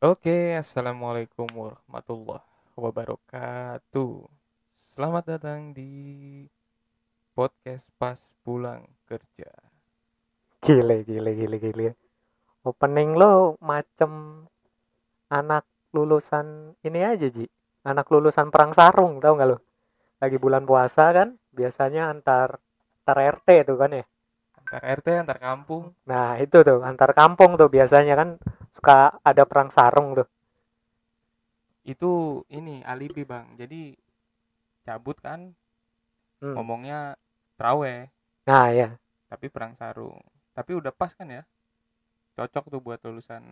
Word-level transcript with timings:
Oke, 0.00 0.56
assalamualaikum 0.56 1.44
warahmatullahi 1.52 2.40
wabarakatuh. 2.72 4.24
Selamat 4.96 5.36
datang 5.36 5.76
di 5.76 5.92
podcast 7.36 7.84
pas 8.00 8.16
pulang 8.40 8.80
kerja. 9.04 9.52
Gile, 10.64 11.04
gile, 11.04 11.36
gile, 11.36 11.56
gile. 11.60 11.88
Opening 12.64 13.12
lo 13.12 13.60
macem 13.60 14.40
anak 15.28 15.68
lulusan 15.92 16.72
ini 16.80 17.04
aja, 17.04 17.28
Ji. 17.28 17.44
Anak 17.84 18.08
lulusan 18.08 18.48
perang 18.48 18.72
sarung, 18.72 19.20
tau 19.20 19.36
nggak 19.36 19.48
lo? 19.52 19.60
Lagi 20.16 20.40
bulan 20.40 20.64
puasa 20.64 21.12
kan, 21.12 21.36
biasanya 21.52 22.08
antar 22.08 22.56
antar 23.04 23.36
RT 23.36 23.68
tuh 23.68 23.76
kan 23.76 23.92
ya. 23.92 24.08
Antar 24.64 24.80
RT, 24.80 25.28
antar 25.28 25.36
kampung. 25.36 25.92
Nah, 26.08 26.40
itu 26.40 26.64
tuh 26.64 26.80
antar 26.88 27.12
kampung 27.12 27.60
tuh 27.60 27.68
biasanya 27.68 28.16
kan 28.16 28.40
suka 28.80 29.20
ada 29.30 29.44
perang 29.50 29.68
sarung 29.76 30.08
tuh. 30.18 30.26
Itu 31.92 32.12
ini 32.58 32.76
alibi, 32.92 33.22
Bang. 33.30 33.46
Jadi 33.60 33.82
cabut 34.86 35.16
kan 35.26 35.40
Hmm. 36.42 36.56
ngomongnya 36.56 37.00
traweh, 37.58 38.00
Nah, 38.46 38.70
ya. 38.72 38.98
tapi 39.30 39.46
perang 39.54 39.72
sarung. 39.80 40.20
Tapi 40.56 40.70
udah 40.76 40.92
pas 40.92 41.12
kan 41.16 41.28
ya? 41.30 41.42
Cocok 42.36 42.64
tuh 42.72 42.80
buat 42.86 43.00
lulusan 43.06 43.44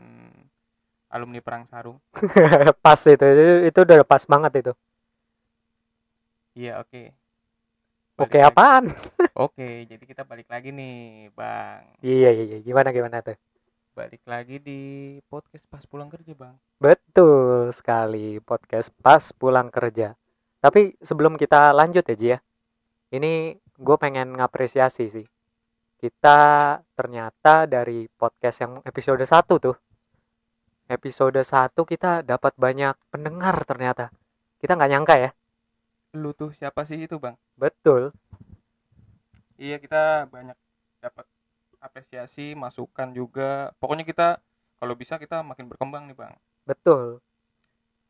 alumni 1.13 1.41
perang 1.45 1.65
sarung. 1.69 2.01
pas 2.85 3.01
itu, 3.07 3.25
itu, 3.25 3.45
itu 3.69 3.79
udah 3.87 3.99
pas 4.07 4.23
banget 4.33 4.53
itu. 4.65 4.73
Iya, 6.55 6.79
oke. 6.81 7.15
Oke, 8.19 8.39
Balik 8.39 8.41
lagi. 8.45 8.51
apaan? 8.51 8.85
Oke, 9.39 9.69
jadi 9.91 10.05
kita 10.11 10.23
balik 10.31 10.49
lagi 10.55 10.69
nih, 10.79 10.95
Bang. 11.39 11.85
Iya, 12.07 12.27
iya, 12.35 12.43
iya. 12.49 12.57
Gimana, 12.67 12.89
gimana 12.97 13.17
tuh? 13.27 13.37
Balik 13.99 14.23
lagi 14.31 14.63
di 14.63 14.81
podcast 15.27 15.67
pas 15.67 15.83
pulang 15.83 16.07
kerja, 16.07 16.31
Bang. 16.31 16.55
Betul 16.79 17.75
sekali 17.75 18.39
podcast 18.39 18.95
pas 19.03 19.35
pulang 19.35 19.75
kerja. 19.75 20.15
Tapi 20.63 20.95
sebelum 21.03 21.35
kita 21.35 21.75
lanjut 21.75 22.07
ya 22.07 22.15
Ji 22.15 22.29
ya, 22.31 22.39
ini 23.11 23.59
gue 23.59 23.97
pengen 23.99 24.39
ngapresiasi 24.39 25.11
sih. 25.11 25.27
Kita 25.99 26.39
ternyata 26.95 27.67
dari 27.67 28.07
podcast 28.07 28.63
yang 28.63 28.79
episode 28.87 29.27
1 29.27 29.67
tuh, 29.67 29.75
episode 30.87 31.43
1 31.43 31.75
kita 31.83 32.23
dapat 32.23 32.55
banyak 32.55 32.95
pendengar 33.11 33.67
ternyata. 33.67 34.15
Kita 34.63 34.79
nggak 34.79 34.91
nyangka 34.95 35.15
ya. 35.19 35.31
Lu 36.15 36.31
tuh 36.39 36.55
siapa 36.55 36.87
sih 36.87 37.03
itu, 37.03 37.19
Bang? 37.19 37.35
Betul. 37.59 38.15
Iya, 39.59 39.83
kita 39.83 40.31
banyak 40.31 40.55
dapat 41.03 41.27
apresiasi, 41.79 42.55
masukan 42.55 43.11
juga. 43.15 43.75
Pokoknya 43.79 44.05
kita 44.07 44.39
kalau 44.79 44.95
bisa 44.95 45.19
kita 45.19 45.43
makin 45.43 45.67
berkembang 45.67 46.07
nih, 46.07 46.17
Bang. 46.17 46.35
Betul. 46.67 47.19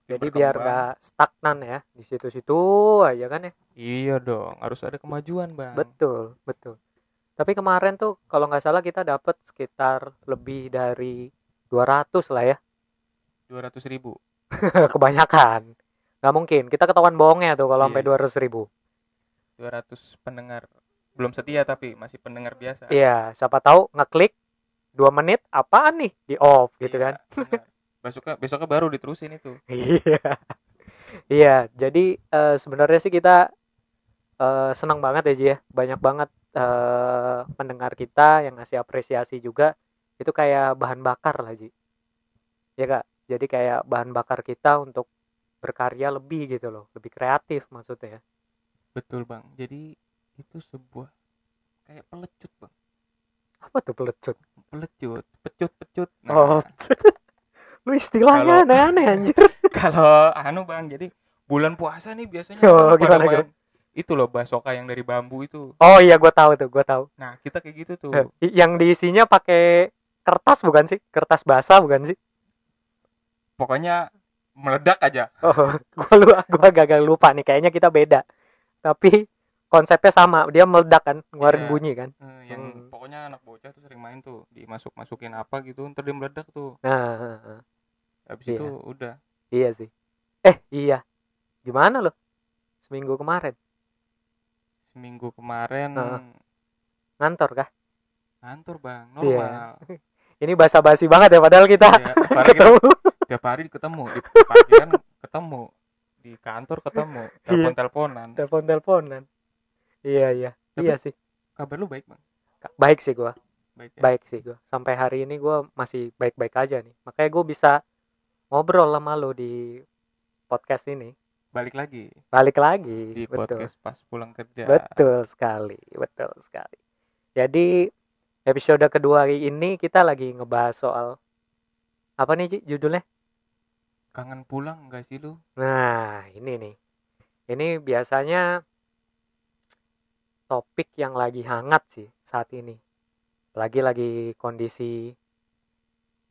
Jadi 0.09 0.33
biar 0.33 0.57
berkembang. 0.57 0.65
nggak 0.65 0.93
stagnan 1.05 1.59
ya 1.61 1.79
di 1.93 2.01
situ-situ 2.05 2.59
aja 3.05 3.27
kan 3.29 3.49
ya. 3.49 3.53
Iya 3.77 4.17
dong, 4.19 4.57
harus 4.61 4.81
ada 4.81 4.97
kemajuan, 4.97 5.53
Bang. 5.53 5.77
Betul, 5.77 6.37
betul. 6.49 6.81
Tapi 7.37 7.53
kemarin 7.55 7.95
tuh 7.95 8.17
kalau 8.27 8.49
nggak 8.49 8.65
salah 8.65 8.81
kita 8.83 9.05
dapat 9.05 9.37
sekitar 9.47 10.11
lebih 10.27 10.73
dari 10.73 11.29
200 11.71 12.33
lah 12.33 12.45
ya. 12.45 12.57
200 13.53 13.85
ribu. 13.87 14.17
Kebanyakan. 14.97 15.77
Nggak 16.19 16.35
mungkin. 16.35 16.63
Kita 16.73 16.89
ketahuan 16.89 17.15
bohongnya 17.15 17.55
tuh 17.55 17.69
kalau 17.71 17.87
sampai 17.87 18.03
Iya. 18.03 18.09
200 18.17 18.35
ribu. 18.43 18.67
200 19.61 20.19
pendengar. 20.25 20.67
Belum 21.19 21.35
setia 21.35 21.67
tapi 21.67 21.99
masih 21.99 22.23
pendengar 22.23 22.55
biasa. 22.55 22.87
Iya, 22.95 23.35
siapa 23.35 23.59
tahu 23.59 23.91
ngeklik 23.91 24.33
2 24.95 25.11
menit 25.11 25.43
apaan 25.51 25.99
nih 25.99 26.13
di 26.31 26.35
off 26.39 26.71
gitu 26.79 26.95
Iya, 26.95 27.05
kan. 27.11 27.15
Besoknya 27.99 28.35
besoknya 28.39 28.69
baru 28.71 28.87
diterusin 28.89 29.35
itu. 29.35 29.53
Iya. 29.69 30.39
Iya, 31.29 31.57
jadi 31.75 32.05
eh, 32.21 32.57
sebenarnya 32.63 33.01
sih 33.03 33.13
kita 33.13 33.51
eh, 34.41 34.73
senang 34.79 35.01
banget 35.03 35.23
ya 35.29 35.35
Ji 35.35 35.47
ya. 35.53 35.57
Banyak 35.73 36.01
banget 36.01 36.31
eh, 36.55 37.41
pendengar 37.59 37.93
kita 37.99 38.47
yang 38.47 38.55
ngasih 38.59 38.79
apresiasi 38.79 39.43
juga. 39.43 39.75
Itu 40.23 40.31
kayak 40.31 40.79
bahan 40.79 41.01
bakar 41.03 41.37
lah 41.43 41.55
Ji. 41.59 41.69
Ya 42.79 42.87
Kak. 42.89 43.05
Jadi 43.29 43.45
kayak 43.45 43.81
bahan 43.85 44.11
bakar 44.17 44.41
kita 44.41 44.81
untuk 44.81 45.05
berkarya 45.61 46.09
lebih 46.17 46.57
gitu 46.57 46.71
loh, 46.71 46.87
lebih 46.97 47.11
kreatif 47.13 47.67
maksudnya. 47.69 48.23
Betul, 48.97 49.27
Bang. 49.29 49.45
Jadi 49.59 49.93
itu 50.39 50.57
sebuah 50.65 51.11
kayak 51.85 52.05
pelecut, 52.07 52.53
Bang. 52.57 52.73
Apa 53.59 53.79
tuh 53.83 53.93
pelecut? 53.93 54.37
Pelecut, 54.71 55.25
pecut-pecut. 55.43 56.11
Oh, 56.27 56.63
lu 57.85 57.93
istilahnya 57.93 58.63
Kalau- 58.63 58.65
aneh-aneh 58.65 59.05
anjir. 59.09 59.35
kalau 59.79 60.31
anu 60.33 60.65
bang 60.65 60.89
jadi 60.89 61.07
bulan 61.45 61.75
puasa 61.75 62.13
nih 62.13 62.25
biasanya 62.25 62.61
Oh, 62.65 62.97
gimana, 62.97 63.25
main 63.25 63.49
itu 63.93 64.13
loh 64.15 64.29
basoka 64.29 64.71
yang 64.71 64.87
dari 64.87 65.03
bambu 65.03 65.43
itu 65.43 65.75
Oh 65.77 65.99
iya, 65.99 66.15
gua 66.17 66.31
tahu 66.31 66.55
tuh, 66.55 66.69
gua 66.71 66.85
tahu. 66.85 67.11
nah 67.17 67.35
kita 67.41 67.59
kayak 67.59 67.77
gitu 67.83 67.93
tuh 67.99 68.11
I- 68.39 68.55
Yang 68.55 68.73
diisinya 68.79 69.25
pakai 69.25 69.91
kertas 70.23 70.63
bukan 70.63 70.87
sih? 70.87 71.01
Kertas 71.09 71.43
basah 71.43 71.81
bukan 71.81 72.07
sih? 72.07 72.17
pokoknya 73.57 74.07
meledak 74.55 74.99
aja 75.01 75.35
Oh, 75.43 75.75
gua 75.99 76.13
lu 76.15 76.27
gua 76.31 76.69
gagal 76.71 77.01
lupa 77.03 77.31
nih. 77.33 77.43
Kayaknya 77.43 77.71
kita 77.71 77.89
beda. 77.89 78.21
Tapi 78.79 79.27
konsepnya 79.69 80.11
sama. 80.11 80.49
Dia 80.49 80.65
meledak 80.65 81.03
kan, 81.03 81.19
ngeluarin 81.31 81.63
Iya. 81.63 81.69
bunyi 81.69 81.93
kan. 81.95 82.11
Eh, 82.17 82.43
yang 82.49 82.63
Hmm. 82.67 82.89
pokoknya 82.89 83.29
anak 83.29 83.41
bocah 83.43 83.69
tuh 83.69 83.81
sering 83.81 83.97
main 83.97 84.19
tuh 84.19 84.49
dimasuk 84.49 84.91
masukin 84.93 85.33
apa 85.33 85.61
gitu 85.63 85.85
ntar 85.87 86.03
dia 86.03 86.13
meledak 86.13 86.49
tuh 86.49 86.75
Nah, 86.81 86.91
heeh, 87.15 87.39
heeh. 87.39 87.61
habis 88.27 88.47
Iya. 88.47 88.57
itu 88.57 88.67
udah 88.83 89.13
iya 89.51 89.69
sih. 89.71 89.89
Eh, 90.43 90.57
iya. 90.71 91.05
Gimana 91.61 92.01
lo? 92.01 92.13
Seminggu 92.81 93.15
kemarin 93.15 93.53
seminggu 94.83 95.31
kemarin 95.31 95.93
Heeh. 95.93 96.21
ngantor 97.19 97.51
kah? 97.55 97.69
ngantor 98.41 98.77
bang 98.79 99.07
Iya. 99.19 99.37
normal 99.37 99.73
Ini 100.39 100.55
basa-basi 100.55 101.05
banget 101.05 101.35
ya 101.35 101.41
padahal 101.41 101.67
kita 101.67 101.91
tiap 101.91 102.15
hari 102.31 102.47
kita- 102.47 102.47
ketemu. 102.47 102.79
tiap 103.27 103.43
hari 103.45 103.63
ketemu 103.67 104.03
di 104.07 104.21
parkiran 104.41 104.89
ketemu 105.19 105.63
di 106.17 106.31
kantor 106.39 106.79
ketemu 106.81 107.23
Iya. 107.27 107.43
telepon 107.45 107.75
teleponan 107.75 108.29
Telepon-teleponan. 108.33 109.23
Iya, 110.03 110.29
iya. 110.33 110.51
Tapi- 110.75 110.87
Iya 110.87 110.97
sih. 110.97 111.15
kabar 111.55 111.75
lu 111.75 111.91
baik 111.91 112.07
bang 112.07 112.23
Baik 112.79 112.99
sih 113.03 113.15
gua. 113.15 113.35
baik 113.75 113.95
ya? 113.95 114.03
Baik 114.03 114.23
sih 114.27 114.41
gua. 114.43 114.57
Sampai 114.67 114.95
hari 114.95 115.23
ini 115.23 115.39
gua 115.39 115.67
masih 115.75 116.11
baik-baik 116.15 116.55
aja 116.55 116.83
nih. 116.83 116.95
Makanya 117.03 117.31
gua 117.31 117.45
bisa 117.45 117.73
ngobrol 118.49 118.91
sama 118.91 119.15
lo 119.15 119.31
di 119.33 119.79
podcast 120.47 120.87
ini. 120.89 121.15
balik 121.49 121.73
lagi 121.73 122.13
Balik 122.29 122.61
lagi. 122.61 123.17
di 123.17 123.25
Betul. 123.25 123.65
podcast 123.65 123.75
pas 123.81 123.97
pulang 124.05 124.37
kerja. 124.37 124.69
Betul 124.69 125.25
sekali, 125.25 125.81
betul 125.91 126.29
sekali. 126.45 126.77
Jadi 127.33 127.89
episode 128.45 128.85
kedua 128.93 129.25
hari 129.25 129.49
ini 129.49 129.81
kita 129.81 130.05
lagi 130.05 130.29
ngebahas 130.31 130.77
soal 130.77 131.09
apa 132.15 132.33
nih 132.37 132.47
Ci, 132.53 132.59
judulnya? 132.69 133.01
Kangen 134.13 134.45
pulang 134.45 134.87
enggak 134.87 135.09
sih 135.09 135.17
lu? 135.17 135.41
Nah, 135.57 136.29
ini 136.37 136.53
nih. 136.59 136.75
Ini 137.49 137.81
biasanya 137.81 138.61
topik 140.49 140.97
yang 140.97 141.13
lagi 141.13 141.45
hangat 141.45 141.85
sih 141.93 142.09
saat 142.25 142.49
ini. 142.57 142.75
Lagi 143.53 143.85
lagi 143.85 144.33
kondisi 144.35 145.13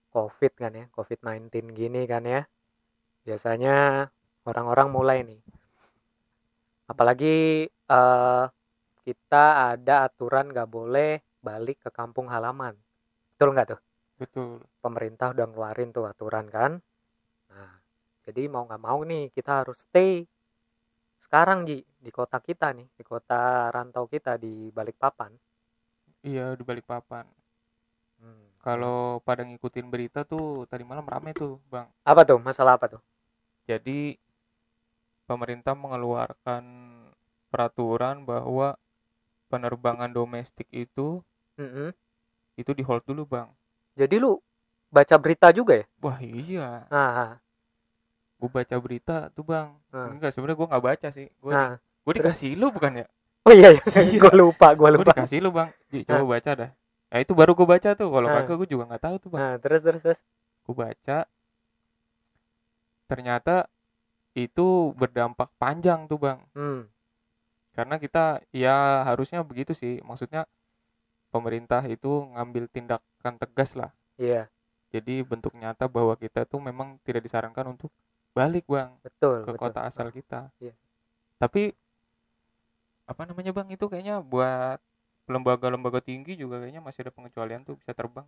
COVID 0.10 0.54
kan 0.58 0.74
ya, 0.74 0.86
COVID-19 0.90 1.78
gini 1.78 2.02
kan 2.10 2.26
ya. 2.26 2.42
Biasanya 3.22 4.10
orang-orang 4.50 4.88
mulai 4.90 5.18
nih. 5.22 5.42
Apalagi 6.90 7.70
eh, 7.70 8.46
kita 9.06 9.46
ada 9.78 10.10
aturan 10.10 10.50
nggak 10.50 10.68
boleh 10.68 11.22
balik 11.46 11.86
ke 11.86 11.90
kampung 11.94 12.28
halaman. 12.34 12.74
Betul 13.38 13.54
nggak 13.54 13.78
tuh? 13.78 13.82
Betul. 14.18 14.66
pemerintah 14.82 15.30
udah 15.30 15.46
ngeluarin 15.46 15.94
tuh 15.94 16.10
aturan 16.10 16.50
kan. 16.50 16.82
Nah, 17.54 17.72
jadi 18.26 18.50
mau 18.50 18.66
nggak 18.66 18.82
mau 18.82 18.98
nih 19.06 19.30
kita 19.30 19.62
harus 19.62 19.86
stay 19.86 20.26
sekarang 21.22 21.70
Ji 21.70 21.86
di 22.08 22.12
kota 22.16 22.40
kita 22.40 22.72
nih, 22.72 22.88
di 22.96 23.04
kota 23.04 23.68
rantau 23.68 24.08
kita 24.08 24.40
di 24.40 24.72
Balikpapan. 24.72 25.36
Iya 26.24 26.56
di 26.56 26.64
balik 26.64 26.88
papan. 26.88 27.28
Hmm. 28.24 28.48
Kalau 28.64 29.20
pada 29.22 29.44
ngikutin 29.44 29.92
berita 29.92 30.24
tuh 30.24 30.64
tadi 30.72 30.88
malam 30.88 31.04
rame 31.04 31.36
tuh, 31.36 31.60
Bang. 31.68 31.88
Apa 32.08 32.24
tuh? 32.24 32.40
Masalah 32.40 32.80
apa 32.80 32.98
tuh? 32.98 33.02
Jadi 33.68 34.16
pemerintah 35.28 35.76
mengeluarkan 35.76 36.64
peraturan 37.52 38.24
bahwa 38.24 38.80
penerbangan 39.52 40.12
domestik 40.12 40.68
itu 40.72 41.20
Mm-mm. 41.60 41.92
itu 42.56 42.72
di 42.72 42.84
hold 42.88 43.04
dulu, 43.04 43.28
Bang. 43.28 43.52
Jadi 44.00 44.16
lu 44.20 44.40
baca 44.92 45.16
berita 45.20 45.52
juga 45.52 45.84
ya? 45.84 45.86
Wah, 46.00 46.20
iya. 46.24 46.88
Nah, 46.88 47.36
Gue 48.38 48.50
baca 48.52 48.76
berita 48.80 49.32
tuh, 49.32 49.46
Bang. 49.48 49.80
Ah. 49.92 50.12
Enggak, 50.12 50.34
sebenarnya 50.36 50.58
gue 50.60 50.68
nggak 50.72 50.86
baca 50.86 51.08
sih. 51.14 51.28
Gue 51.40 51.52
nah. 51.56 51.80
Gue 52.08 52.14
dikasih 52.16 52.56
lu 52.56 52.72
bukan 52.72 53.04
ya? 53.04 53.06
Oh 53.44 53.52
iya, 53.52 53.76
iya. 53.76 53.84
Iya. 53.84 54.16
gue 54.16 54.34
lupa, 54.34 54.72
gue 54.72 54.80
Gue 54.80 55.04
lupa. 55.04 55.12
dikasih 55.12 55.44
lu, 55.44 55.52
Bang. 55.52 55.76
Ji, 55.92 56.08
coba 56.08 56.24
baca 56.40 56.52
dah. 56.56 56.72
Nah, 57.12 57.20
itu 57.20 57.32
baru 57.36 57.52
gue 57.52 57.68
baca 57.68 57.90
tuh. 57.96 58.08
Kalau 58.08 58.28
Ah. 58.28 58.36
kagak 58.40 58.56
gue 58.64 58.68
juga 58.72 58.84
nggak 58.88 59.04
tahu 59.04 59.16
tuh, 59.20 59.30
Bang. 59.36 59.40
Nah, 59.44 59.56
terus 59.60 59.82
terus 59.84 60.00
terus. 60.00 60.20
gue 60.64 60.76
baca 60.76 61.18
ternyata 63.08 63.72
itu 64.36 64.92
berdampak 64.94 65.50
panjang 65.58 66.06
tuh 66.06 66.20
bang 66.20 66.40
hmm 66.54 66.82
karena 67.72 68.02
kita 68.02 68.42
ya 68.50 69.06
harusnya 69.06 69.46
begitu 69.46 69.72
sih 69.72 70.02
maksudnya 70.02 70.50
pemerintah 71.30 71.86
itu 71.86 72.26
ngambil 72.34 72.66
tindakan 72.68 73.34
tegas 73.38 73.78
lah 73.78 73.94
iya 74.18 74.50
jadi 74.90 75.22
bentuk 75.22 75.54
nyata 75.54 75.86
bahwa 75.86 76.18
kita 76.18 76.44
tuh 76.44 76.58
memang 76.60 76.98
tidak 77.06 77.24
disarankan 77.24 77.78
untuk 77.78 77.94
balik 78.34 78.66
bang 78.66 78.92
betul 79.06 79.46
ke 79.46 79.54
betul 79.54 79.62
kota 79.62 79.80
asal 79.86 80.12
kita 80.12 80.50
Iya. 80.58 80.74
tapi 81.38 81.72
apa 83.08 83.22
namanya 83.24 83.52
bang 83.56 83.68
itu 83.76 83.86
kayaknya 83.92 84.16
buat 84.22 84.80
lembaga-lembaga 85.28 86.00
tinggi 86.04 86.36
juga 86.40 86.60
kayaknya 86.64 86.84
masih 86.84 87.08
ada 87.08 87.14
pengecualian 87.16 87.62
tuh 87.68 87.76
bisa 87.80 87.92
terbang 87.96 88.28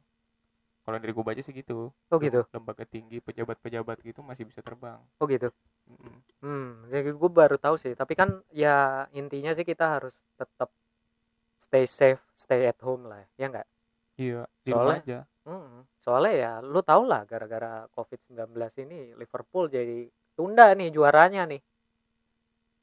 kalau 0.83 0.97
dari 0.97 1.13
gue 1.13 1.25
baca 1.25 1.41
sih 1.43 1.53
gitu 1.53 1.91
oh 1.93 2.17
gitu 2.19 2.41
lembaga 2.55 2.83
tinggi 2.87 3.19
pejabat-pejabat 3.21 3.97
gitu 4.03 4.19
masih 4.25 4.43
bisa 4.49 4.61
terbang 4.63 4.99
oh 5.21 5.27
gitu 5.27 5.49
Mm-mm. 5.89 6.15
Hmm, 6.45 6.85
jadi 6.93 7.09
gue 7.17 7.31
baru 7.33 7.57
tahu 7.57 7.75
sih. 7.81 7.97
Tapi 7.97 8.13
kan 8.13 8.45
ya 8.53 9.09
intinya 9.11 9.51
sih 9.57 9.65
kita 9.65 9.97
harus 9.97 10.21
tetap 10.37 10.69
stay 11.57 11.83
safe, 11.89 12.21
stay 12.37 12.69
at 12.69 12.77
home 12.85 13.09
lah, 13.09 13.25
ya 13.41 13.49
nggak? 13.49 13.67
iya 14.21 14.45
di 14.61 14.71
Soalnya- 14.71 15.01
aja 15.01 15.19
Hmm, 15.49 15.81
soalnya 15.97 16.33
ya 16.37 16.51
lu 16.61 16.77
tau 16.85 17.01
lah 17.09 17.25
gara-gara 17.25 17.89
COVID-19 17.97 18.69
ini 18.85 19.17
Liverpool 19.17 19.65
jadi 19.65 20.05
tunda 20.37 20.77
nih 20.77 20.93
juaranya 20.93 21.49
nih. 21.49 21.57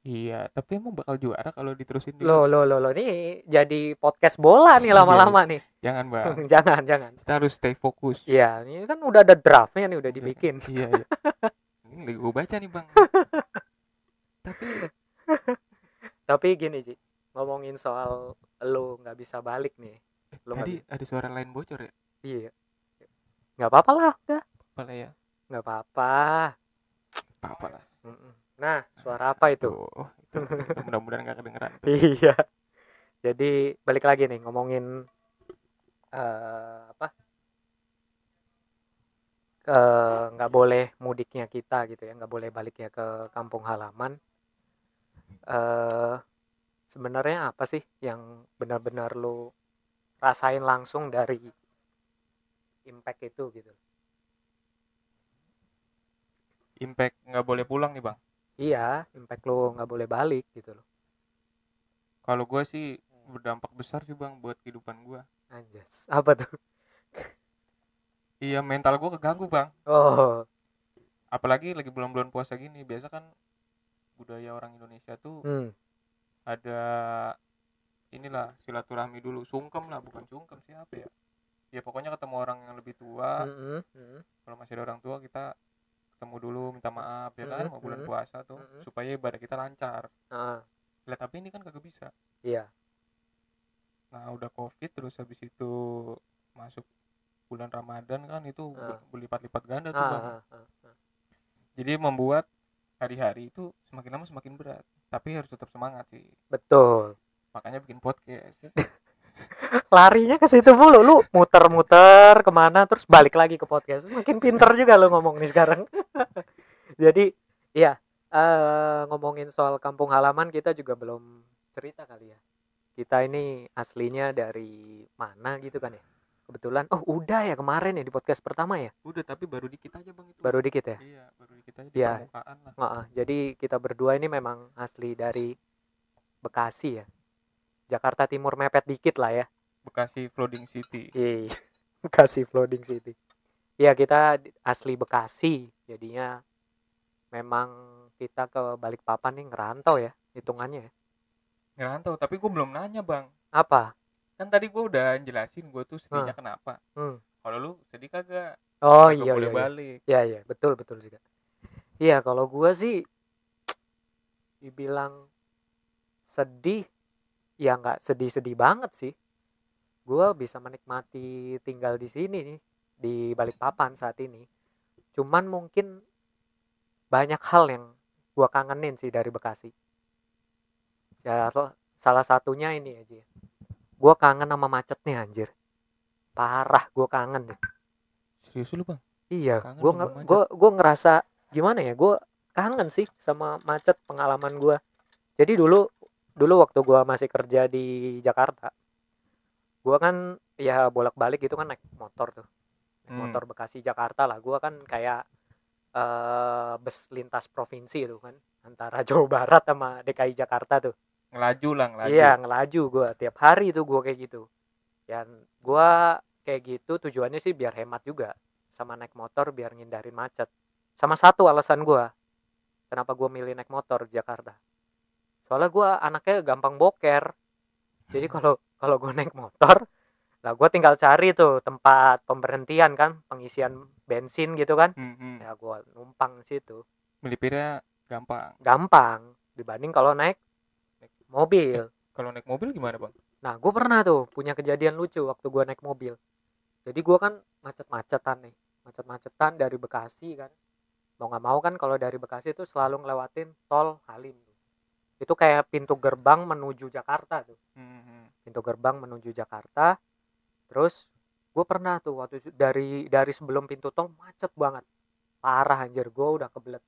Iya 0.06 0.46
tapi 0.48 0.78
emang 0.78 0.94
bakal 0.94 1.18
juara 1.18 1.50
kalau 1.50 1.74
diterusin 1.74 2.14
di 2.14 2.22
Lo 2.22 2.46
lo 2.46 2.62
lo 2.62 2.78
lo 2.78 2.90
nih 2.90 3.42
jadi 3.42 3.80
podcast 3.94 4.38
bola 4.38 4.78
nih 4.78 4.94
lama-lama 4.94 5.42
nih. 5.44 5.58
jangan 5.80 6.06
bang 6.06 6.24
jangan, 6.52 6.82
jangan. 6.82 7.12
kita 7.18 7.32
harus 7.34 7.52
stay 7.52 7.74
fokus 7.74 8.22
Iya, 8.22 8.62
ini 8.62 8.86
kan 8.86 8.98
udah 8.98 9.20
ada 9.20 9.34
draftnya 9.34 9.86
nih 9.86 9.98
udah 9.98 10.12
dibikin. 10.12 10.62
iya 10.66 10.86
iya 10.88 11.04
ini 11.90 12.14
gue 12.14 12.30
baca 12.30 12.54
nih 12.54 12.70
bang 12.70 12.86
tapi 14.40 14.66
Tapi 16.24 16.48
gini 16.54 16.82
sih, 16.82 16.98
ngomongin 17.32 17.74
soal 17.76 18.34
lo 18.60 18.84
nggak 18.98 19.14
bisa 19.14 19.38
balik 19.40 19.74
nih. 19.76 19.94
Lo 20.42 20.54
nggak 20.54 20.66
tadi 20.66 20.74
ada 20.88 21.04
suara 21.04 21.28
lain 21.28 21.50
bocor 21.50 21.78
ya 21.80 21.92
Iya. 22.22 22.50
Nggak 23.56 23.70
apa-apa 23.70 23.90
lah, 23.92 24.12
udah. 24.20 24.42
apa 24.42 24.80
lah 24.82 24.94
ya 24.96 25.10
Nggak 25.46 25.62
apa-apa. 25.62 26.12
apa 27.36 27.46
apa 27.48 27.66
lah 27.70 27.84
Mm-mm. 28.02 28.32
Nah, 28.56 28.80
suara 29.04 29.24
apa 29.36 29.46
itu? 29.52 29.68
Itu, 30.32 30.40
itu 30.72 30.80
mudah-mudahan 30.86 31.28
gak 31.28 31.38
kedengeran. 31.40 31.72
Iya. 31.88 32.34
Jadi 33.24 33.74
balik 33.86 34.04
lagi 34.08 34.24
nih 34.30 34.40
ngomongin 34.44 34.84
eh 36.12 36.80
apa? 36.92 37.06
Eh, 39.76 40.24
nggak 40.34 40.50
boleh 40.56 40.84
mudiknya 41.04 41.44
kita 41.54 41.78
gitu 41.90 42.02
ya, 42.08 42.12
nggak 42.18 42.32
boleh 42.34 42.48
baliknya 42.56 42.88
ke 42.96 43.06
kampung 43.34 43.62
halaman. 43.70 44.12
eh 45.56 46.16
sebenarnya 46.92 47.38
apa 47.50 47.64
sih 47.72 47.82
yang 48.06 48.20
benar-benar 48.60 49.10
lo 49.22 49.36
rasain 50.24 50.64
langsung 50.70 51.04
dari 51.16 51.38
impact 52.90 53.20
itu 53.28 53.44
gitu? 53.56 53.72
impact 56.84 57.16
nggak 57.28 57.46
boleh 57.48 57.64
pulang 57.70 57.92
nih 57.94 58.02
bang 58.06 58.16
Iya, 58.64 59.04
impact 59.18 59.44
lo 59.48 59.56
nggak 59.74 59.88
boleh 59.92 60.06
balik 60.14 60.44
gitu 60.56 60.70
loh. 60.76 60.84
kalau 62.26 62.44
gue 62.50 62.62
sih 62.72 62.86
berdampak 63.32 63.70
besar 63.78 64.00
sih 64.06 64.14
bang 64.20 64.34
buat 64.42 64.56
kehidupan 64.62 64.96
gue 65.08 65.20
Anjas. 65.50 66.06
Apa 66.10 66.32
tuh? 66.40 66.52
iya 68.46 68.60
mental 68.70 68.94
gue 69.00 69.10
keganggu 69.16 69.46
bang 69.54 69.68
Oh, 69.86 70.46
apalagi 71.30 71.74
lagi 71.74 71.90
bulan-bulan 71.90 72.30
puasa 72.34 72.54
gini 72.58 72.82
biasa 72.86 73.06
kan 73.10 73.24
budaya 74.16 74.50
orang 74.56 74.78
Indonesia 74.78 75.14
tuh 75.20 75.42
hmm. 75.44 75.70
ada 76.46 76.80
inilah 78.14 78.54
silaturahmi 78.64 79.18
dulu 79.20 79.42
sungkem 79.44 79.90
lah 79.90 80.00
bukan 80.00 80.24
sungkem 80.30 80.58
siapa 80.66 80.94
ya 81.04 81.08
ya 81.74 81.80
pokoknya 81.82 82.14
ketemu 82.14 82.36
orang 82.38 82.58
yang 82.64 82.74
lebih 82.78 82.94
tua 82.96 83.44
Mm-mm, 83.44 83.82
mm-mm. 83.94 84.20
kalau 84.46 84.56
masih 84.56 84.72
ada 84.78 84.84
orang 84.88 85.00
tua 85.02 85.16
kita 85.20 85.52
ketemu 86.16 86.36
dulu 86.40 86.64
minta 86.72 86.88
maaf 86.88 87.30
ya 87.32 87.44
kan 87.44 87.68
mau 87.68 87.78
bulan 87.78 88.00
puasa 88.02 88.40
tuh 88.40 88.56
supaya 88.80 89.12
ibadah 89.12 89.36
kita 89.36 89.52
lancar. 89.52 90.08
Ah, 90.26 90.64
lah 91.04 91.16
tapi 91.16 91.38
ini 91.38 91.48
kan 91.48 91.60
kagak 91.60 91.80
bisa. 91.80 92.08
Iya. 92.40 92.64
nah 94.06 94.30
udah 94.30 94.48
covid 94.48 94.88
terus 94.88 95.12
habis 95.14 95.36
itu 95.38 95.72
masuk 96.52 96.86
bulan 97.46 97.68
ramadan 97.68 98.24
kan 98.24 98.40
itu 98.42 98.72
ber- 98.72 99.02
berlipat-lipat 99.10 99.62
ganda 99.62 99.90
tuh 99.90 99.98
Ah, 100.00 100.40
bang. 100.40 100.96
jadi 101.74 101.92
membuat 101.96 102.48
hari-hari 102.96 103.50
itu 103.50 103.68
semakin 103.84 104.10
lama 104.10 104.24
semakin 104.24 104.56
berat. 104.56 104.80
Tapi 105.06 105.36
harus 105.36 105.46
tetap 105.46 105.68
semangat 105.68 106.08
sih. 106.08 106.24
Betul. 106.48 107.14
makanya 107.50 107.80
bikin 107.80 107.96
podcast 107.98 108.68
Larinya 109.88 110.36
ke 110.36 110.46
situ 110.46 110.70
mulu 110.72 111.00
lu 111.00 111.16
muter-muter 111.30 112.40
ke 112.40 112.50
mana 112.50 112.84
terus 112.84 113.06
balik 113.06 113.34
lagi 113.34 113.56
ke 113.56 113.64
podcast. 113.64 114.06
Makin 114.06 114.38
pinter 114.38 114.70
juga 114.74 114.94
lu 114.94 115.08
ngomong 115.08 115.38
nih 115.38 115.50
sekarang. 115.50 115.84
Jadi 117.02 117.30
iya 117.72 117.96
eh 118.28 119.00
ngomongin 119.06 119.48
soal 119.48 119.78
kampung 119.78 120.10
halaman 120.10 120.50
kita 120.50 120.72
juga 120.72 120.94
belum 120.94 121.42
cerita 121.72 122.04
kali 122.04 122.32
ya. 122.32 122.38
Kita 122.92 123.22
ini 123.22 123.68
aslinya 123.72 124.32
dari 124.32 125.04
mana 125.14 125.60
gitu 125.60 125.76
kan 125.76 125.92
ya? 125.92 126.02
Kebetulan 126.46 126.86
oh 126.88 127.02
udah 127.10 127.42
ya 127.42 127.54
kemarin 127.54 127.98
ya 127.98 128.04
di 128.06 128.10
podcast 128.10 128.38
pertama 128.38 128.78
ya. 128.78 128.94
udah 129.02 129.20
tapi 129.20 129.44
baru 129.44 129.66
dikit 129.66 129.90
aja 129.94 130.14
bang 130.14 130.26
itu 130.30 130.38
Baru 130.38 130.62
dikit 130.62 130.84
ya. 130.86 130.98
iya 131.02 131.24
baru 131.34 131.52
dikit 131.54 131.74
aja 131.76 131.88
di 131.90 131.98
Iya. 131.98 132.12
permukaan 132.22 132.56
lah 132.62 132.72
Heeh, 132.78 133.02
jadi 133.18 133.38
kita 133.58 133.76
berdua 133.82 134.14
ini 134.14 134.30
memang 134.30 134.70
asli 134.78 135.12
dari 135.12 135.58
Bekasi 136.38 136.90
ya. 136.94 137.04
Jakarta 137.86 138.26
Timur 138.26 138.54
mepet 138.54 138.86
dikit 138.86 139.18
lah 139.18 139.34
ya. 139.34 139.46
Bekasi 139.86 140.26
Flooding 140.34 140.66
City 140.66 141.08
Iya, 141.14 141.46
Bekasi 142.04 142.42
Flooding 142.42 142.82
City. 142.82 143.12
Iya, 143.78 143.92
kita 143.94 144.40
asli 144.64 144.98
Bekasi. 144.98 145.68
Jadinya 145.86 146.42
memang 147.30 147.68
kita 148.18 148.48
ke 148.50 148.78
Balikpapan 148.80 149.32
nih 149.38 149.46
ngerantau 149.52 149.96
ya, 150.00 150.12
hitungannya 150.34 150.88
ya. 150.88 150.92
ngerantau 151.76 152.16
tapi 152.16 152.40
gue 152.40 152.48
belum 152.48 152.72
nanya 152.72 153.04
bang 153.04 153.28
Apa? 153.52 153.92
kan 154.36 154.48
tadi 154.48 154.68
gue 154.72 154.80
udah 154.80 155.20
jelasin 155.20 155.68
gue 155.68 155.82
tuh 155.84 156.00
sedihnya 156.00 156.32
kenapa 156.32 156.80
Hmm. 156.96 157.20
kalau 157.44 157.56
lu 157.60 157.72
sedih 157.92 158.08
kagak 158.08 158.56
Oh 158.80 159.08
Kagak 159.12 159.16
iya 159.24 159.32
boleh 159.36 159.48
iya. 159.48 159.52
Iya, 159.52 159.60
balik 159.64 159.98
iya, 160.08 160.20
iya, 160.24 160.40
betul 160.48 160.72
betul 160.76 161.00
juga. 161.00 161.18
Iya, 161.96 162.20
kalau 162.20 162.44
gua 162.44 162.76
sih 162.76 163.04
dibilang 164.60 165.28
sedih 166.28 166.84
ya 167.56 167.76
nggak 167.80 168.04
sedih-sedih 168.04 168.56
banget 168.56 168.92
sih. 168.92 169.12
Gua 170.06 170.30
bisa 170.38 170.62
menikmati 170.62 171.58
tinggal 171.66 171.98
di 171.98 172.06
sini 172.06 172.38
nih 172.46 172.58
di 172.94 173.14
Balikpapan 173.34 173.98
saat 173.98 174.14
ini. 174.22 174.46
Cuman 175.18 175.50
mungkin 175.50 175.98
banyak 177.10 177.42
hal 177.42 177.66
yang 177.66 177.84
gua 178.38 178.46
kangenin 178.46 178.94
sih 178.94 179.10
dari 179.10 179.34
Bekasi. 179.34 179.74
Ya, 181.26 181.50
salah 181.98 182.22
satunya 182.22 182.70
ini 182.70 183.02
aja. 183.02 183.18
Gua 183.98 184.14
kangen 184.14 184.46
sama 184.46 184.70
macetnya 184.70 185.26
anjir. 185.26 185.50
Parah 186.30 186.86
gua 186.94 187.10
kangen 187.10 187.50
deh. 187.50 187.60
serius 188.46 188.70
lu 188.78 188.86
bang 188.86 189.02
Iya, 189.26 189.58
gue 189.82 189.90
gua 190.22 190.46
gua 190.46 190.70
ngerasa 190.78 191.26
gimana 191.50 191.82
ya? 191.82 191.98
Gue 191.98 192.14
kangen 192.54 192.94
sih 192.94 193.10
sama 193.18 193.58
macet 193.66 193.98
pengalaman 194.06 194.54
gue. 194.54 194.78
Jadi 195.34 195.58
dulu 195.58 195.90
dulu 196.30 196.54
waktu 196.62 196.78
gue 196.78 197.00
masih 197.02 197.26
kerja 197.26 197.66
di 197.66 198.16
Jakarta, 198.22 198.70
gue 199.86 199.96
kan 200.02 200.16
ya 200.58 200.90
bolak-balik 200.90 201.38
gitu 201.46 201.54
kan 201.54 201.70
naik 201.70 201.82
motor 201.94 202.28
tuh, 202.34 202.46
naik 203.06 203.14
Hmm. 203.14 203.20
motor 203.22 203.42
Bekasi 203.46 203.78
Jakarta 203.86 204.26
lah. 204.26 204.38
Gue 204.42 204.58
kan 204.58 204.74
kayak 204.82 205.22
eh 205.96 206.74
bus 206.82 207.08
lintas 207.14 207.46
provinsi 207.48 208.04
tuh 208.10 208.20
kan 208.20 208.34
antara 208.66 209.00
Jawa 209.08 209.26
Barat 209.30 209.62
sama 209.64 210.02
DKI 210.02 210.34
Jakarta 210.36 210.82
tuh. 210.82 210.94
ngelaju 211.30 211.70
lah 211.78 211.86
ngelaju 211.92 212.10
Iya 212.12 212.30
ngelaju 212.40 212.82
gue 212.94 213.08
tiap 213.20 213.36
hari 213.44 213.70
tuh 213.70 213.84
gue 213.86 214.00
kayak 214.06 214.18
gitu. 214.26 214.42
Dan 215.06 215.26
gue 215.62 215.90
kayak 216.46 216.62
gitu 216.66 216.92
tujuannya 217.02 217.38
sih 217.42 217.54
biar 217.54 217.74
hemat 217.78 218.02
juga 218.06 218.34
sama 218.70 218.94
naik 218.98 219.14
motor 219.14 219.50
biar 219.54 219.74
ngindarin 219.74 220.14
macet. 220.14 220.50
Sama 220.98 221.14
satu 221.18 221.46
alasan 221.50 221.82
gue 221.86 222.04
kenapa 222.90 223.12
gue 223.14 223.28
milih 223.30 223.54
naik 223.54 223.70
motor 223.70 224.06
di 224.06 224.18
Jakarta. 224.18 224.54
Soalnya 225.46 225.70
gue 225.70 225.88
anaknya 226.02 226.36
gampang 226.42 226.74
boker. 226.76 227.24
Jadi 228.14 228.26
kalau 228.34 228.58
kalau 228.76 228.96
gue 229.00 229.12
naik 229.12 229.32
motor, 229.32 229.88
lah 230.44 230.52
gue 230.52 230.68
tinggal 230.70 230.94
cari 230.94 231.32
tuh 231.32 231.64
tempat 231.64 232.22
pemberhentian 232.28 232.92
kan, 232.94 233.20
pengisian 233.26 233.88
bensin 234.06 234.54
gitu 234.54 234.76
kan. 234.76 234.94
Hmm, 234.94 235.16
hmm. 235.16 235.36
Ya 235.42 235.52
gue 235.56 235.76
numpang 235.96 236.40
situ. 236.46 236.84
melipirnya 237.24 237.80
gampang 238.06 238.54
Gampang 238.60 239.34
dibanding 239.56 239.90
kalau 239.90 240.12
naik 240.12 240.38
mobil. 241.32 241.88
kalau 242.12 242.30
naik 242.30 242.46
mobil 242.46 242.70
gimana 242.70 243.00
bang 243.00 243.12
Nah, 243.44 243.54
gue 243.60 243.72
pernah 243.72 244.00
tuh 244.00 244.26
punya 244.30 244.56
kejadian 244.56 244.96
lucu 244.96 245.20
waktu 245.22 245.46
gue 245.46 245.62
naik 245.68 245.82
mobil. 245.84 246.16
Jadi 246.86 247.00
gue 247.02 247.18
kan 247.18 247.38
macet-macetan 247.62 248.46
nih, 248.46 248.54
macet-macetan 248.86 249.58
dari 249.58 249.76
Bekasi 249.76 250.38
kan, 250.38 250.50
mau 251.18 251.26
nggak 251.30 251.44
mau 251.44 251.58
kan 251.58 251.74
kalau 251.76 251.98
dari 251.98 252.16
Bekasi 252.16 252.54
itu 252.54 252.62
selalu 252.62 253.02
ngelewatin 253.02 253.50
tol 253.66 253.98
Halim 254.06 254.34
itu 255.16 255.32
kayak 255.32 255.72
pintu 255.72 255.96
gerbang 255.96 256.44
menuju 256.44 256.92
Jakarta 256.92 257.40
tuh. 257.40 257.56
Hmm, 257.76 258.28
pintu 258.44 258.60
gerbang 258.60 259.00
menuju 259.00 259.32
Jakarta. 259.32 259.96
Terus 260.68 261.08
gue 261.56 261.64
pernah 261.64 261.96
tuh 262.04 262.20
waktu 262.20 262.44
itu 262.44 262.50
dari 262.52 263.08
dari 263.08 263.32
sebelum 263.32 263.64
pintu 263.64 263.88
tol 263.88 264.12
macet 264.20 264.52
banget. 264.52 264.84
Parah 265.40 265.88
anjir. 265.88 266.12
Gue 266.12 266.36
udah 266.42 266.52
kebelet 266.52 266.84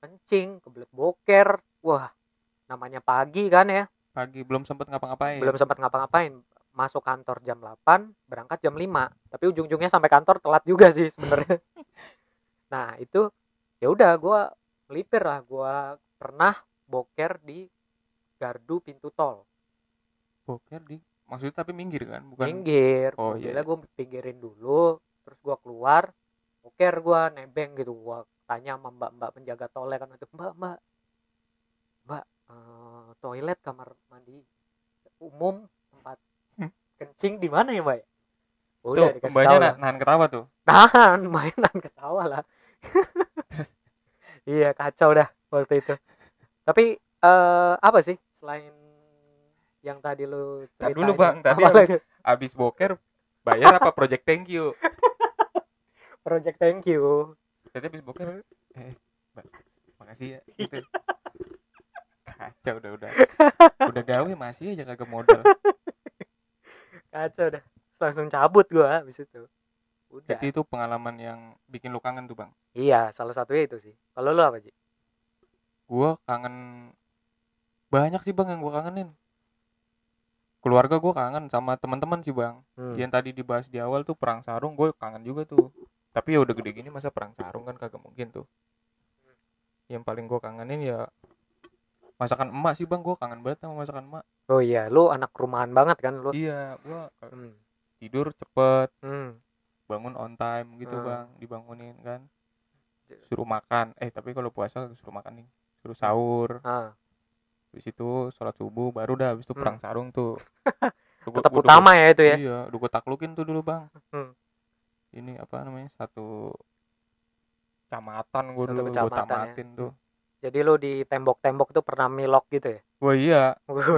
kencing 0.00 0.64
kebelet 0.64 0.88
boker. 0.88 1.60
Wah 1.84 2.08
namanya 2.72 3.04
pagi 3.04 3.52
kan 3.52 3.68
ya. 3.68 3.84
Pagi 4.16 4.40
belum 4.40 4.64
sempet 4.64 4.88
ngapa-ngapain. 4.88 5.36
Belum 5.36 5.56
sempat 5.60 5.76
ngapa-ngapain. 5.76 6.40
Masuk 6.72 7.04
kantor 7.04 7.42
jam 7.44 7.58
8 7.60 8.12
berangkat 8.24 8.64
jam 8.64 8.74
5 8.76 8.86
tapi 9.28 9.44
ujung-ujungnya 9.50 9.90
sampai 9.92 10.08
kantor 10.08 10.40
telat 10.40 10.64
juga 10.64 10.88
sih 10.88 11.12
sebenarnya. 11.12 11.60
Nah 12.68 13.00
itu 13.00 13.32
ya 13.80 13.88
udah 13.88 14.12
gue 14.20 14.40
melipir 14.92 15.24
lah. 15.24 15.40
Gue 15.40 15.96
pernah 16.20 16.52
boker 16.88 17.32
di 17.44 17.68
gardu 18.40 18.80
pintu 18.80 19.12
tol. 19.12 19.44
Boker 20.48 20.80
di 20.88 20.96
maksudnya 21.28 21.54
tapi 21.60 21.72
minggir 21.76 22.08
kan? 22.08 22.24
Bukan 22.32 22.46
minggir. 22.48 23.12
Oh, 23.20 23.36
iya, 23.36 23.52
mobilnya 23.52 23.62
gue 23.68 23.76
pinggirin 23.94 24.38
dulu 24.40 24.96
terus 25.28 25.38
gue 25.44 25.56
keluar 25.60 26.08
boker 26.64 26.94
gue 27.04 27.20
nebeng 27.36 27.76
gitu. 27.76 27.92
Gue 27.92 28.18
tanya 28.48 28.80
sama 28.80 28.88
mbak 28.88 29.10
mbak 29.20 29.30
penjaga 29.36 29.66
tolnya 29.68 30.00
kan 30.00 30.08
itu 30.16 30.26
mbak 30.32 30.52
mbak. 30.56 30.78
Mbak 32.08 32.24
eh, 32.48 33.08
toilet 33.20 33.58
kamar 33.60 33.88
mandi 34.08 34.40
umum 35.20 35.68
tempat 35.92 36.18
Hmm. 36.58 36.72
kencing 36.98 37.38
di 37.38 37.46
mana 37.52 37.70
ya 37.70 37.82
mbak 37.84 37.98
ya? 38.02 38.06
tuh 38.88 39.04
udah 39.04 39.10
dikasih 39.14 39.34
mbaknya 39.36 39.58
tahu 39.58 39.80
nahan 39.82 39.96
ketawa 40.00 40.24
tuh. 40.32 40.44
Nahan 40.64 41.20
mainan 41.34 41.76
ketawa 41.76 42.22
lah. 42.24 42.42
Iya 44.48 44.72
kacau 44.72 45.12
dah 45.12 45.28
waktu 45.52 45.84
itu 45.84 45.92
tapi 46.68 47.00
eh 47.00 47.74
apa 47.80 47.98
sih 48.04 48.20
selain 48.36 48.68
yang 49.80 50.04
tadi 50.04 50.28
lu 50.28 50.68
Tar 50.76 50.92
ceritain? 50.92 50.96
Dulu, 51.00 51.12
Bang. 51.16 51.40
Tadi 51.40 51.62
lagi? 51.64 51.96
abis 52.20 52.52
boker 52.52 53.00
bayar 53.40 53.80
apa 53.80 53.88
project 53.96 54.28
thank 54.28 54.52
you? 54.52 54.76
Project 56.28 56.60
thank 56.60 56.84
you. 56.84 57.32
Tadi 57.72 57.88
abis 57.88 58.04
boker 58.04 58.44
eh 58.76 58.92
makasih 59.96 60.36
ya. 60.36 60.40
Gitu. 60.60 60.84
kacau 62.28 62.74
udah 62.84 62.90
udah. 63.00 63.10
Udah 63.88 64.02
gawe 64.04 64.30
masih 64.36 64.76
aja 64.76 64.84
kagak 64.84 65.08
modal. 65.08 65.40
Kacau 67.14 67.48
dah 67.56 67.64
langsung 67.96 68.28
cabut 68.28 68.68
gua 68.68 69.00
habis 69.00 69.24
itu. 69.24 69.48
Udah. 70.12 70.36
Jadi 70.36 70.52
itu 70.52 70.60
pengalaman 70.68 71.16
yang 71.16 71.40
bikin 71.64 71.96
lu 71.96 71.98
kangen 72.04 72.28
tuh 72.28 72.36
bang? 72.36 72.52
Iya 72.76 73.08
salah 73.16 73.32
satunya 73.32 73.64
itu 73.64 73.80
sih. 73.80 73.94
Kalau 74.12 74.36
lu 74.36 74.44
apa 74.44 74.60
sih 74.60 74.70
gua 75.88 76.20
kangen 76.28 76.88
banyak 77.88 78.20
sih 78.20 78.36
bang 78.36 78.52
yang 78.52 78.60
gua 78.60 78.78
kangenin. 78.78 79.08
Keluarga 80.60 81.00
gua 81.00 81.14
kangen 81.16 81.48
sama 81.48 81.80
teman-teman 81.80 82.20
sih 82.20 82.34
bang. 82.36 82.60
Hmm. 82.76 82.94
yang 83.00 83.10
tadi 83.10 83.32
dibahas 83.32 83.66
di 83.66 83.80
awal 83.80 84.04
tuh 84.06 84.14
perang 84.14 84.44
sarung 84.46 84.76
gue 84.78 84.92
kangen 84.94 85.24
juga 85.24 85.42
tuh. 85.48 85.72
Tapi 86.14 86.36
ya 86.36 86.44
udah 86.44 86.54
gede 86.54 86.70
gini 86.76 86.88
masa 86.92 87.08
perang 87.10 87.32
sarung 87.34 87.64
kan 87.66 87.74
kagak 87.74 87.98
mungkin 87.98 88.30
tuh. 88.30 88.46
Yang 89.88 90.02
paling 90.04 90.24
gue 90.28 90.38
kangenin 90.38 90.80
ya 90.84 91.00
masakan 92.20 92.52
emak 92.52 92.76
sih 92.76 92.86
bang. 92.86 93.00
Gue 93.00 93.16
kangen 93.16 93.40
banget 93.40 93.64
sama 93.64 93.82
masakan 93.82 94.04
emak. 94.06 94.24
Oh 94.52 94.60
iya 94.60 94.86
lu 94.92 95.08
anak 95.08 95.32
rumahan 95.32 95.72
banget 95.72 95.98
kan 96.04 96.14
lu? 96.20 96.30
Iya 96.36 96.76
gue 96.84 97.02
hmm. 97.24 97.52
tidur 97.98 98.30
cepet 98.36 98.88
Hmm. 99.00 99.40
bangun 99.88 100.14
on 100.20 100.36
time 100.36 100.68
gitu 100.76 100.96
Hmm. 101.00 101.06
bang 101.06 101.26
dibangunin 101.40 101.96
kan. 102.04 102.20
Suruh 103.30 103.48
makan. 103.48 103.96
Eh 103.96 104.12
tapi 104.12 104.36
kalau 104.36 104.52
puasa 104.52 104.90
suruh 104.98 105.14
makan 105.14 105.42
nih 105.44 105.48
suruh 105.78 105.94
sahur. 105.94 106.50
Ah, 106.62 106.92
habis 107.68 107.84
itu 107.84 108.08
sholat 108.32 108.54
subuh 108.54 108.90
baru 108.90 109.14
dah 109.14 109.28
habis 109.32 109.44
itu 109.44 109.52
Hmm. 109.52 109.62
perang 109.62 109.78
sarung 109.78 110.08
tuh. 110.10 110.36
Tetap 111.28 111.52
gua- 111.52 111.60
utama 111.60 111.92
ya 111.92 112.06
itu 112.08 112.22
ya? 112.22 112.36
Iya 112.36 112.58
udah 112.66 112.78
gue 112.78 112.90
taklukin 112.90 113.32
tuh 113.32 113.44
dulu 113.44 113.60
bang. 113.62 113.86
Hmm. 114.10 114.32
ini 115.10 115.34
apa 115.34 115.64
namanya 115.64 115.88
satu 115.94 116.52
kecamatan 117.86 118.44
gue 118.52 118.64
Satu 118.66 118.76
dulu 118.76 118.88
gue 118.92 119.08
ya. 119.08 119.16
tamatin 119.16 119.68
tuh. 119.74 119.90
Jadi 120.38 120.58
lu 120.62 120.74
di 120.76 121.02
tembok-tembok 121.02 121.72
tuh 121.72 121.82
pernah 121.82 122.06
milok 122.06 122.46
gitu 122.48 122.78
ya? 122.78 122.80
Wah 123.00 123.14
iya. 123.14 123.42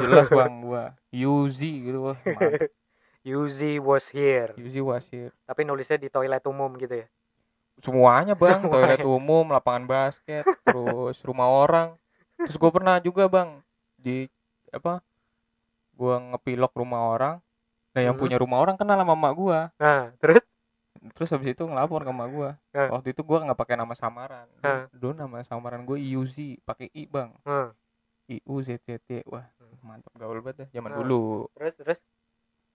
Jelas 0.01 0.27
bang 0.39 0.55
gua. 0.61 0.95
Yuzi 1.11 1.85
gitu 1.85 2.11
wah. 2.11 2.19
Yuzi 3.21 3.77
was 3.77 4.09
here. 4.09 4.57
Yuzi 4.57 4.81
wasir 4.81 5.29
tapi 5.45 5.61
nulisnya 5.63 5.99
di 5.99 6.09
toilet 6.09 6.41
umum 6.47 6.73
gitu 6.75 7.05
ya 7.05 7.07
semuanya 7.81 8.35
bang 8.37 8.61
Semuanya. 8.61 8.97
toilet 8.97 9.01
umum 9.03 9.45
lapangan 9.49 9.85
basket 9.89 10.45
terus 10.69 11.17
rumah 11.25 11.49
orang 11.49 11.97
terus 12.45 12.57
gue 12.57 12.71
pernah 12.73 13.01
juga 13.01 13.25
bang 13.27 13.61
di 13.97 14.29
apa 14.71 15.01
gua 15.93 16.17
ngepilok 16.33 16.73
rumah 16.73 17.13
orang 17.13 17.37
nah 17.93 18.01
yang 18.01 18.17
Mhm. 18.17 18.23
punya 18.23 18.37
rumah 18.41 18.63
orang 18.63 18.77
kenal 18.79 18.97
sama 18.97 19.13
emak 19.13 19.33
gua 19.37 19.61
nah 19.77 20.09
terus 20.17 20.41
terus 21.13 21.29
habis 21.33 21.53
itu 21.53 21.65
ngelapor 21.67 22.05
ke 22.05 22.13
emak 22.13 22.29
gua 22.31 22.51
Eh. 22.73 22.89
waktu 22.89 23.13
itu 23.13 23.21
gua 23.21 23.45
nggak 23.45 23.59
pakai 23.59 23.77
nama 23.77 23.93
samaran 23.93 24.47
Eh. 24.63 24.89
dulu 24.95 25.13
nama 25.13 25.43
samaran 25.43 25.85
gue 25.85 25.99
Yuzi 26.01 26.57
pakai 26.65 26.89
i 26.95 27.05
bang 27.05 27.33
Hmm. 27.45 27.73
I 28.31 28.39
U 28.47 28.63
Z 28.63 28.79
Z 28.87 29.03
T 29.05 29.21
wah 29.29 29.45
Hmm. 29.59 29.77
mantap 29.83 30.13
gaul 30.17 30.39
banget 30.41 30.71
ya 30.71 30.81
zaman 30.81 30.95
Hmm. 30.95 30.99
dulu 31.05 31.51
terus 31.57 31.75
terus 31.77 31.99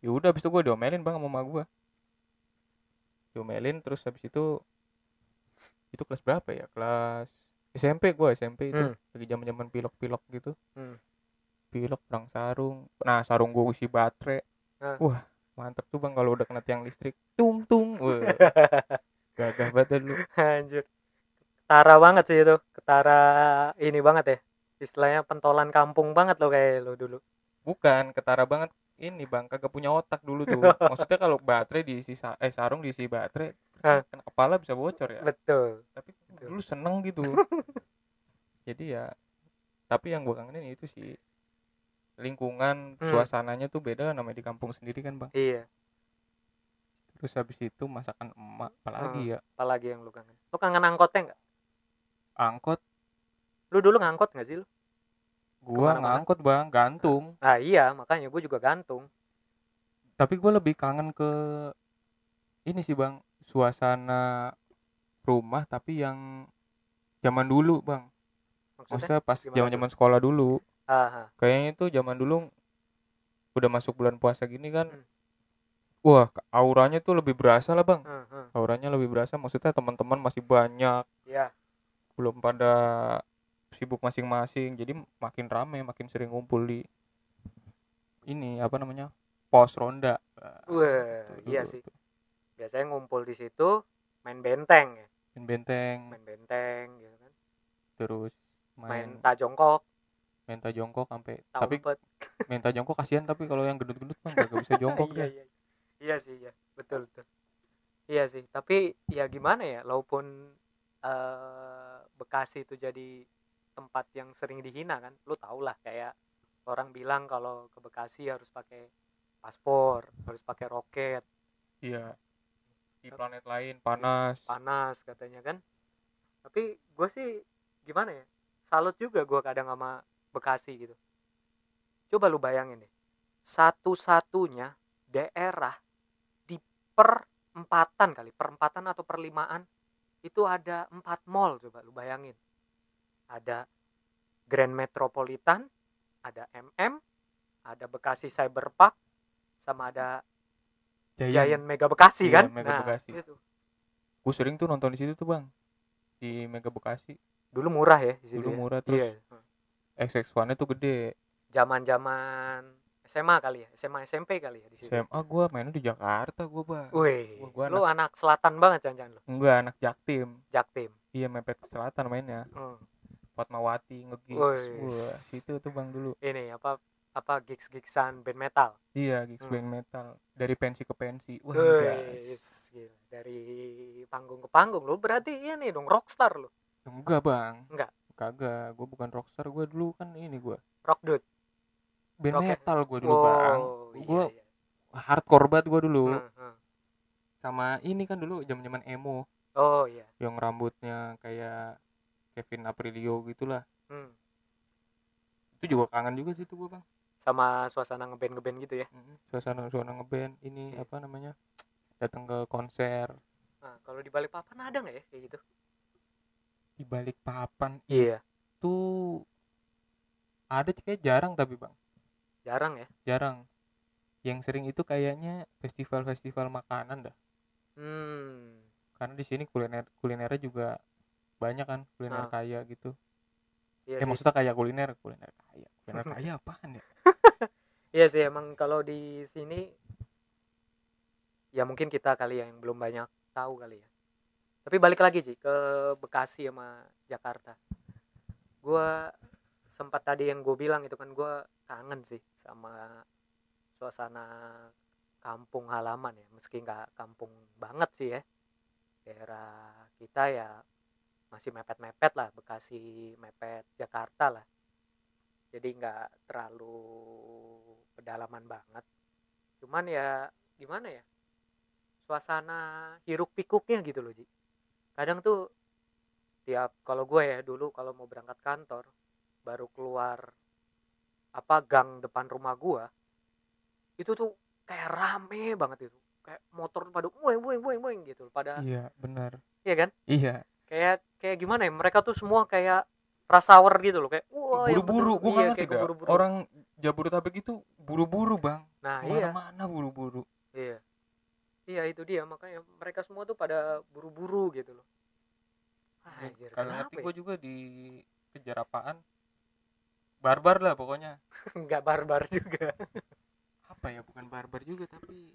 ya 0.04 0.12
udah 0.12 0.30
habis 0.30 0.44
itu 0.44 0.52
gue 0.52 0.62
diomelin 0.68 1.02
bang 1.02 1.16
sama 1.18 1.26
emak 1.26 1.44
gue 1.48 1.64
diomelin 3.34 3.80
terus 3.84 4.04
habis 4.04 4.22
itu 4.24 4.60
itu 5.96 6.04
kelas 6.04 6.22
berapa 6.22 6.50
ya? 6.52 6.66
Kelas 6.76 7.28
SMP 7.76 8.16
gue 8.16 8.30
SMP 8.36 8.72
itu. 8.72 8.80
Hmm. 8.80 8.96
lagi 8.96 9.26
zaman 9.28 9.46
zaman 9.48 9.68
pilok 9.68 9.94
pilok 10.00 10.24
gitu. 10.32 10.52
Hmm. 10.76 10.96
pilok 11.72 12.00
perang 12.08 12.32
sarung. 12.32 12.88
Nah 13.04 13.20
sarung 13.28 13.52
gue 13.52 13.64
isi 13.76 13.88
baterai. 13.92 14.40
Ah. 14.80 15.00
wah 15.00 15.24
mantap 15.56 15.88
tuh 15.88 16.00
bang 16.04 16.12
kalau 16.16 16.36
udah 16.36 16.48
kena 16.48 16.64
tiang 16.64 16.88
listrik. 16.88 17.16
Tung 17.36 17.68
tung. 17.68 18.00
Wah. 18.00 18.24
Gagah 19.40 19.76
banget 19.76 20.00
dulu. 20.00 20.16
Anjir. 20.40 20.84
Ketara 21.68 21.96
banget 22.00 22.24
sih 22.32 22.38
itu. 22.40 22.56
Ketara 22.72 23.20
ini 23.76 24.00
banget 24.00 24.26
ya. 24.32 24.38
Istilahnya 24.80 25.28
pentolan 25.28 25.72
kampung 25.76 26.16
banget 26.16 26.40
lo 26.40 26.48
kayak 26.48 26.80
lo 26.80 26.94
dulu. 26.96 27.18
Bukan 27.68 28.16
ketara 28.16 28.48
banget. 28.48 28.72
Ini 28.96 29.28
bang 29.28 29.52
kagak 29.52 29.68
punya 29.68 29.92
otak 29.92 30.24
dulu 30.24 30.48
tuh. 30.48 30.64
Maksudnya 30.96 31.20
kalau 31.20 31.36
baterai 31.36 31.84
diisi 31.84 32.16
eh 32.16 32.52
sarung 32.56 32.80
diisi 32.80 33.04
baterai 33.12 33.52
Kena 33.86 34.24
kepala 34.26 34.58
bisa 34.58 34.74
bocor 34.74 35.10
ya. 35.14 35.22
Betul. 35.22 35.86
Tapi 35.94 36.10
dulu 36.42 36.62
seneng 36.62 37.06
gitu. 37.06 37.22
Jadi 38.68 38.98
ya 38.98 39.14
tapi 39.86 40.10
yang 40.18 40.26
gue 40.26 40.34
kangenin 40.34 40.74
itu 40.74 40.90
sih 40.90 41.14
lingkungan 42.18 42.98
Hmm. 42.98 43.06
suasananya 43.06 43.70
tuh 43.70 43.84
beda 43.86 44.10
namanya 44.18 44.42
di 44.42 44.46
kampung 44.46 44.74
sendiri 44.74 45.06
kan 45.06 45.14
bang. 45.22 45.30
Iya. 45.36 45.70
Terus 47.16 47.32
habis 47.38 47.58
itu 47.62 47.84
masakan 47.86 48.34
emak 48.34 48.74
apalagi 48.82 49.38
ya. 49.38 49.40
apalagi 49.56 49.94
yang 49.94 50.02
lu 50.02 50.10
kangen. 50.10 50.34
Lu 50.50 50.58
kangen 50.58 50.84
angkotnya 50.84 51.32
nggak? 51.32 51.40
Angkot. 52.36 52.80
Lu 53.72 53.80
dulu 53.80 54.02
ngangkot 54.02 54.34
nggak 54.34 54.48
sih 54.48 54.58
lu? 54.60 54.66
Gua 55.62 55.98
ngangkot 56.02 56.42
bang. 56.42 56.66
Gantung. 56.74 57.38
Ah 57.38 57.62
iya 57.62 57.94
makanya 57.94 58.28
gue 58.34 58.42
juga 58.42 58.58
gantung. 58.58 59.06
Tapi 60.16 60.34
gue 60.40 60.52
lebih 60.52 60.74
kangen 60.74 61.12
ke 61.12 61.30
ini 62.66 62.82
sih 62.82 62.96
bang 62.98 63.20
suasana 63.56 64.52
rumah 65.24 65.64
tapi 65.64 66.04
yang 66.04 66.44
zaman 67.24 67.48
dulu 67.48 67.80
bang 67.80 68.04
maksudnya 68.76 68.92
maksudnya 69.00 69.20
pas 69.24 69.40
zaman 69.40 69.72
zaman 69.72 69.90
sekolah 69.96 70.20
dulu 70.20 70.60
ah, 70.92 71.24
ah. 71.24 71.28
kayaknya 71.40 71.70
itu 71.72 71.86
zaman 71.88 72.20
dulu 72.20 72.52
udah 73.56 73.70
masuk 73.72 73.96
bulan 73.96 74.20
puasa 74.20 74.44
gini 74.44 74.68
kan 74.76 74.92
Hmm. 74.92 75.08
wah 76.04 76.28
auranya 76.52 77.00
tuh 77.00 77.16
lebih 77.16 77.32
berasa 77.34 77.72
lah 77.72 77.88
bang 77.88 78.04
ah, 78.04 78.28
ah. 78.28 78.48
auranya 78.52 78.92
lebih 78.92 79.08
berasa 79.08 79.40
maksudnya 79.40 79.72
teman-teman 79.72 80.20
masih 80.20 80.44
banyak 80.44 81.08
Iya. 81.24 81.56
belum 82.20 82.44
pada 82.44 82.74
sibuk 83.72 84.04
masing-masing 84.04 84.76
jadi 84.76 84.92
makin 85.18 85.48
rame 85.48 85.80
makin 85.82 86.12
sering 86.12 86.30
ngumpul 86.30 86.60
di 86.68 86.84
ini 88.28 88.60
apa 88.60 88.76
namanya 88.78 89.10
pos 89.48 89.74
ronda 89.80 90.20
Wah, 90.68 91.24
iya 91.48 91.64
sih 91.64 91.80
tuh. 91.80 91.94
Biasanya 92.56 92.92
ngumpul 92.92 93.28
di 93.28 93.36
situ 93.36 93.84
main 94.26 94.40
benteng 94.42 94.98
ya. 94.98 95.08
Main 95.36 95.46
benteng. 95.46 95.98
Main 96.10 96.24
benteng 96.24 96.86
gitu 97.04 97.16
kan. 97.20 97.34
Terus 98.00 98.34
main 98.80 98.90
main 98.92 99.10
tajongkok. 99.22 99.84
Main 100.46 100.62
jongkok 100.62 101.10
sampai 101.10 101.42
tapi 101.52 101.76
main 102.50 102.62
jongkok 102.62 102.96
kasihan 102.98 103.26
tapi 103.26 103.50
kalau 103.50 103.66
yang 103.66 103.78
gendut-gendut 103.78 104.18
kan 104.24 104.34
gak 104.34 104.62
bisa 104.64 104.76
jongkok 104.84 105.12
iya, 105.14 105.26
dia. 105.28 105.28
iya. 105.28 105.46
iya. 106.02 106.16
Sih 106.18 106.36
iya. 106.40 106.52
Betul 106.74 107.06
betul. 107.12 107.26
Iya 108.08 108.24
sih. 108.32 108.44
Tapi 108.48 108.96
ya 109.12 109.28
gimana 109.28 109.62
ya 109.68 109.82
walaupun 109.84 110.26
eh, 111.04 111.98
Bekasi 112.16 112.64
itu 112.64 112.80
jadi 112.80 113.28
tempat 113.76 114.08
yang 114.16 114.32
sering 114.32 114.64
dihina 114.64 115.04
kan 115.04 115.14
lu 115.28 115.36
tau 115.36 115.60
lah. 115.60 115.76
Kayak 115.84 116.16
orang 116.66 116.96
bilang 116.96 117.28
kalau 117.28 117.68
ke 117.68 117.84
Bekasi 117.84 118.32
harus 118.32 118.48
pakai 118.48 118.88
paspor 119.44 120.08
harus 120.26 120.42
pakai 120.42 120.66
roket. 120.72 121.22
Iya 121.84 122.16
di 123.06 123.14
planet 123.14 123.46
lain 123.46 123.78
panas. 123.86 124.42
Panas 124.42 125.06
katanya 125.06 125.46
kan. 125.46 125.62
Tapi 126.42 126.74
gue 126.74 127.08
sih 127.14 127.38
gimana 127.86 128.18
ya 128.18 128.26
salut 128.66 128.98
juga 128.98 129.22
gue 129.22 129.42
kadang 129.46 129.70
sama 129.70 130.02
Bekasi 130.34 130.74
gitu. 130.74 130.96
Coba 132.10 132.26
lu 132.26 132.42
bayangin 132.42 132.82
deh 132.82 132.92
satu-satunya 133.46 134.74
daerah 135.06 135.78
di 136.42 136.58
perempatan 136.98 138.18
kali 138.18 138.34
perempatan 138.34 138.90
atau 138.90 139.06
perlimaan 139.06 139.62
itu 140.26 140.50
ada 140.50 140.90
empat 140.90 141.30
mall 141.30 141.62
coba 141.62 141.86
lu 141.86 141.94
bayangin. 141.94 142.34
Ada 143.30 143.70
Grand 144.50 144.74
Metropolitan 144.74 145.62
ada 146.26 146.50
MM 146.58 146.98
ada 147.70 147.86
Bekasi 147.86 148.34
Cyber 148.34 148.74
Park 148.74 148.98
sama 149.62 149.94
ada 149.94 150.26
Giant 151.16 151.64
Mega 151.64 151.88
Bekasi 151.88 152.28
Iya, 152.28 152.44
kan? 152.44 152.46
Mega 152.52 152.84
Bekasi. 152.84 153.12
itu 153.16 153.34
gue 154.26 154.34
sering 154.34 154.58
tuh 154.58 154.66
nonton 154.66 154.90
di 154.90 154.98
situ 154.98 155.14
tuh 155.14 155.30
bang. 155.30 155.46
Di 156.18 156.50
Mega 156.50 156.74
Bekasi. 156.74 157.14
Dulu 157.54 157.70
murah 157.70 158.02
ya 158.02 158.16
di 158.20 158.28
situ 158.34 158.42
dulu 158.42 158.52
ya? 158.52 158.58
murah 158.58 158.80
terus 158.82 159.06
iya. 159.06 159.14
XX1 160.02 160.50
nya 160.50 160.56
tuh 160.58 160.68
gede. 160.74 161.14
Zaman-zaman 161.54 162.66
SMA 163.06 163.38
kali 163.38 163.62
ya 163.64 163.70
SMA 163.78 164.02
SMP 164.10 164.42
kali 164.42 164.66
ya 164.66 164.68
di 164.68 164.78
situ. 164.82 164.90
SMA 164.90 165.20
gue 165.22 165.44
mainnya 165.54 165.74
di 165.78 165.84
Jakarta 165.86 166.50
gue 166.50 166.64
bang. 166.66 166.90
Wih, 166.90 167.38
gua 167.54 167.70
lu 167.70 167.86
anak 167.86 168.18
selatan 168.18 168.58
banget 168.58 168.90
jangan-jangan 168.90 169.14
lu? 169.14 169.22
Enggak 169.30 169.56
anak 169.62 169.76
Jaktim 169.78 170.42
Jaktim 170.50 170.90
iya 171.16 171.32
mepet 171.32 171.56
ke 171.62 171.68
selatan 171.70 172.12
mainnya. 172.12 172.44
Hmm. 172.52 172.76
Fatmawati 173.38 174.10
ngegigs 174.10 174.42
Wih. 174.42 174.90
wah 174.90 175.16
situ 175.22 175.54
tuh 175.62 175.72
bang 175.72 175.94
dulu. 175.94 176.12
Ini 176.20 176.58
apa 176.58 176.82
apa 177.16 177.40
gigs 177.48 177.72
gigsan 177.72 178.20
band 178.28 178.36
metal? 178.36 178.76
Iya 178.92 179.24
gigs 179.24 179.48
Hmm. 179.48 179.54
band 179.56 179.70
metal. 179.72 180.08
Dari 180.36 180.56
pensi 180.60 180.84
ke 180.84 180.92
pensi. 180.92 181.40
Wah 181.48 181.56
gila. 181.56 181.96
dari 183.08 183.40
panggung 184.12 184.44
ke 184.44 184.50
panggung. 184.52 184.84
Lu 184.84 185.00
berarti 185.00 185.32
ini 185.32 185.72
dong 185.72 185.88
rockstar 185.88 186.36
lu? 186.36 186.52
Enggak 186.84 187.24
bang. 187.24 187.56
Enggak? 187.72 187.92
kagak. 188.20 188.76
Gue 188.76 188.88
bukan 188.92 189.10
rockstar. 189.16 189.48
Gue 189.48 189.64
dulu 189.64 189.96
kan 189.96 190.12
ini 190.20 190.36
gue 190.36 190.60
rock 190.84 191.00
dude? 191.02 191.24
Band 192.20 192.36
Rock 192.36 192.44
ya? 192.44 192.50
metal 192.52 192.78
gue 192.84 193.00
dulu 193.00 193.16
bang. 193.24 193.60
Iya, 193.96 194.04
gue 194.04 194.24
iya. 194.36 194.44
hardcore 194.92 195.48
banget 195.48 195.66
gue 195.72 195.82
dulu. 195.88 196.06
Hmm, 196.12 196.32
hmm. 196.36 196.56
sama 197.40 197.68
ini 197.86 198.04
kan 198.04 198.20
dulu 198.20 198.44
zaman 198.44 198.64
zaman 198.64 198.84
emo. 198.84 199.24
Oh 199.56 199.88
iya. 199.88 200.04
Yang 200.20 200.36
rambutnya 200.36 201.16
kayak 201.24 201.80
Kevin 202.36 202.68
Aprilio 202.68 203.24
gitulah. 203.24 203.64
Hmm. 203.88 204.12
itu 205.56 205.72
juga 205.72 205.88
kangen 205.88 206.20
juga 206.20 206.36
sih 206.36 206.46
tuh 206.46 206.62
gue 206.62 206.70
bang 206.78 206.84
sama 207.26 207.66
suasana 207.74 208.06
ngeband 208.06 208.38
ngeband 208.38 208.58
gitu 208.70 208.76
ya? 208.86 208.88
Suasana 209.34 209.66
suasana 209.68 209.98
ngeband 209.98 210.38
ini 210.46 210.78
Iya. 210.78 210.86
apa 210.86 211.02
namanya 211.02 211.32
datang 211.98 212.30
ke 212.30 212.46
konser. 212.46 213.10
Nah 213.66 213.82
kalau 213.82 214.00
di 214.00 214.14
balik 214.14 214.30
papan 214.30 214.70
ada 214.70 214.78
nggak 214.78 214.94
ya 214.94 215.04
kayak 215.10 215.22
gitu? 215.34 215.38
Di 216.78 216.84
balik 216.86 217.18
papan 217.26 217.82
iya. 217.90 218.22
itu 218.62 218.76
ada 220.46 220.70
sih, 220.70 220.84
kayak 220.86 221.02
jarang 221.02 221.34
tapi 221.34 221.58
bang. 221.58 221.74
Jarang 222.46 222.78
ya? 222.78 222.88
Jarang. 223.10 223.50
Yang 224.22 224.46
sering 224.46 224.70
itu 224.70 224.86
kayaknya 224.86 225.50
festival-festival 225.58 226.54
makanan 226.54 227.10
dah. 227.10 227.16
Hmm. 227.74 228.62
Karena 228.94 229.18
di 229.18 229.26
sini 229.26 229.50
kuliner 229.50 229.90
kulinernya 230.00 230.38
juga 230.38 230.78
banyak 231.42 231.66
kan 231.66 231.82
kuliner 231.98 232.30
Ah. 232.30 232.32
kaya 232.32 232.62
gitu. 232.70 232.94
Iya 233.90 233.98
eh 233.98 234.06
sih. 234.06 234.10
maksudnya 234.10 234.34
kaya 234.34 234.54
kuliner 234.54 234.94
kuliner 235.02 235.30
kaya 235.50 235.70
kuliner 235.86 236.06
kaya 236.18 236.32
apaan 236.42 236.82
ya 236.82 236.84
Iya 237.96 238.12
sih 238.12 238.28
emang 238.28 238.60
kalau 238.60 238.84
di 238.84 239.24
sini 239.32 239.72
ya 241.56 241.64
mungkin 241.64 241.88
kita 241.88 242.20
kali 242.20 242.44
ya 242.44 242.52
yang 242.52 242.60
belum 242.60 242.76
banyak 242.76 243.08
tahu 243.32 243.64
kali 243.64 243.80
ya. 243.80 243.88
Tapi 244.68 244.76
balik 244.84 245.00
lagi 245.00 245.24
sih 245.24 245.40
ke 245.40 245.56
Bekasi 246.04 246.52
sama 246.52 246.84
Jakarta. 247.08 247.56
Gua 248.60 249.08
sempat 249.72 250.04
tadi 250.04 250.28
yang 250.28 250.44
gue 250.44 250.60
bilang 250.60 250.84
itu 250.84 251.00
kan 251.00 251.08
gua 251.16 251.48
kangen 251.64 252.04
sih 252.04 252.20
sama 252.36 253.00
suasana 253.80 254.28
kampung 255.24 255.72
halaman 255.72 256.20
ya 256.20 256.28
meski 256.36 256.60
nggak 256.60 257.00
kampung 257.00 257.32
banget 257.56 257.90
sih 257.96 258.10
ya 258.12 258.22
daerah 259.08 259.72
kita 260.00 260.24
ya 260.32 260.50
masih 261.32 261.52
mepet-mepet 261.56 262.14
lah 262.16 262.30
Bekasi 262.32 263.16
mepet 263.20 263.68
Jakarta 263.76 264.40
lah 264.40 264.46
jadi 265.54 265.70
nggak 265.76 266.30
terlalu 266.30 266.78
pedalaman 267.96 268.46
banget. 268.46 268.86
Cuman 269.62 269.86
ya 269.90 270.30
gimana 270.56 270.88
ya? 270.92 271.04
Suasana 272.06 272.94
hiruk 273.10 273.34
pikuknya 273.34 273.82
gitu 273.82 274.00
loh 274.06 274.14
Ji. 274.14 274.26
Kadang 274.94 275.26
tuh 275.26 275.50
tiap 276.46 276.78
kalau 276.86 277.10
gue 277.10 277.24
ya 277.26 277.40
dulu 277.42 277.74
kalau 277.74 277.98
mau 277.98 278.06
berangkat 278.06 278.38
kantor 278.46 278.86
baru 279.42 279.66
keluar 279.74 280.20
apa 281.36 281.56
gang 281.68 282.00
depan 282.00 282.26
rumah 282.32 282.56
gua 282.56 282.88
itu 284.00 284.12
tuh 284.16 284.32
kayak 284.64 284.90
rame 284.92 285.54
banget 285.60 285.92
itu. 285.92 285.98
Kayak 286.26 286.42
motor 286.58 286.90
pada 286.90 287.08
bueng 287.12 287.38
bueng 287.38 287.62
bueng 287.62 287.80
bueng 287.84 288.00
gitu 288.08 288.32
pada 288.34 288.64
iya 288.66 288.90
benar. 288.98 289.38
Iya 289.62 289.76
kan? 289.86 289.90
Iya. 290.10 290.36
Kayak 290.66 291.06
kayak 291.22 291.38
gimana 291.38 291.70
ya 291.70 291.72
mereka 291.72 292.02
tuh 292.02 292.18
semua 292.18 292.50
kayak 292.50 292.88
rush 293.26 293.50
hour 293.50 293.74
gitu 293.82 293.98
loh 293.98 294.10
kayak 294.10 294.26
buru-buru. 294.30 295.14
gue 295.18 295.32
iya, 295.34 295.54
kayak 295.58 295.70
dah. 295.70 295.80
keburu-buru. 295.82 296.08
orang 296.10 296.34
Jabodetabek 296.78 297.36
itu 297.42 297.54
buru-buru 297.82 298.38
bang. 298.38 298.62
Nah 298.86 299.02
iya. 299.06 299.34
Mana 299.34 299.66
buru-buru. 299.66 300.22
Iya. 300.54 300.78
Iya 301.66 301.84
itu 301.90 302.06
dia. 302.06 302.22
Makanya 302.30 302.62
mereka 302.78 303.02
semua 303.02 303.26
tuh 303.26 303.34
pada 303.34 303.82
buru-buru 303.90 304.54
gitu 304.54 304.78
loh. 304.78 304.86
Ah, 306.06 306.30
Anjir, 306.30 306.54
kalau 306.54 306.70
ya? 306.70 306.86
gue 306.86 307.14
juga 307.18 307.34
di 307.34 307.56
kejar 308.30 308.62
apaan? 308.62 309.02
Barbar 310.22 310.62
lah 310.62 310.78
pokoknya. 310.78 311.18
Nggak 311.66 311.82
barbar 311.82 312.30
juga. 312.30 312.70
Apa 313.74 313.90
ya 313.90 314.06
bukan 314.06 314.30
barbar 314.30 314.62
juga 314.62 314.86
tapi 314.86 315.34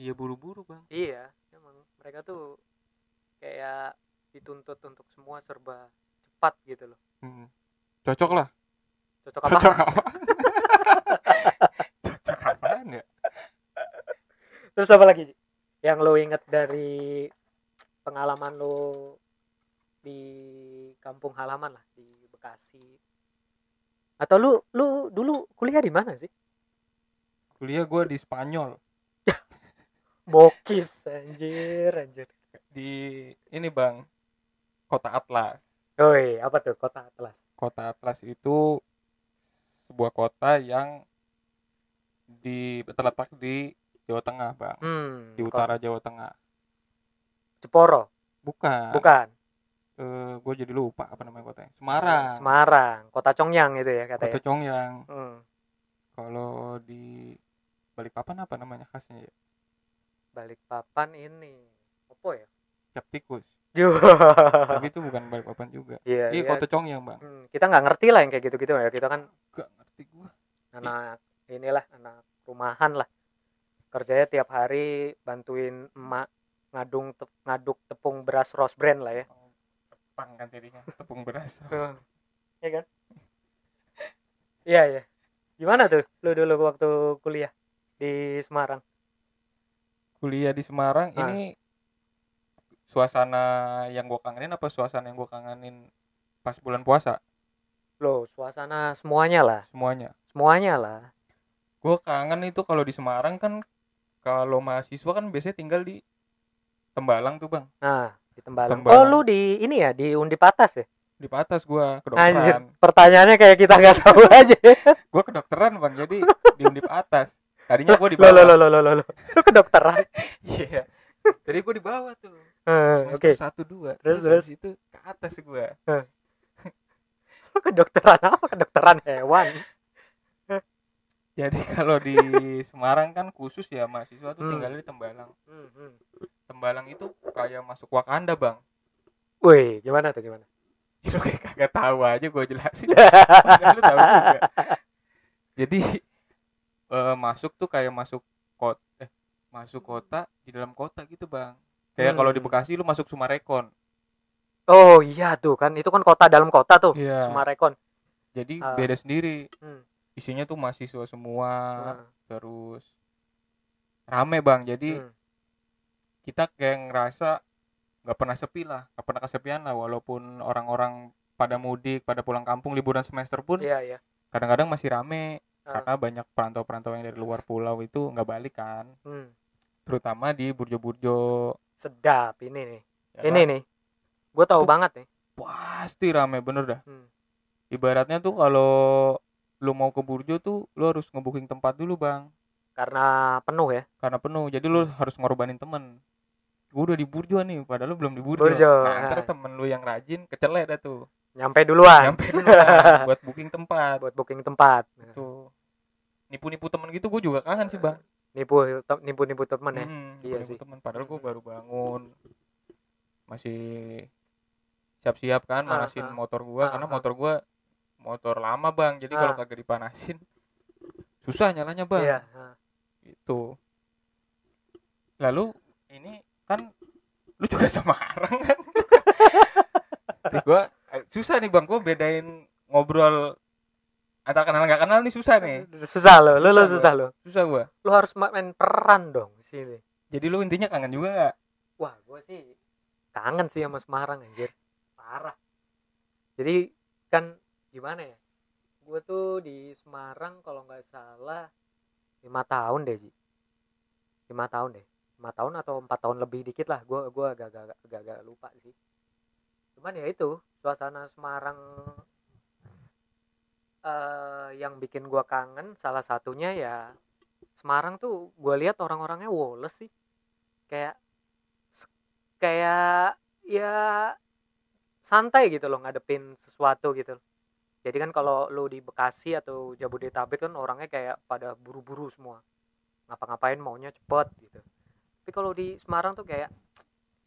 iya 0.00 0.16
buru-buru 0.16 0.64
bang. 0.64 0.84
Iya 0.88 1.28
emang. 1.52 1.76
Mereka 2.00 2.24
tuh 2.24 2.56
kayak 3.36 3.92
dituntut 4.32 4.80
untuk 4.80 5.04
semua 5.12 5.44
serba 5.44 5.92
cepat 6.36 6.56
gitu 6.68 6.92
loh 6.92 7.00
Hmm. 7.24 7.48
cocok 8.04 8.30
lah. 8.36 8.48
Cocok 9.26 9.42
apa? 9.42 9.50
Cocok 9.56 9.76
apa? 9.82 10.02
Cocok 12.06 12.40
apaan 12.46 12.86
ya? 13.00 13.04
Terus 14.76 14.92
apa 14.92 15.04
lagi 15.08 15.24
yang 15.82 15.98
lo 16.04 16.14
inget 16.14 16.44
dari 16.46 17.26
pengalaman 18.04 18.54
lo 18.54 19.18
di 19.98 20.22
kampung 21.02 21.34
halaman 21.34 21.74
lah 21.74 21.84
di 21.96 22.06
Bekasi. 22.30 22.84
Atau 24.22 24.36
lu 24.38 24.52
lu 24.70 25.10
dulu 25.10 25.50
kuliah 25.58 25.82
di 25.82 25.90
mana 25.90 26.14
sih? 26.14 26.30
Kuliah 27.58 27.82
gue 27.82 28.02
di 28.06 28.16
Spanyol. 28.20 28.78
Bokis 30.30 31.02
anjir 31.10 31.90
anjir. 31.96 32.28
Di 32.70 33.32
ini 33.50 33.68
bang. 33.72 34.06
Kota 34.86 35.10
Atlas 35.10 35.65
Oi, 36.04 36.40
apa 36.46 36.58
tuh 36.64 36.74
kota 36.82 37.00
Atlas? 37.08 37.36
kota 37.60 37.82
Atlas 37.92 38.18
itu 38.32 38.56
sebuah 39.86 40.10
kota 40.14 40.50
yang 40.62 40.88
di 42.42 42.82
terletak 42.96 43.28
di 43.42 43.56
Jawa 44.06 44.22
Tengah 44.22 44.50
bang 44.60 44.78
Hmm, 44.80 45.36
di 45.36 45.42
utara 45.42 45.74
Jawa 45.82 45.98
Tengah 46.02 46.30
Jeporo, 47.60 48.08
bukan 48.44 48.94
bukan. 48.94 49.28
gue 50.44 50.54
jadi 50.62 50.72
lupa 50.72 51.04
apa 51.12 51.22
namanya 51.26 51.44
kotanya 51.52 51.72
Semarang 51.78 52.36
Semarang, 52.36 53.00
kota 53.14 53.30
Congyang 53.38 53.72
itu 53.80 53.90
ya 54.00 54.04
kota 54.20 54.36
katanya. 54.36 54.40
Congyang 54.44 54.94
Hmm, 55.08 55.34
kalau 56.16 56.80
di 56.88 57.02
Balikpapan 57.96 58.38
apa 58.44 58.54
namanya 58.62 58.86
khasnya 58.90 59.18
ya 59.26 59.32
Balikpapan 60.34 61.10
ini. 61.26 61.54
Apa 62.14 62.30
ya? 62.38 62.46
cap 62.94 63.06
tikus. 63.12 63.44
Tapi 63.76 64.86
itu 64.90 64.98
bukan 65.04 65.22
Balikpapan 65.28 65.68
juga 65.68 65.96
Iya, 66.02 66.32
ini 66.32 66.40
iya. 66.42 66.48
kota 66.48 66.66
Congyang 66.66 67.02
bang 67.04 67.18
Hmm, 67.20 67.42
kita 67.52 67.64
nggak 67.68 67.84
ngerti 67.84 68.06
lah 68.12 68.20
yang 68.24 68.30
kayak 68.32 68.44
gitu-gitu 68.48 68.72
ya. 68.72 68.88
Kita 68.88 69.06
kan 69.08 69.20
gak 69.52 69.68
ngerti 69.76 70.02
gue 70.08 70.28
anak 70.72 71.18
inilah 71.48 71.84
anak 71.92 72.16
rumahan 72.44 72.92
lah. 72.96 73.08
Kerjanya 73.88 74.26
tiap 74.26 74.48
hari 74.50 75.16
bantuin 75.24 75.88
emak 75.92 76.28
ngadung 76.74 77.16
tep- 77.16 77.32
ngaduk 77.44 77.78
tepung 77.88 78.20
beras 78.22 78.52
rose 78.52 78.76
brand 78.76 79.00
lah 79.00 79.14
ya. 79.16 79.24
tepang 79.88 80.30
kan 80.36 80.48
jadinya 80.48 80.80
tepung 80.96 81.20
beras 81.24 81.60
Iya 82.60 82.68
kan? 82.80 82.84
Iya, 84.66 84.82
iya. 84.90 85.02
Gimana 85.56 85.88
tuh 85.88 86.04
lu 86.24 86.30
dulu 86.36 86.54
waktu 86.68 86.88
kuliah 87.24 87.52
di 87.96 88.40
Semarang? 88.44 88.80
kuliah 90.16 90.52
di 90.52 90.64
Semarang 90.64 91.12
Ah. 91.12 91.28
ini 91.28 91.52
suasana 92.86 93.44
yang 93.90 94.06
gue 94.06 94.18
kangenin 94.18 94.54
apa 94.54 94.66
suasana 94.70 95.10
yang 95.10 95.18
gue 95.18 95.28
kangenin 95.28 95.86
pas 96.40 96.56
bulan 96.58 96.82
puasa 96.82 97.18
Loh, 97.96 98.28
suasana 98.28 98.92
semuanya 98.92 99.40
lah. 99.40 99.62
semuanya 99.72 100.12
Semuanya 100.28 100.74
lah. 100.76 101.00
gue 101.80 101.96
kangen 102.04 102.44
itu 102.44 102.60
kalau 102.60 102.84
di 102.84 102.92
Semarang 102.92 103.40
kan 103.40 103.64
kalau 104.20 104.60
mahasiswa 104.60 105.12
kan 105.12 105.24
biasanya 105.32 105.56
tinggal 105.56 105.80
di 105.80 106.02
Tembalang 106.92 107.36
tuh 107.36 107.48
bang 107.48 107.64
Nah, 107.78 108.12
di 108.32 108.40
Tembalang. 108.40 108.80
Tembalang. 108.84 109.00
Oh, 109.00 109.04
lu 109.08 109.18
di 109.22 109.60
ini 109.60 109.80
ya, 109.80 109.92
di 109.92 110.16
Undip 110.16 110.40
atas 110.42 110.80
ya? 110.80 110.86
di 111.16 111.24
atas 111.32 111.64
gua 111.64 112.04
Anjir, 112.12 112.60
kedokteran 112.60 112.62
pertanyaannya 112.76 113.36
kayak 113.40 113.56
kita 113.56 113.74
nggak 113.80 113.96
tahu 114.04 114.20
aja. 114.44 114.58
gua 115.08 115.22
kedokteran 115.24 115.72
bang 115.80 115.92
jadi 115.96 116.18
di 116.60 116.62
undip 116.68 116.84
atas 116.92 117.32
tadinya 117.64 117.96
gua 117.96 118.08
di 118.12 118.20
Lo 118.20 118.28
lo 118.28 118.44
bawah 118.44 118.44
lo 118.44 118.68
lo 118.68 118.78
lo 118.84 118.90
lo. 119.00 119.04
Lu 119.32 119.40
kedokteran. 119.40 120.04
iya 120.60 120.84
jadi 121.46 121.58
gua 121.64 121.74
di 121.74 121.84
bawah 121.84 122.14
tuh 122.18 122.36
Eh, 122.66 122.98
Oke. 123.14 123.30
semester 123.30 123.32
satu 123.38 123.62
dua 123.62 123.92
Terus, 124.02 124.18
terus, 124.22 124.44
terus? 124.44 124.46
itu 124.50 124.68
ke 124.90 124.98
atas 125.06 125.32
gua 125.42 125.66
Lu 127.54 127.58
kedokteran 127.64 128.20
apa? 128.20 128.44
Kedokteran 128.52 128.98
hewan. 129.06 129.48
jadi 131.36 131.60
kalau 131.76 132.00
di 132.00 132.16
Semarang 132.64 133.12
kan 133.12 133.28
khusus 133.28 133.68
ya 133.68 133.84
mahasiswa 133.84 134.32
tuh 134.32 134.40
Hmm. 134.40 134.50
tinggalnya 134.56 134.80
di 134.80 134.86
Tembalang 134.88 135.30
Hmm, 135.44 135.68
hmm. 135.76 135.92
Tembalang 136.48 136.86
itu 136.88 137.06
kayak 137.36 137.60
masuk 137.66 137.88
Wakanda 137.92 138.32
bang 138.38 138.56
Wih, 139.44 139.84
gimana 139.84 140.10
tuh 140.16 140.24
gimana? 140.24 140.44
lu 141.12 141.18
kayak 141.22 141.40
kagak 141.44 141.70
tahu 141.70 141.98
aja 142.02 142.26
gua 142.32 142.44
jelasin 142.48 142.88
lu 143.76 143.80
tahu 143.84 144.00
juga 144.00 144.38
jadi 145.56 145.78
eh, 146.90 147.14
masuk 147.18 147.52
tuh 147.60 147.68
kayak 147.70 147.92
masuk 147.94 148.22
kota 148.58 148.80
eh 148.80 148.85
masuk 149.56 149.80
kota 149.80 150.28
di 150.44 150.50
dalam 150.50 150.70
kota 150.70 151.00
gitu 151.04 151.24
bang 151.24 151.56
kayak 151.94 152.12
Hmm. 152.12 152.18
kalau 152.18 152.30
di 152.30 152.40
Bekasi 152.40 152.76
lu 152.76 152.84
masuk 152.84 153.08
Sumarekon 153.08 153.72
Oh 154.66 154.98
iya 154.98 155.38
tuh 155.38 155.54
kan 155.54 155.70
itu 155.72 155.86
kan 155.86 156.02
kota 156.02 156.26
dalam 156.26 156.50
kota 156.50 156.74
tuh. 156.76 156.92
Iya. 156.92 157.24
Sumarekon. 157.24 157.72
jadi 158.36 158.60
Ah. 158.60 158.76
beda 158.76 158.92
sendiri 158.92 159.48
Hmm. 159.56 159.80
isinya 160.12 160.44
tuh 160.44 160.54
mahasiswa 160.54 161.06
semua 161.06 161.52
Hmm. 161.96 162.04
terus 162.26 162.84
rame 164.04 164.38
bang 164.38 164.60
jadi 164.66 165.00
Hmm. 165.00 165.12
kita 166.22 166.50
kayak 166.52 166.90
ngerasa 166.90 167.40
nggak 168.04 168.18
pernah 168.18 168.36
sepi 168.36 168.62
lah 168.62 168.82
nggak 168.92 169.04
pernah 169.04 169.22
kesepian 169.22 169.60
lah 169.62 169.72
walaupun 169.72 170.38
orang-orang 170.40 171.08
pada 171.34 171.56
mudik 171.56 172.02
pada 172.02 172.20
pulang 172.20 172.42
kampung 172.42 172.72
liburan 172.72 173.02
semester 173.02 173.40
pun 173.40 173.58
Iya 173.58 173.80
iya. 173.82 173.98
kadang-kadang 174.28 174.68
masih 174.68 174.90
rame 174.90 175.40
Ah. 175.62 175.80
karena 175.80 175.92
banyak 175.96 176.26
perantau-perantau 176.30 176.92
yang 176.92 177.02
dari 177.02 177.16
luar 177.16 177.40
pulau 177.40 177.80
itu 177.80 178.10
nggak 178.10 178.28
balik 178.28 178.54
kan 178.54 178.86
Hmm. 179.00 179.32
Terutama 179.86 180.30
di 180.30 180.50
burjo-burjo 180.50 181.54
Sedap 181.72 182.36
ini 182.40 182.60
nih. 182.66 182.82
ya 183.14 183.20
ini 183.24 183.40
kan? 183.40 183.48
nih. 183.48 183.60
Gue 184.32 184.44
tahu 184.44 184.62
Tuh. 184.62 184.68
banget 184.68 184.90
nih. 184.94 185.06
pasti 185.36 186.06
rame 186.08 186.40
bener 186.40 186.64
dah 186.66 186.80
Hmm. 186.82 187.06
ibaratnya 187.68 188.18
tuh 188.18 188.32
kalau 188.34 188.72
lu 189.58 189.72
mau 189.72 189.88
ke 189.88 190.00
burjo 190.00 190.36
tuh 190.38 190.64
lu 190.72 190.84
harus 190.86 191.04
ngebooking 191.06 191.44
tempat 191.44 191.74
dulu 191.74 191.94
bang 191.94 192.28
Karena 192.72 193.04
penuh 193.40 193.68
ya. 193.70 193.82
karena 193.96 194.16
penuh 194.16 194.48
jadi 194.48 194.64
lu 194.64 194.88
harus 194.90 195.12
ngorbanin 195.14 195.56
temen 195.56 196.00
gue 196.66 196.82
udah 196.82 196.94
di 196.94 197.04
burjo 197.04 197.36
nih 197.38 197.62
padahal 197.62 197.88
lu 197.90 197.96
belum 197.96 198.12
di 198.12 198.20
burjo, 198.20 198.42
Burjo, 198.42 198.72
nah 198.82 198.96
ntar 199.06 199.24
temen 199.24 199.54
lu 199.54 199.64
yang 199.64 199.80
rajin 199.80 200.24
kecelek 200.26 200.66
dah 200.66 200.78
tuh 200.78 201.04
Nyampe 201.32 201.60
duluan 201.62 202.10
nyampe 202.10 202.26
dulu 202.26 202.48
kan, 202.48 203.04
buat 203.08 203.20
booking 203.20 203.48
tempat 203.50 203.96
buat 204.00 204.14
booking 204.14 204.40
tempat. 204.40 204.88
tuh 205.12 205.52
nipu-nipu 206.26 206.66
temen 206.66 206.88
gitu 206.90 207.06
gue 207.06 207.20
juga 207.22 207.40
kangen 207.40 207.68
sih 207.68 207.76
bang 207.76 208.00
Nipu 208.36 208.54
nipu 209.00 209.22
nipu 209.24 209.42
temen 209.48 209.72
ya. 209.74 209.86
Hmm, 209.88 210.12
Iya 210.20 210.38
sih. 210.44 210.60
temen 210.60 210.76
padahal 210.78 211.08
gue 211.08 211.18
baru 211.18 211.40
bangun 211.40 212.12
masih 213.26 213.58
siap-siap 215.02 215.42
kan 215.46 215.64
Ah, 215.64 215.82
manasin 215.82 216.06
ah. 216.06 216.14
motor 216.14 216.40
gua 216.42 216.68
Ah, 216.68 216.70
karena 216.76 216.86
ah. 216.86 216.92
motor 216.92 217.12
gua 217.12 217.32
motor 217.98 218.36
lama 218.38 218.70
bang 218.70 219.00
jadi 219.00 219.14
kalau 219.14 219.34
Ah. 219.34 219.38
kagak 219.40 219.58
dipanasin 219.58 220.18
susah 221.24 221.50
nyalanya 221.50 221.88
bang 221.88 222.04
Iya. 222.06 222.18
Gitu 223.02 223.58
lalu 225.16 225.50
ini 225.90 226.20
kan 226.44 226.70
lu 227.36 227.46
juga 227.48 227.66
Semarang 227.74 228.36
kan 228.42 228.58
Tapi 230.22 230.38
gua 230.42 230.70
eh, 230.90 231.02
susah 231.08 231.38
nih 231.38 231.50
bang 231.50 231.64
gua 231.64 231.78
bedain 231.78 232.46
ngobrol 232.66 233.34
antara 234.26 234.44
kenal 234.44 234.66
nggak 234.66 234.80
kenal 234.82 234.98
nih 235.06 235.14
susah 235.14 235.36
nih 235.38 235.58
Susah 235.86 236.18
lo, 236.18 236.42
lo, 236.42 236.50
lo 236.50 236.66
Susah 236.66 236.74
susah 236.74 236.92
lo. 236.98 237.06
susah 237.22 237.42
gua 237.46 237.64
Lo 237.86 237.90
harus 237.94 238.12
main 238.18 238.50
peran 238.52 239.14
dong 239.14 239.32
sini. 239.40 239.78
jadi 240.10 240.26
lu 240.26 240.42
intinya 240.42 240.66
kangen 240.66 240.90
juga 240.90 241.10
nggak 241.14 241.34
Wah, 241.76 241.92
gue 242.08 242.20
sih 242.24 242.42
kangen 243.12 243.48
sih 243.52 243.64
sama 243.64 243.76
Semarang 243.80 244.20
anjir. 244.20 244.48
Parah. 244.96 245.36
Jadi 246.36 246.72
kan 247.08 247.32
gimana 247.72 248.00
ya? 248.04 248.16
Gue 248.84 249.00
tuh 249.04 249.40
di 249.44 249.72
Semarang 249.76 250.40
kalau 250.40 250.64
nggak 250.64 250.84
salah 250.88 251.48
lima 252.24 252.42
tahun 252.48 252.84
deh, 252.88 252.96
Ji. 252.96 253.10
Lima 254.32 254.48
tahun 254.48 254.76
deh. 254.80 254.86
Lima 255.20 255.30
tahun 255.32 255.52
atau 255.60 255.80
empat 255.84 255.98
tahun 256.00 256.16
lebih 256.24 256.48
dikit 256.48 256.68
lah. 256.68 256.80
Gue 256.84 257.08
gua 257.12 257.32
agak, 257.36 257.52
agak, 257.52 257.76
agak, 257.84 258.00
agak 258.04 258.18
lupa 258.24 258.48
sih. 258.60 258.72
Cuman 259.76 259.96
ya 259.96 260.04
itu 260.08 260.40
suasana 260.60 261.08
Semarang 261.12 261.56
eh 263.86 264.48
yang 264.58 264.82
bikin 264.82 265.06
gua 265.06 265.22
kangen 265.22 265.78
salah 265.78 266.02
satunya 266.02 266.50
ya 266.52 266.76
Semarang 267.56 267.96
tuh 267.96 268.36
gue 268.36 268.54
lihat 268.60 268.76
orang-orangnya 268.84 269.32
woles 269.32 269.72
sih. 269.80 269.90
Kayak 270.68 271.00
kayak 272.36 273.16
ya 273.48 274.12
santai 275.00 275.48
gitu 275.48 275.66
loh 275.72 275.80
ngadepin 275.80 276.36
sesuatu 276.36 276.92
gitu. 276.92 277.16
Jadi 277.80 277.96
kan 278.02 278.10
kalau 278.12 278.50
lu 278.52 278.68
di 278.68 278.82
Bekasi 278.82 279.38
atau 279.38 279.72
Jabodetabek 279.78 280.44
kan 280.44 280.52
orangnya 280.58 280.90
kayak 280.90 281.16
pada 281.24 281.56
buru-buru 281.56 282.12
semua. 282.12 282.42
Ngapa-ngapain 283.08 283.56
maunya 283.62 283.94
cepet 283.94 284.26
gitu. 284.42 284.60
Tapi 285.22 285.30
kalau 285.32 285.56
di 285.56 285.80
Semarang 285.80 286.12
tuh 286.12 286.26
kayak 286.28 286.52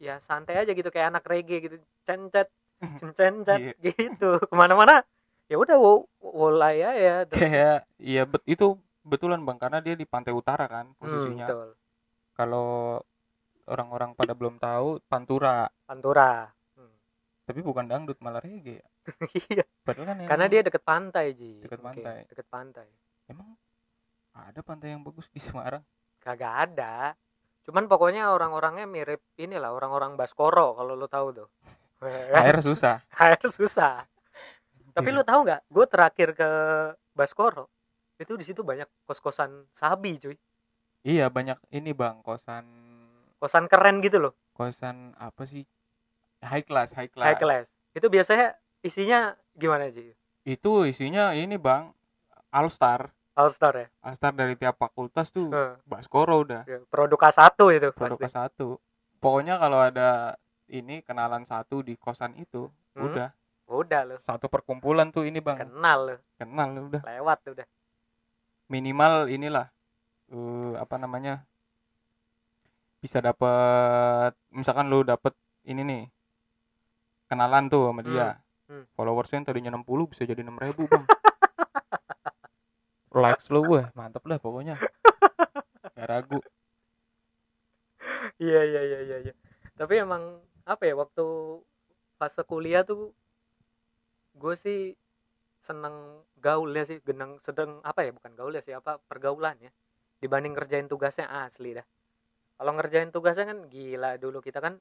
ya 0.00 0.20
santai 0.22 0.62
aja 0.62 0.72
gitu 0.76 0.92
kayak 0.94 1.16
anak 1.16 1.24
reggae 1.26 1.58
gitu. 1.64 1.76
Cencet 2.06 2.52
cencet 3.18 3.74
gitu. 3.82 4.38
Ke 4.38 4.54
mana-mana 4.54 5.02
ya 5.50 5.58
udah 5.58 5.76
wo 5.76 6.06
wolai 6.22 6.78
ya 6.78 7.26
kayak 7.26 7.82
iya 7.98 8.22
bet 8.22 8.38
itu 8.46 8.78
betulan 9.02 9.42
bang 9.42 9.58
karena 9.58 9.82
dia 9.82 9.98
di 9.98 10.06
pantai 10.06 10.30
utara 10.30 10.64
kan 10.64 10.94
Hmm, 10.94 10.98
posisinya. 11.00 11.46
betul. 11.50 11.68
kalau 12.32 12.68
orang-orang 13.66 14.14
pada 14.14 14.32
belum 14.32 14.56
tahu 14.56 15.02
pantura. 15.04 15.66
Pantura. 15.84 16.46
Hmm. 16.72 16.94
tapi 17.44 17.60
bukan 17.60 17.84
dangdut 17.84 18.16
malah 18.22 18.38
reggae. 18.38 18.78
Ya 18.78 18.86
Iya. 19.50 19.64
padahal 19.82 20.06
kan 20.06 20.16
karena 20.24 20.46
dia 20.46 20.60
deket 20.62 20.82
pantai 20.82 21.34
ji. 21.34 21.58
Deket 21.58 21.82
pantai. 21.82 22.16
deket 22.24 22.46
pantai. 22.46 22.86
Emang 23.26 23.58
ada 24.30 24.60
pantai 24.62 24.94
yang 24.94 25.02
bagus 25.02 25.26
di 25.28 25.42
Semarang? 25.42 25.82
Kagak 26.22 26.70
ada. 26.70 27.18
Cuman 27.66 27.90
pokoknya 27.90 28.30
orang-orangnya 28.30 28.86
mirip 28.86 29.18
inilah 29.34 29.74
orang-orang 29.74 30.14
Baskoro 30.14 30.78
kalau 30.78 30.94
lu 30.94 31.10
tahu 31.10 31.34
tuh. 31.34 31.48
Air 32.38 32.62
susah. 32.62 33.02
Air 33.18 33.42
susah 33.44 34.06
tapi 35.00 35.10
lu 35.10 35.24
tahu 35.24 35.40
nggak? 35.42 35.60
Gue 35.66 35.86
terakhir 35.88 36.28
ke 36.32 36.50
Baskoro 37.10 37.66
itu 38.16 38.36
di 38.36 38.44
situ 38.44 38.60
banyak 38.60 38.84
kos-kosan 39.04 39.64
sabi 39.72 40.20
cuy. 40.20 40.36
Iya 41.00 41.32
banyak 41.32 41.56
ini 41.72 41.96
bang 41.96 42.20
kosan 42.20 42.68
kosan 43.40 43.64
keren 43.64 44.04
gitu 44.04 44.20
loh. 44.20 44.32
Kosan 44.52 45.16
apa 45.16 45.48
sih? 45.48 45.64
High 46.40 46.64
class 46.64 46.92
high 46.92 47.08
class, 47.08 47.26
high 47.26 47.40
class. 47.40 47.72
Itu 47.90 48.12
biasanya 48.12 48.52
isinya 48.80 49.32
gimana 49.56 49.88
sih? 49.88 50.12
Itu 50.44 50.84
isinya 50.84 51.32
ini 51.32 51.56
bang 51.56 51.88
All 52.52 52.68
Star 52.68 53.08
All 53.32 53.48
Star 53.48 53.72
ya? 53.72 53.88
All 54.04 54.12
Star 54.12 54.36
dari 54.36 54.52
tiap 54.52 54.76
fakultas 54.76 55.32
tuh 55.32 55.48
Eh, 55.48 55.74
Baskoro 55.88 56.44
udah. 56.44 56.68
Ya, 56.68 56.84
produk 56.86 57.16
K1 57.16 57.56
itu 57.72 57.88
produk 57.96 58.20
pasti 58.20 58.28
satu. 58.28 58.68
Pokoknya 59.16 59.56
kalau 59.56 59.80
ada 59.80 60.36
ini 60.68 61.00
kenalan 61.00 61.44
satu 61.44 61.80
di 61.80 61.96
kosan 61.96 62.36
itu 62.36 62.68
Hmm. 62.90 63.06
udah 63.06 63.28
udah 63.70 64.00
lo 64.02 64.16
satu 64.26 64.50
perkumpulan 64.50 65.14
tuh 65.14 65.30
ini 65.30 65.38
bang. 65.38 65.62
Kenal 65.62 65.98
lo 66.10 66.16
kenal 66.34 66.90
udah. 66.90 67.02
Lewat 67.06 67.38
udah. 67.54 67.66
Minimal 68.66 69.30
inilah 69.30 69.70
eh, 70.34 70.74
apa 70.74 70.98
namanya 70.98 71.46
bisa 73.00 73.22
dapat 73.22 74.34
misalkan 74.52 74.92
lu 74.92 75.06
dapat 75.06 75.32
ini 75.64 75.80
nih 75.86 76.02
kenalan 77.30 77.70
tuh 77.70 77.88
sama 77.88 78.02
dia. 78.02 78.42
Hmm, 78.66 78.82
hmm. 78.82 78.84
followersnya 78.98 79.42
yang 79.42 79.46
tadinya 79.46 79.70
60 79.78 80.10
bisa 80.10 80.22
jadi 80.26 80.42
6000 80.42 80.90
bang. 80.90 81.04
Likes 83.22 83.46
lu 83.50 83.62
wah 83.66 83.86
mantep 83.94 84.22
lah 84.26 84.38
pokoknya. 84.42 84.74
Gak 85.94 86.08
ragu. 86.10 86.38
Iya 88.38 88.60
iya 88.66 88.80
iya 88.82 88.98
iya. 89.04 89.16
iya. 89.30 89.34
Tapi 89.74 89.98
emang 89.98 90.38
apa 90.66 90.86
ya 90.86 90.94
waktu 90.94 91.26
fase 92.20 92.44
kuliah 92.44 92.84
tuh 92.84 93.16
gue 94.34 94.54
sih 94.56 94.80
seneng 95.60 96.24
gaul 96.40 96.70
ya 96.76 96.84
sih, 96.88 96.98
geneng 97.04 97.38
sedang 97.42 97.80
apa 97.84 98.00
ya 98.06 98.12
bukan 98.16 98.32
gaul 98.38 98.52
ya 98.56 98.62
sih 98.64 98.74
apa 98.76 98.98
pergaulan 99.10 99.56
ya 99.60 99.70
dibanding 100.22 100.52
ngerjain 100.56 100.88
tugasnya 100.90 101.26
asli 101.44 101.76
dah. 101.78 101.86
Kalau 102.58 102.72
ngerjain 102.76 103.10
tugasnya 103.14 103.46
kan 103.50 103.58
gila 103.72 104.16
dulu 104.20 104.38
kita 104.44 104.60
kan 104.62 104.74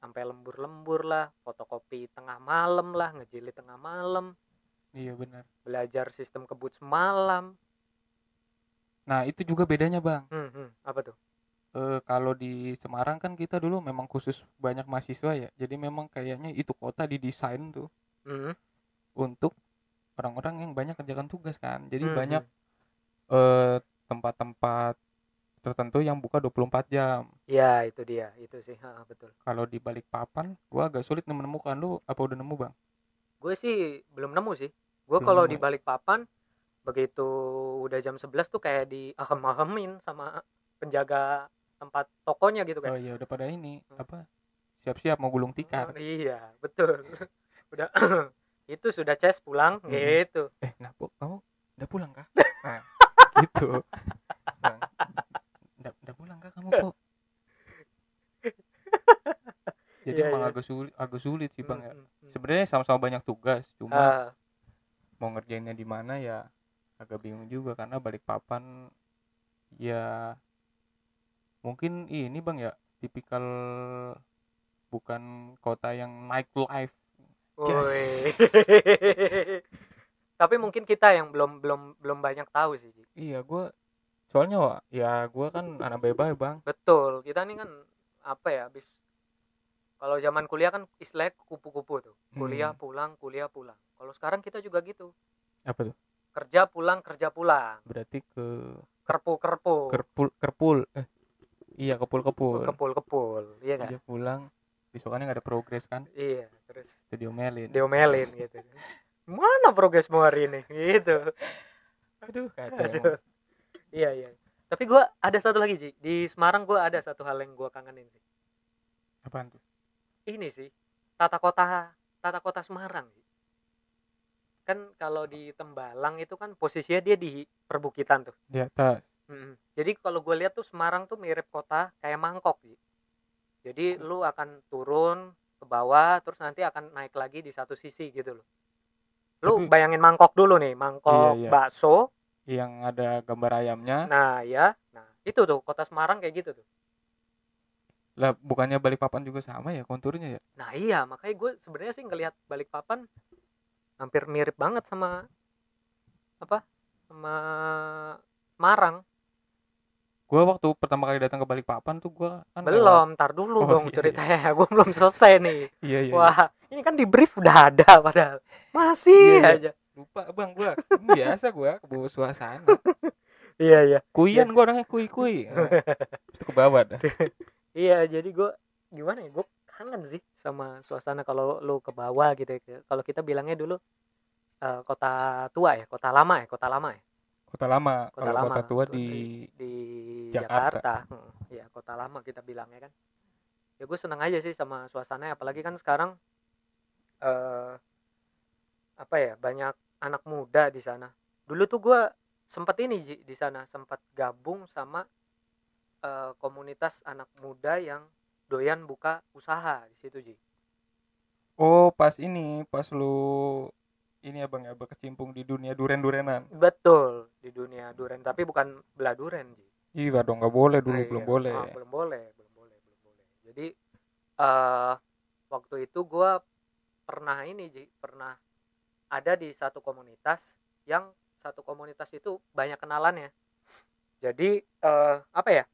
sampai 0.00 0.22
lembur-lembur 0.28 1.02
lah, 1.08 1.26
fotokopi 1.44 2.08
tengah 2.16 2.38
malam 2.40 2.92
lah, 2.96 3.10
ngejilid 3.16 3.54
tengah 3.56 3.78
malam, 3.80 4.36
iya 4.94 5.12
benar 5.14 5.44
belajar 5.64 6.06
sistem 6.18 6.42
kebut 6.48 6.72
semalam. 6.80 7.44
nah 9.08 9.22
itu 9.26 9.40
juga 9.50 9.64
bedanya 9.70 9.98
bang 10.02 10.24
Hmm, 10.30 10.48
hmm, 10.54 10.68
apa 10.84 11.00
tuh? 11.06 11.16
eh, 11.78 11.98
kalau 12.10 12.32
di 12.42 12.74
Semarang 12.82 13.18
kan 13.22 13.32
kita 13.40 13.56
dulu 13.64 13.76
memang 13.88 14.06
khusus 14.12 14.36
banyak 14.64 14.86
mahasiswa 14.92 15.32
ya 15.42 15.48
jadi 15.60 15.74
memang 15.86 16.06
kayaknya 16.14 16.50
itu 16.62 16.72
kota 16.82 17.02
didesain 17.12 17.62
tuh 17.76 17.88
Mhm. 18.26 18.52
untuk 19.16 19.52
orang-orang 20.18 20.54
yang 20.66 20.72
banyak 20.78 20.94
kerjakan 20.98 21.28
tugas 21.32 21.56
kan. 21.58 21.86
Jadi 21.92 22.04
Mhm. 22.06 22.16
banyak 22.16 22.42
eh, 23.32 23.76
tempat-tempat 24.10 24.94
tertentu 25.64 25.98
yang 26.04 26.18
buka 26.22 26.38
24 26.38 26.86
jam. 26.90 27.26
Ya 27.46 27.82
itu 27.86 28.02
dia. 28.06 28.30
Itu 28.38 28.58
sih. 28.62 28.76
Ha, 28.82 29.02
betul. 29.10 29.30
Kalau 29.46 29.64
di 29.66 29.78
Balikpapan 29.82 30.54
gua 30.70 30.90
agak 30.90 31.02
sulit 31.06 31.24
menemukan. 31.26 31.74
Lu 31.78 31.98
apa 32.06 32.20
udah 32.22 32.36
nemu 32.38 32.54
bang? 32.58 32.74
Gue 33.42 33.54
sih 33.54 34.02
belum 34.14 34.32
nemu 34.34 34.52
sih. 34.58 34.70
Gue 35.06 35.20
kalau 35.22 35.46
di 35.46 35.54
ya? 35.56 35.62
Balikpapan 35.62 36.26
begitu 36.86 37.26
udah 37.82 37.98
jam 37.98 38.14
11 38.18 38.46
tuh 38.50 38.62
kayak 38.62 38.86
di 38.90 39.10
ahem-ahemin 39.18 39.98
sama 40.02 40.38
penjaga 40.78 41.50
tempat 41.82 42.06
tokonya 42.22 42.62
gitu 42.62 42.78
oh 42.78 42.94
kan 42.94 42.94
iya 42.94 43.12
udah 43.18 43.28
pada 43.28 43.46
ini 43.50 43.82
Hmm. 43.90 43.98
apa 44.00 44.22
siap-siap 44.86 45.18
mau 45.18 45.30
gulung 45.34 45.50
tikar. 45.50 45.90
Oh, 45.90 45.98
iya 45.98 46.54
betul 46.62 47.02
udah 47.76 47.88
itu 48.74 48.88
sudah 48.90 49.14
ces 49.20 49.36
pulang 49.38 49.78
Mhm. 49.84 49.92
gitu 49.92 50.42
eh 50.64 50.72
nah 50.80 50.90
Bu, 50.96 51.12
kamu 51.20 51.36
udah 51.76 51.88
pulang 51.88 52.10
kah 52.16 52.26
nah, 52.64 52.80
gitu 53.36 53.84
udah, 55.78 55.92
udah 56.02 56.14
pulang 56.16 56.38
kah 56.40 56.50
kamu 56.50 56.70
kok 56.82 56.94
jadi 60.06 60.22
Iya, 60.22 60.26
emang 60.30 60.42
iya. 60.46 60.50
agak 60.50 60.64
sulit 60.64 60.92
agak 60.96 61.20
sulit 61.20 61.50
sih 61.52 61.62
bang 61.66 61.80
ya 61.82 61.92
Mm, 61.92 62.00
mm, 62.00 62.06
mm. 62.06 62.30
sebenarnya 62.32 62.66
sama-sama 62.66 62.98
banyak 62.98 63.22
tugas 63.26 63.66
cuma 63.76 63.98
Ah, 64.00 64.26
mau 65.18 65.30
ngerjainnya 65.34 65.74
di 65.74 65.84
mana 65.84 66.16
ya 66.16 66.46
agak 66.96 67.20
bingung 67.20 67.44
juga 67.50 67.76
karena 67.76 68.00
Balikpapan 68.00 68.88
ya 69.76 70.32
mungkin 71.60 72.06
ini 72.06 72.38
bang 72.38 72.70
ya 72.70 72.72
tipikal 73.02 73.42
bukan 74.88 75.52
kota 75.58 75.90
yang 75.92 76.30
night 76.30 76.46
life 76.54 76.94
Yes. 77.56 78.36
tapi 80.40 80.54
mungkin 80.60 80.84
kita 80.84 81.16
yang 81.16 81.32
belum 81.32 81.64
belum 81.64 81.96
belum 81.96 82.18
banyak 82.20 82.44
tahu 82.52 82.76
sih 82.76 82.92
Ji. 82.92 83.04
iya 83.16 83.40
gue 83.40 83.72
soalnya 84.28 84.60
Wak, 84.60 84.80
ya 84.92 85.24
gue 85.32 85.48
kan 85.48 85.80
anak 85.80 86.04
bebas 86.04 86.36
bang. 86.36 86.60
Betul. 86.60 87.24
Kita 87.24 87.40
nih 87.48 87.64
kan 87.64 87.70
apa 88.26 88.48
ya 88.52 88.62
habis 88.68 88.84
kalau 89.96 90.20
zaman 90.20 90.44
kuliah 90.44 90.68
kan 90.68 90.84
istilahnya 91.00 91.32
kupu-kupu 91.48 92.04
tuh. 92.04 92.16
Kuliah 92.36 92.76
Hmm. 92.76 92.80
pulang 92.80 93.10
kuliah 93.16 93.48
pulang. 93.48 93.78
Kalau 93.96 94.12
sekarang 94.12 94.44
kita 94.44 94.60
juga 94.60 94.84
gitu. 94.84 95.16
Apa 95.64 95.88
tuh? 95.88 95.96
Kerja 96.36 96.68
pulang 96.68 97.00
kerja 97.00 97.32
pulang. 97.32 97.80
Berarti 97.88 98.20
ke 98.20 98.76
kerpu 99.08 99.40
kerpu 99.40 99.88
kerpul 99.88 100.28
kerpul 100.36 100.78
eh 100.98 101.06
iya 101.78 101.94
kepul 101.96 102.20
kepul 102.26 102.66
kepul 102.66 102.90
kepul 102.92 103.44
iya 103.64 103.80
kan? 103.80 103.88
Dia 103.88 104.00
pulang 104.02 104.50
besokannya 104.96 105.28
nggak 105.28 105.38
ada 105.38 105.44
progres 105.44 105.84
kan? 105.84 106.08
Iya 106.16 106.48
terus 106.64 106.96
itu 106.96 107.28
diomelin. 107.28 107.68
diomelin 107.68 108.32
gitu. 108.32 108.64
Mana 109.28 109.76
progresmu 109.76 110.24
hari 110.24 110.48
ini? 110.48 110.60
Gitu. 110.72 111.16
Aduh 112.24 112.48
kacau. 112.56 112.80
Aduh. 112.80 113.20
iya 113.92 114.16
iya. 114.16 114.30
Tapi 114.66 114.88
gua 114.88 115.06
ada 115.20 115.38
satu 115.38 115.60
lagi 115.60 115.76
Ji. 115.76 115.90
di 116.00 116.24
Semarang 116.26 116.64
gua 116.64 116.88
ada 116.88 116.98
satu 116.98 117.22
hal 117.22 117.38
yang 117.38 117.52
gua 117.54 117.68
kangenin 117.68 118.08
sih 118.08 118.24
apaan 119.26 119.50
tuh? 119.50 119.60
Ini 120.26 120.48
sih 120.54 120.70
tata 121.18 121.42
kota 121.42 121.90
tata 122.22 122.38
kota 122.38 122.62
Semarang 122.62 123.10
Ji. 123.12 123.22
kan 124.66 124.90
kalau 124.98 125.30
di 125.30 125.54
Tembalang 125.54 126.18
itu 126.18 126.34
kan 126.34 126.58
posisinya 126.58 126.98
dia 126.98 127.14
di 127.14 127.46
perbukitan 127.70 128.26
tuh. 128.26 128.34
Di 128.50 128.58
atas. 128.58 128.98
Mm-mm. 129.30 129.54
Jadi 129.78 129.94
kalau 129.98 130.18
gue 130.22 130.34
lihat 130.34 130.58
tuh 130.58 130.66
Semarang 130.66 131.06
tuh 131.06 131.14
mirip 131.18 131.46
kota 131.54 131.94
kayak 132.02 132.18
mangkok 132.18 132.58
sih. 132.66 132.74
Jadi 133.66 133.98
lu 133.98 134.22
akan 134.22 134.62
turun 134.70 135.34
ke 135.58 135.66
bawah 135.66 136.22
terus 136.22 136.38
nanti 136.38 136.62
akan 136.62 136.94
naik 136.94 137.10
lagi 137.18 137.42
di 137.42 137.50
satu 137.50 137.74
sisi 137.74 138.14
gitu 138.14 138.38
loh. 138.38 138.46
Lu 139.42 139.58
Tapi- 139.58 139.66
bayangin 139.66 139.98
mangkok 139.98 140.38
dulu 140.38 140.54
nih, 140.62 140.78
mangkok 140.78 141.34
Iya, 141.34 141.50
iya. 141.50 141.50
bakso. 141.50 142.14
yang 142.46 142.86
ada 142.86 143.26
gambar 143.26 143.58
ayamnya 143.58 144.06
Nah, 144.06 144.38
ya. 144.46 144.70
Nah, 144.94 145.02
itu 145.26 145.42
tuh 145.42 145.58
kota 145.66 145.82
Semarang 145.82 146.22
kayak 146.22 146.46
gitu 146.46 146.50
tuh. 146.62 146.66
lah 148.16 148.32
bukannya 148.38 148.80
Balikpapan 148.80 149.26
juga 149.28 149.44
sama 149.44 149.76
ya 149.76 149.84
konturnya 149.84 150.38
ya 150.38 150.40
Nah, 150.56 150.72
iya, 150.72 151.04
makanya 151.04 151.34
gue 151.36 151.50
sebenarnya 151.60 151.92
sih 151.92 152.00
ngelihat 152.06 152.32
Balikpapan 152.48 153.04
hampir 154.00 154.24
mirip 154.30 154.54
banget 154.56 154.86
sama 154.88 155.26
apa? 156.40 156.62
Sama 157.10 157.34
Semarang. 158.56 159.02
Gua 160.26 160.42
waktu 160.54 160.68
pertama 160.74 161.06
kali 161.06 161.18
datang 161.22 161.38
ke 161.38 161.46
Balikpapan 161.46 162.02
tuh 162.02 162.10
gua 162.10 162.42
kan 162.50 162.66
lewat- 162.66 162.74
Belum, 162.74 163.06
ntar 163.14 163.30
dulu 163.30 163.58
Oh, 163.62 163.68
dong 163.70 163.84
iya, 163.86 163.90
iya. 163.90 163.96
ceritanya. 163.96 164.38
Gue 164.58 164.66
belum 164.66 164.90
selesai 164.90 165.32
nih. 165.38 165.60
iya 165.80 166.00
iya, 166.02 166.10
iya. 166.10 166.14
Wah, 166.14 166.38
ini 166.68 166.80
kan 166.82 166.94
di 166.94 167.06
brief 167.06 167.38
udah 167.38 167.70
ada 167.70 167.90
padahal. 168.02 168.38
Masih 168.70 169.14
Iya, 169.14 169.38
iya. 169.40 169.50
aja. 169.54 169.72
lupa 169.96 170.28
bang 170.28 170.52
gua 170.52 170.76
Ini 170.92 171.08
biasa 171.08 171.46
gua 171.56 171.80
ke 171.80 171.86
bawah 171.88 172.10
suasana 172.12 172.68
Iya, 173.56 173.78
iya. 173.88 173.98
kuyan 174.12 174.52
gua 174.52 174.68
orangnya 174.68 174.84
kui 174.84 175.08
kui 175.08 175.48
itu 176.36 176.42
ke 176.44 176.52
bawah 176.52 176.84
dah 176.84 177.00
Iya, 177.72 178.04
jadi 178.04 178.28
gue 178.28 178.50
gimana 178.88 179.24
ya? 179.24 179.28
Gue 179.32 179.44
kangen 179.68 180.04
sih 180.04 180.20
sama 180.36 180.80
suasana 180.80 181.24
kalau 181.24 181.60
lu 181.60 181.80
ke 181.80 181.92
bawah 181.92 182.32
gitu 182.36 182.56
ya. 182.56 182.80
Kalau 182.84 183.00
kita 183.00 183.20
bilangnya 183.20 183.56
dulu 183.56 183.76
eh, 184.60 184.80
kota 184.84 185.12
tua 185.52 185.76
ya, 185.76 185.84
kota 185.88 186.08
lama 186.12 186.40
ya, 186.40 186.46
kota 186.48 186.68
lama 186.68 186.88
ya. 186.92 187.00
kota 187.46 187.66
lama 187.68 187.94
Kota 188.12 188.20
kalau 188.20 188.32
lama. 188.36 188.48
kota 188.52 188.62
tua 188.68 188.82
Tuh, 188.84 188.94
di 188.96 189.06
di 190.26 190.34
Jakarta. 190.34 190.94
Jakarta. 191.06 191.06
Hmm, 191.10 191.30
Iya, 191.52 191.64
kota 191.70 191.94
lama 191.94 192.18
kita 192.26 192.40
bilangnya 192.42 192.90
kan. 192.90 192.92
Ya 193.78 193.84
gue 193.90 193.98
seneng 194.00 194.20
aja 194.26 194.38
sih 194.42 194.54
sama 194.56 194.88
suasananya 194.92 195.36
apalagi 195.38 195.60
kan 195.66 195.76
sekarang 195.78 196.10
eh 197.22 197.74
apa 198.96 199.16
ya, 199.20 199.32
banyak 199.36 199.74
anak 200.06 200.22
muda 200.32 200.68
di 200.72 200.80
sana. 200.80 201.08
Dulu 201.48 201.62
tuh 201.68 201.80
gue 201.86 202.00
sempet 202.54 202.76
ini 202.84 202.96
Ji, 203.06 203.14
di 203.22 203.34
sana 203.36 203.60
sempat 203.66 204.00
gabung 204.14 204.64
sama 204.66 205.00
eh, 206.08 206.32
komunitas 206.42 206.94
anak 207.06 207.28
muda 207.42 207.74
yang 207.80 208.02
doyan 208.50 208.86
buka 208.90 209.22
usaha 209.34 209.84
di 209.90 209.96
situ 209.98 210.18
Ji. 210.22 210.36
oh 211.66 211.88
pas 211.98 212.14
ini 212.26 212.64
pas 212.72 212.86
lu 212.98 213.16
ini 214.28 214.38
ya 214.42 214.48
bang 214.52 214.62
ya 214.68 214.74
berkecimpung 214.80 215.30
di 215.36 215.42
dunia 215.50 215.72
duren 215.78 216.00
durenan 216.04 216.42
Betul 216.62 217.30
di 217.42 217.50
dunia 217.58 217.86
duren 217.98 218.20
tapi 218.28 218.42
bukan 218.50 218.68
belah 218.98 219.14
duren 219.20 219.46
Ji. 219.58 219.65
Iya 219.96 220.20
dong 220.26 220.38
nggak 220.40 220.54
boleh 220.54 220.78
dulu 220.84 221.00
Nah, 221.00 221.08
belum 221.08 221.24
iya. 221.24 221.30
boleh. 221.32 221.52
Ah, 221.56 221.66
belum 221.74 221.90
boleh 221.90 222.22
belum 222.36 222.52
boleh 222.54 222.76
belum 222.84 222.98
boleh. 223.02 223.24
Jadi 223.48 223.66
eh 224.36 224.94
waktu 225.48 225.74
itu 225.88 226.00
gua 226.04 226.30
pernah 227.08 227.38
ini 227.46 227.64
Ji, 227.72 227.84
pernah 228.02 228.34
ada 229.08 229.32
di 229.38 229.48
satu 229.54 229.78
komunitas 229.80 230.58
yang 230.84 231.10
satu 231.38 231.62
komunitas 231.62 232.10
itu 232.10 232.42
banyak 232.50 232.78
kenalannya 232.80 233.30
jadi 234.20 234.64
eh 234.64 235.16
apa 235.30 235.50
ya 235.52 235.64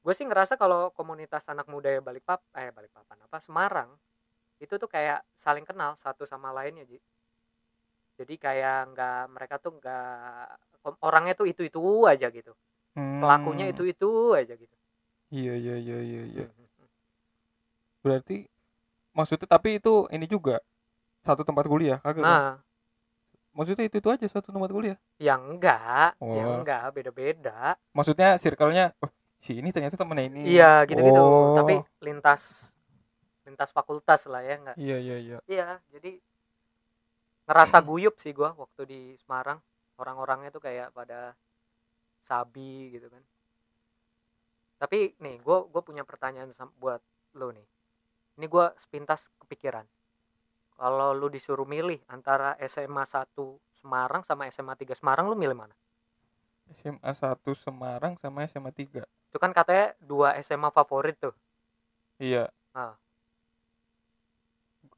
gue 0.00 0.14
sih 0.16 0.24
ngerasa 0.24 0.56
kalau 0.56 0.88
komunitas 0.96 1.44
anak 1.52 1.68
muda 1.68 1.92
ya 1.92 2.00
Balikpap 2.00 2.40
eh 2.56 2.72
Balikpapan 2.72 3.18
apa 3.26 3.38
Semarang 3.42 3.90
itu 4.62 4.74
tuh 4.80 4.88
kayak 4.88 5.20
saling 5.36 5.64
kenal 5.68 5.96
satu 6.00 6.24
sama 6.28 6.52
lainnya 6.52 6.84
Ji. 6.88 7.00
Jadi 8.20 8.36
kayak 8.36 8.92
nggak 8.92 9.20
mereka 9.32 9.56
tuh 9.56 9.72
nggak 9.80 10.44
orangnya 11.04 11.32
tuh 11.36 11.48
itu 11.48 11.64
itu 11.64 11.80
aja 12.04 12.28
gitu 12.28 12.52
Hmm, 12.94 13.20
pelakunya 13.22 13.64
itu 13.72 13.82
itu 13.86 14.08
aja 14.34 14.54
gitu 14.54 14.76
iya 15.30 15.52
iya 15.62 15.74
iya 15.78 15.98
iya 16.10 16.22
iya 16.34 16.44
Hmm. 16.46 16.66
berarti 18.04 18.48
maksudnya 19.16 19.48
tapi 19.50 19.78
itu 19.78 20.08
ini 20.14 20.26
juga 20.30 20.58
satu 21.26 21.42
tempat 21.44 21.66
kuliah 21.68 21.98
kagak? 22.00 22.24
Nah, 22.24 22.48
maksudnya 23.52 23.84
itu 23.86 23.96
itu 24.00 24.08
aja 24.08 24.26
satu 24.30 24.50
tempat 24.54 24.70
kuliah 24.72 24.96
yang 25.20 25.42
enggak, 25.56 26.16
yang 26.22 26.48
Oh. 26.48 26.64
enggak 26.64 26.84
beda-beda. 26.96 27.76
maksudnya 27.92 28.38
circle-nya 28.40 28.94
oh, 29.04 29.10
si 29.42 29.58
ini 29.60 29.68
ternyata 29.74 29.98
temennya 30.00 30.26
ini 30.32 30.56
Iya, 30.56 30.88
gitu-gitu. 30.88 31.20
Oh. 31.20 31.52
Tapi 31.52 31.74
lintas 32.00 32.72
lintas 33.44 33.70
fakultas 33.74 34.24
lah 34.30 34.40
ya, 34.46 34.54
enggak. 34.56 34.76
iya 34.80 34.96
iya 35.02 35.16
iya 35.20 35.36
Iya, 35.50 35.68
jadi 35.92 36.10
ngerasa 37.50 37.78
guyup 37.82 38.14
sih 38.22 38.32
gua 38.32 38.54
waktu 38.54 38.82
di 38.86 39.00
Semarang. 39.20 39.58
Orang-orangnya 40.00 40.48
tuh 40.54 40.62
kayak 40.64 40.94
pada 40.96 41.34
sabi 42.20 42.94
gitu 42.94 43.08
kan. 43.10 43.22
Tapi 44.80 45.16
nih, 45.20 45.40
gua 45.44 45.66
gua 45.68 45.82
punya 45.84 46.04
pertanyaan 46.06 46.52
buat 46.80 47.00
lo 47.36 47.52
nih. 47.52 47.66
Ini 48.40 48.46
gua 48.48 48.72
sepintas 48.80 49.28
kepikiran. 49.40 49.84
Kalau 50.80 51.12
lu 51.12 51.28
disuruh 51.28 51.68
milih 51.68 52.00
antara 52.08 52.56
SMA 52.64 53.04
1 53.04 53.60
Semarang 53.80 54.24
sama 54.24 54.48
SMA 54.48 54.72
3 54.76 54.96
Semarang, 54.96 55.28
lu 55.28 55.36
milih 55.36 55.56
mana? 55.56 55.76
SMA 56.70 57.12
1 57.12 57.52
Semarang 57.58 58.14
sama 58.22 58.46
SMA 58.46 58.70
3 58.70 59.04
itu 59.30 59.38
kan 59.38 59.54
katanya 59.54 59.94
dua 60.02 60.34
SMA 60.42 60.70
favorit 60.74 61.14
tuh 61.18 61.34
iya 62.18 62.50
Ah. 62.70 62.94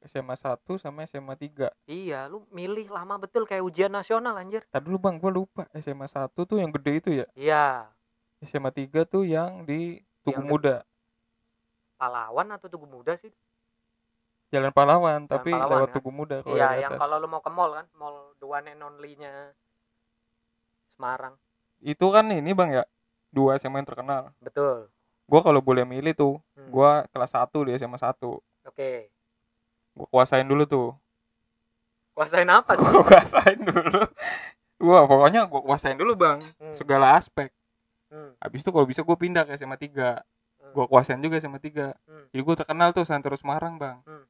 SMA 0.03 0.35
1 0.35 0.59
sama 0.77 1.07
SMA 1.07 1.33
3 1.35 1.71
iya 1.87 2.27
lu 2.27 2.43
milih 2.51 2.91
lama 2.91 3.15
betul 3.15 3.47
kayak 3.47 3.63
ujian 3.63 3.91
nasional 3.91 4.35
anjir. 4.35 4.63
Tadi 4.67 4.83
dulu 4.83 4.99
bang, 4.99 5.15
gue 5.17 5.31
lupa. 5.31 5.63
SMA 5.79 6.07
1 6.07 6.31
tuh 6.43 6.57
yang 6.59 6.71
gede 6.75 6.91
itu 6.99 7.09
ya? 7.23 7.27
Iya. 7.33 7.67
SMA 8.43 8.69
3 8.75 9.07
tuh 9.07 9.23
yang 9.23 9.63
di 9.63 10.03
Tugu 10.23 10.43
Yang 10.43 10.47
Muda. 10.47 10.75
Pahlawan 11.95 12.47
atau 12.55 12.67
Tugu 12.67 12.87
Muda 12.87 13.15
sih? 13.15 13.31
Jalan 14.51 14.75
Pahlawan 14.75 15.25
tapi 15.25 15.49
Pahlawan, 15.55 15.71
lewat 15.71 15.89
ya? 15.89 15.93
Tugu 15.95 16.11
Muda 16.11 16.37
kalau 16.43 16.55
iya 16.55 16.67
yang 16.75 16.91
yang 16.91 16.91
kalau 16.99 17.15
lu 17.17 17.27
mau 17.31 17.39
ke 17.39 17.51
mall 17.51 17.71
kan? 17.73 17.87
Mall 17.95 18.35
the 18.39 18.47
one 18.47 18.67
and 18.67 18.83
only-nya. 18.83 19.55
Semarang. 20.95 21.35
Itu 21.79 22.11
kan 22.11 22.27
ini 22.31 22.51
bang 22.51 22.69
ya? 22.81 22.83
Dua 23.33 23.57
SMA 23.57 23.81
yang 23.81 23.89
terkenal. 23.89 24.31
Betul. 24.43 24.87
Gua 25.23 25.39
kalau 25.41 25.63
boleh 25.63 25.87
milih 25.87 26.13
tuh 26.13 26.33
Hmm. 26.53 26.69
gua 26.69 27.07
kelas 27.09 27.31
1 27.33 27.63
di 27.65 27.71
SMA 27.75 27.97
1 27.97 28.37
oke 28.63 28.91
gua 29.93 30.07
kuasain 30.09 30.45
dulu 30.45 30.63
tuh. 30.65 30.89
Kuasain 32.13 32.49
apa 32.49 32.77
sih? 32.77 32.85
Gua 32.85 33.03
kuasain 33.09 33.59
dulu. 33.61 34.01
Gua 34.81 34.99
pokoknya 35.07 35.45
gua 35.47 35.61
kuasain 35.61 35.97
dulu 35.97 36.13
bang. 36.17 36.37
Hmm. 36.61 36.73
segala 36.73 37.17
aspek. 37.17 37.49
Hmm, 38.13 38.37
habis 38.37 38.61
itu 38.61 38.69
kalau 38.69 38.85
bisa 38.85 39.01
gua 39.01 39.17
pindah 39.17 39.41
ke 39.41 39.57
SMA 39.57 39.73
3 39.73 39.89
hmm, 39.89 40.73
gua 40.77 40.85
kuasain 40.85 41.17
juga 41.17 41.41
SMA 41.41 41.57
3 41.57 41.97
hmm. 41.97 42.25
jadi 42.29 42.41
gua 42.45 42.55
terkenal 42.61 42.93
tuh 42.93 43.09
Santero 43.09 43.33
Semarang 43.33 43.81
bang. 43.81 43.97
Hmm. 44.05 44.25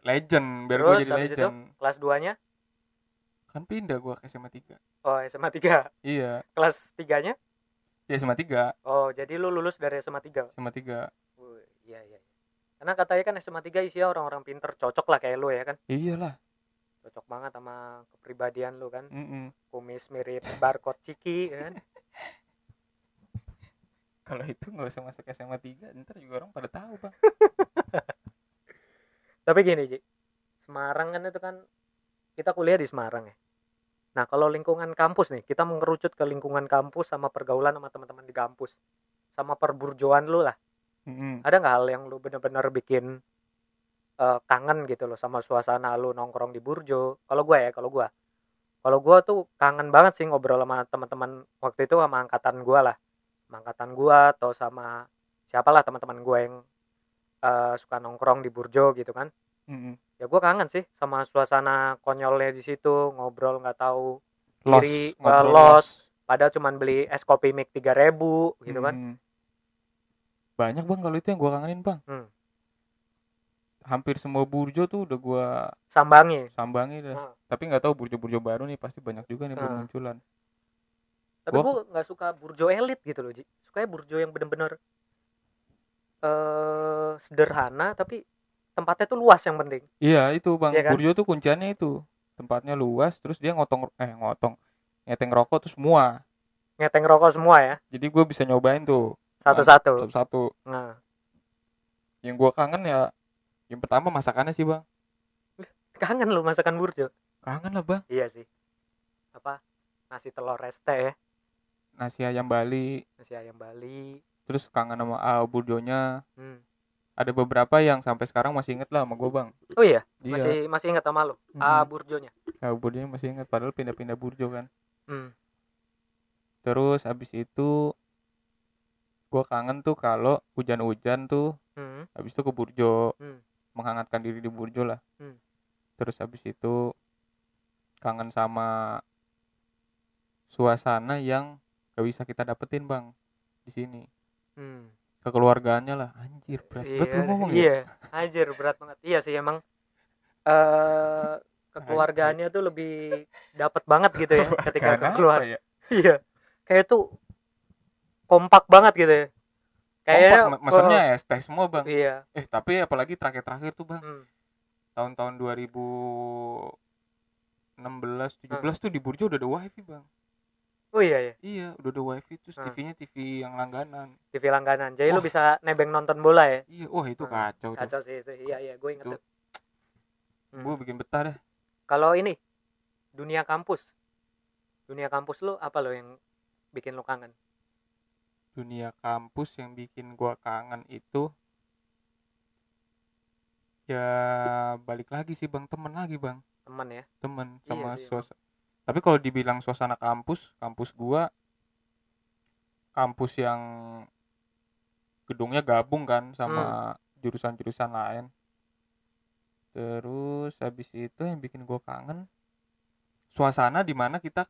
legend 0.00 0.66
biar 0.66 0.80
Terus 0.80 0.98
jadi 1.06 1.12
habis 1.12 1.30
itu 1.30 1.46
legend. 1.46 1.58
kelas 1.78 1.96
2 2.02 2.24
nya 2.24 2.32
kan 3.52 3.62
pindah 3.62 3.98
gua 4.00 4.14
ke 4.18 4.26
SMA 4.26 4.48
3 4.48 4.74
oh 5.06 5.18
SMA 5.28 5.48
3 5.54 5.86
iya. 6.02 6.40
Kelas 6.50 6.90
3 6.98 7.24
nya 7.30 7.34
ya 8.08 8.14
SMA 8.18 8.34
3 8.34 8.74
oh 8.90 9.14
jadi 9.14 9.38
lu 9.38 9.54
lulus 9.54 9.78
dari 9.78 10.00
SMA 10.02 10.18
3 10.18 10.56
SMA 10.56 10.72
3 10.72 11.06
Wih, 11.38 11.62
iya 11.86 12.00
iya 12.10 12.18
karena 12.80 12.96
katanya 12.96 13.22
kan 13.28 13.36
SMA 13.44 13.60
3 13.60 13.84
isinya 13.84 14.08
orang-orang 14.08 14.40
pinter 14.40 14.72
cocok 14.72 15.04
lah 15.12 15.20
kayak 15.20 15.36
lu 15.36 15.52
ya 15.52 15.68
kan. 15.68 15.76
Iyalah. 15.84 16.32
Cocok 17.04 17.28
banget 17.28 17.52
sama 17.52 18.00
kepribadian 18.08 18.80
lu 18.80 18.88
kan. 18.88 19.04
Mm-mm. 19.12 19.52
kumis 19.68 20.08
mirip 20.08 20.40
barcode 20.56 20.96
ciki 21.04 21.52
ya 21.52 21.68
kan. 21.68 21.76
Kalau 24.32 24.48
itu 24.48 24.72
nggak 24.72 24.88
usah 24.88 25.04
masuk 25.04 25.28
SMA 25.28 25.60
3 25.60 25.92
ntar 26.00 26.16
juga 26.24 26.40
orang 26.40 26.56
pada 26.56 26.72
tahu 26.72 26.96
bang. 27.04 27.14
Tapi 29.44 29.60
gini 29.60 29.84
Ji. 29.84 29.98
Semarang 30.64 31.12
kan 31.12 31.20
itu 31.28 31.36
kan 31.36 31.60
kita 32.32 32.56
kuliah 32.56 32.80
di 32.80 32.88
Semarang 32.88 33.28
ya. 33.28 33.36
Nah 34.16 34.24
kalau 34.24 34.48
lingkungan 34.48 34.96
kampus 34.96 35.36
nih 35.36 35.44
kita 35.44 35.68
mengerucut 35.68 36.16
ke 36.16 36.24
lingkungan 36.24 36.64
kampus 36.64 37.12
sama 37.12 37.28
pergaulan 37.28 37.76
sama 37.76 37.92
teman-teman 37.92 38.24
di 38.24 38.32
kampus. 38.32 38.72
Sama 39.28 39.60
perburjoan 39.60 40.32
lu 40.32 40.40
lah 40.40 40.56
Mm-mm. 41.10 41.34
ada 41.42 41.56
nggak 41.58 41.74
hal 41.74 41.86
yang 41.90 42.02
lu 42.06 42.22
bener-bener 42.22 42.62
bikin 42.70 43.18
eh, 44.16 44.38
kangen 44.46 44.86
gitu 44.86 45.10
loh 45.10 45.18
sama 45.18 45.42
suasana 45.42 45.98
lu 45.98 46.14
nongkrong 46.14 46.54
di 46.54 46.62
burjo 46.62 47.18
kalau 47.26 47.42
gua 47.42 47.58
ya 47.66 47.70
kalau 47.74 47.90
gua 47.90 48.06
kalau 48.80 48.98
gua 49.02 49.20
tuh 49.20 49.50
kangen 49.58 49.90
banget 49.90 50.16
sih 50.16 50.24
ngobrol 50.24 50.62
sama 50.62 50.86
teman-teman 50.86 51.42
waktu 51.58 51.84
itu 51.84 51.98
sama 51.98 52.16
angkatan 52.22 52.62
gua 52.62 52.80
lah 52.92 52.96
sama 53.44 53.56
angkatan 53.66 53.90
gua 53.92 54.18
atau 54.32 54.50
sama 54.54 55.04
siapalah 55.44 55.82
teman-teman 55.82 56.22
gua 56.22 56.38
yang 56.46 56.54
eh, 57.42 57.74
suka 57.76 57.98
nongkrong 57.98 58.40
di 58.40 58.50
burjo 58.52 58.94
gitu 58.94 59.10
kan 59.10 59.28
Mm-mm. 59.66 59.98
ya 60.16 60.30
gua 60.30 60.40
kangen 60.40 60.68
sih 60.70 60.84
sama 60.94 61.24
suasana 61.26 61.98
konyolnya 62.00 62.54
di 62.54 62.62
situ 62.62 63.10
ngobrol 63.16 63.58
nggak 63.60 63.78
tahu 63.80 64.20
Kiri, 64.60 65.16
los. 65.48 65.86
padahal 66.28 66.52
cuman 66.52 66.76
beli 66.76 67.08
es 67.08 67.24
kopi 67.24 67.50
mik 67.50 67.72
3000 67.72 68.52
gitu 68.62 68.80
kan 68.84 68.94
Mm. 68.94 69.16
Banyak 70.60 70.84
bang 70.84 71.00
kalau 71.00 71.16
itu 71.16 71.28
yang 71.28 71.40
gua 71.40 71.50
kangenin 71.54 71.80
bang. 71.80 71.98
Hmm. 72.04 72.26
hampir 73.80 74.20
semua 74.20 74.44
burjo 74.44 74.84
tuh 74.84 75.08
udah 75.08 75.18
gua 75.18 75.46
sambangi? 75.88 76.52
sambangi 76.52 77.00
dah 77.00 77.16
Hmm. 77.16 77.32
tapi 77.48 77.62
nggak 77.64 77.80
tahu 77.80 77.96
burjo-burjo 77.96 78.38
baru 78.38 78.68
nih 78.68 78.76
pasti 78.76 79.00
banyak 79.00 79.24
juga 79.24 79.48
nih 79.48 79.56
Hmm. 79.56 79.64
bermunculan 79.64 80.16
tapi 81.40 81.56
Gua- 81.56 81.64
gue 81.64 81.88
nggak 81.88 82.06
suka 82.06 82.26
burjo 82.30 82.68
elit 82.68 83.00
gitu 83.00 83.24
loh 83.24 83.32
Ji. 83.32 83.42
Sukanya 83.64 83.88
burjo 83.88 84.14
yang 84.14 84.30
bener-bener 84.30 84.76
eh 86.20 87.12
sederhana 87.16 87.96
tapi 87.96 88.22
tempatnya 88.76 89.08
tuh 89.08 89.18
luas 89.18 89.40
yang 89.42 89.56
penting. 89.56 89.82
Iya 89.98 90.36
itu 90.36 90.52
bang. 90.54 90.72
Iya 90.76 90.82
kan? 90.84 90.90
burjo 90.94 91.10
tuh 91.16 91.24
kunciannya 91.24 91.72
itu. 91.72 92.04
Tempatnya 92.36 92.76
luas 92.76 93.16
terus 93.18 93.40
dia 93.40 93.56
ngotong 93.56 93.88
eh 93.96 94.12
ngotong 94.12 94.54
ngeteng 95.08 95.32
rokok 95.32 95.64
tuh 95.64 95.72
semua. 95.72 96.20
Ngeteng 96.76 97.04
rokok 97.04 97.32
semua 97.32 97.56
ya? 97.60 97.74
Jadi 97.88 98.06
gue 98.06 98.24
bisa 98.28 98.44
nyobain 98.44 98.84
tuh 98.84 99.16
satu-satu. 99.40 99.92
Satu-satu. 100.06 100.42
Nah. 100.68 101.00
Yang 102.20 102.36
gua 102.36 102.50
kangen 102.52 102.84
ya 102.84 103.08
yang 103.70 103.80
pertama 103.80 104.10
masakannya 104.10 104.50
sih 104.50 104.66
bang. 104.66 104.82
Kangen 105.96 106.28
lu 106.28 106.42
masakan 106.42 106.74
burjo? 106.76 107.08
Kangen 107.40 107.70
lah 107.70 107.84
bang. 107.86 108.02
Iya 108.10 108.26
sih. 108.26 108.44
Apa? 109.30 109.62
Nasi 110.10 110.34
telur 110.34 110.58
reste 110.58 110.90
ya. 110.90 111.12
Nasi 111.94 112.26
ayam 112.26 112.50
Bali. 112.50 113.06
Nasi 113.14 113.38
ayam 113.38 113.54
Bali. 113.54 114.18
Terus 114.44 114.66
kangen 114.74 114.98
sama 114.98 115.16
ah, 115.22 115.46
burjonya. 115.46 116.26
Hmm. 116.34 116.60
ada 117.20 117.36
beberapa 117.36 117.84
yang 117.84 118.00
sampai 118.00 118.24
sekarang 118.24 118.56
masih 118.56 118.80
inget 118.80 118.88
lah 118.88 119.04
sama 119.04 119.12
gue 119.12 119.28
bang. 119.28 119.48
Oh 119.76 119.84
iya? 119.84 120.00
Iya. 120.24 120.40
Masih 120.40 120.56
masih 120.72 120.86
ingat 120.96 121.04
sama 121.04 121.20
lu? 121.28 121.36
Mm-mm. 121.52 121.60
ah 121.60 121.84
burjonya? 121.84 122.32
Ah, 122.64 122.72
burjonya 122.72 123.12
masih 123.12 123.36
inget 123.36 123.44
padahal 123.44 123.76
pindah-pindah 123.76 124.16
burjo 124.16 124.48
kan. 124.48 124.72
Hmm. 125.04 125.34
terus 126.62 127.02
habis 127.02 127.28
itu 127.34 127.92
gue 129.30 129.42
kangen 129.46 129.78
tuh 129.86 129.94
kalau 129.94 130.42
hujan-hujan 130.58 131.30
tuh 131.30 131.54
Hmm. 131.78 132.04
habis 132.18 132.34
itu 132.34 132.42
ke 132.42 132.52
burjo 132.52 133.14
Hmm. 133.22 133.38
menghangatkan 133.78 134.20
diri 134.20 134.42
di 134.42 134.50
burjo 134.50 134.82
lah 134.82 134.98
Hmm. 135.22 135.38
terus 135.98 136.18
habis 136.18 136.42
itu 136.42 136.90
kangen 138.02 138.34
sama 138.34 138.98
suasana 140.50 141.22
yang 141.22 141.60
gak 141.94 142.04
bisa 142.06 142.22
kita 142.26 142.42
dapetin 142.42 142.84
bang 142.90 143.14
di 143.62 143.70
sini 143.70 144.02
Hmm. 144.58 144.90
kekeluargaannya 145.22 145.94
lah 145.94 146.10
anjir 146.18 146.60
berat 146.66 146.84
iya, 146.88 146.96
banget 146.98 147.14
lu 147.14 147.22
ngomong 147.28 147.48
ya 147.54 147.56
iya 147.60 147.74
anjir 148.10 148.46
berat 148.58 148.76
banget 148.82 148.98
iya 149.06 149.18
sih 149.22 149.34
emang 149.36 149.62
eh 150.48 151.34
kekeluargaannya 151.74 152.46
tuh 152.50 152.62
lebih 152.66 153.24
dapat 153.54 153.82
banget 153.86 154.10
gitu 154.26 154.34
ya 154.42 154.46
ketika 154.66 154.90
keluar 155.14 155.40
ya? 155.46 155.58
iya 155.92 156.14
kayak 156.66 156.84
tuh 156.90 157.14
kompak 158.30 158.64
banget 158.70 158.94
gitu 158.94 159.10
ya. 159.12 159.26
Kayaknya 160.00 160.38
Kompak, 160.48 160.60
mesennya 160.64 161.00
es 161.12 161.22
teh 161.26 161.40
semua 161.42 161.66
bang. 161.66 161.84
Iya. 161.84 162.14
Eh 162.32 162.46
tapi 162.46 162.78
apalagi 162.78 163.18
terakhir-terakhir 163.18 163.74
tuh 163.74 163.86
bang. 163.86 164.02
Hmm. 164.02 164.22
tahun-tahun 164.90 165.38
2016 165.38 166.74
17 168.42 168.82
tuh 168.82 168.90
di 168.90 168.98
Burjo 169.00 169.30
udah 169.30 169.38
ada 169.38 169.48
wifi 169.48 169.80
bang. 169.80 170.04
Oh 170.90 170.98
iya 170.98 171.22
ya 171.22 171.34
iya 171.40 171.68
udah 171.78 171.90
ada 171.94 172.02
wifi 172.02 172.34
terus 172.36 172.58
Hmm. 172.58 172.66
TV-nya 172.68 172.92
TV 172.98 173.14
yang 173.40 173.54
langganan. 173.54 174.10
TV 174.34 174.50
langganan. 174.50 174.98
Jadi 174.98 175.14
lu 175.14 175.22
Wah. 175.22 175.24
bisa 175.24 175.42
nebeng 175.62 175.88
nonton 175.88 176.18
bola 176.18 176.50
ya? 176.50 176.60
Iya 176.66 176.86
wah 176.90 177.06
itu 177.06 177.22
Hmm. 177.24 177.32
kacau 177.32 177.70
tuh. 177.72 177.78
Kacau 177.78 178.00
sih 178.02 178.18
itu. 178.18 178.32
Iya 178.44 178.56
iya 178.58 178.74
gue 178.76 178.90
inget 178.90 179.06
Tuh. 179.06 179.14
tuh. 179.14 179.22
Hmm. 180.50 180.62
gue 180.66 180.74
bikin 180.82 180.98
betah 180.98 181.30
deh. 181.30 181.36
Kalau 181.86 182.12
ini 182.12 182.34
dunia 183.14 183.46
kampus. 183.46 183.94
Dunia 184.84 185.06
kampus 185.06 185.40
lu 185.40 185.54
apa 185.56 185.78
lo 185.78 185.94
yang 185.94 186.18
bikin 186.74 186.92
lu 186.92 187.06
kangen 187.06 187.30
dunia 188.60 188.88
kampus 189.04 189.56
yang 189.60 189.70
bikin 189.80 190.06
gua 190.20 190.36
kangen 190.44 190.82
itu 190.92 191.22
ya 193.90 194.06
balik 194.86 195.08
lagi 195.14 195.32
sih 195.40 195.48
bang. 195.52 195.64
Temen 195.72 195.92
lagi 195.96 196.16
bang. 196.20 196.38
Temen 196.66 196.88
ya? 196.98 197.04
Temen 197.22 197.48
Iya 197.66 197.72
sama 197.72 197.90
sih, 197.96 198.04
suasana 198.08 198.40
tapi 198.86 198.98
kalau 199.04 199.18
dibilang 199.22 199.58
suasana 199.64 199.94
kampus 199.94 200.40
kampus 200.62 200.90
gua 200.96 201.22
kampus 202.96 203.32
yang 203.38 203.60
gedungnya 205.28 205.62
gabung 205.62 206.02
kan 206.10 206.34
Hmm. 206.34 206.38
sama 206.38 206.64
jurusan-jurusan 207.22 207.90
lain. 207.98 208.24
Terus 209.74 210.52
habis 210.58 210.88
itu 210.90 211.22
yang 211.22 211.38
bikin 211.38 211.62
gua 211.62 211.78
kangen 211.78 212.26
suasana 213.30 213.86
di 213.86 213.94
mana 213.94 214.18
kita 214.18 214.42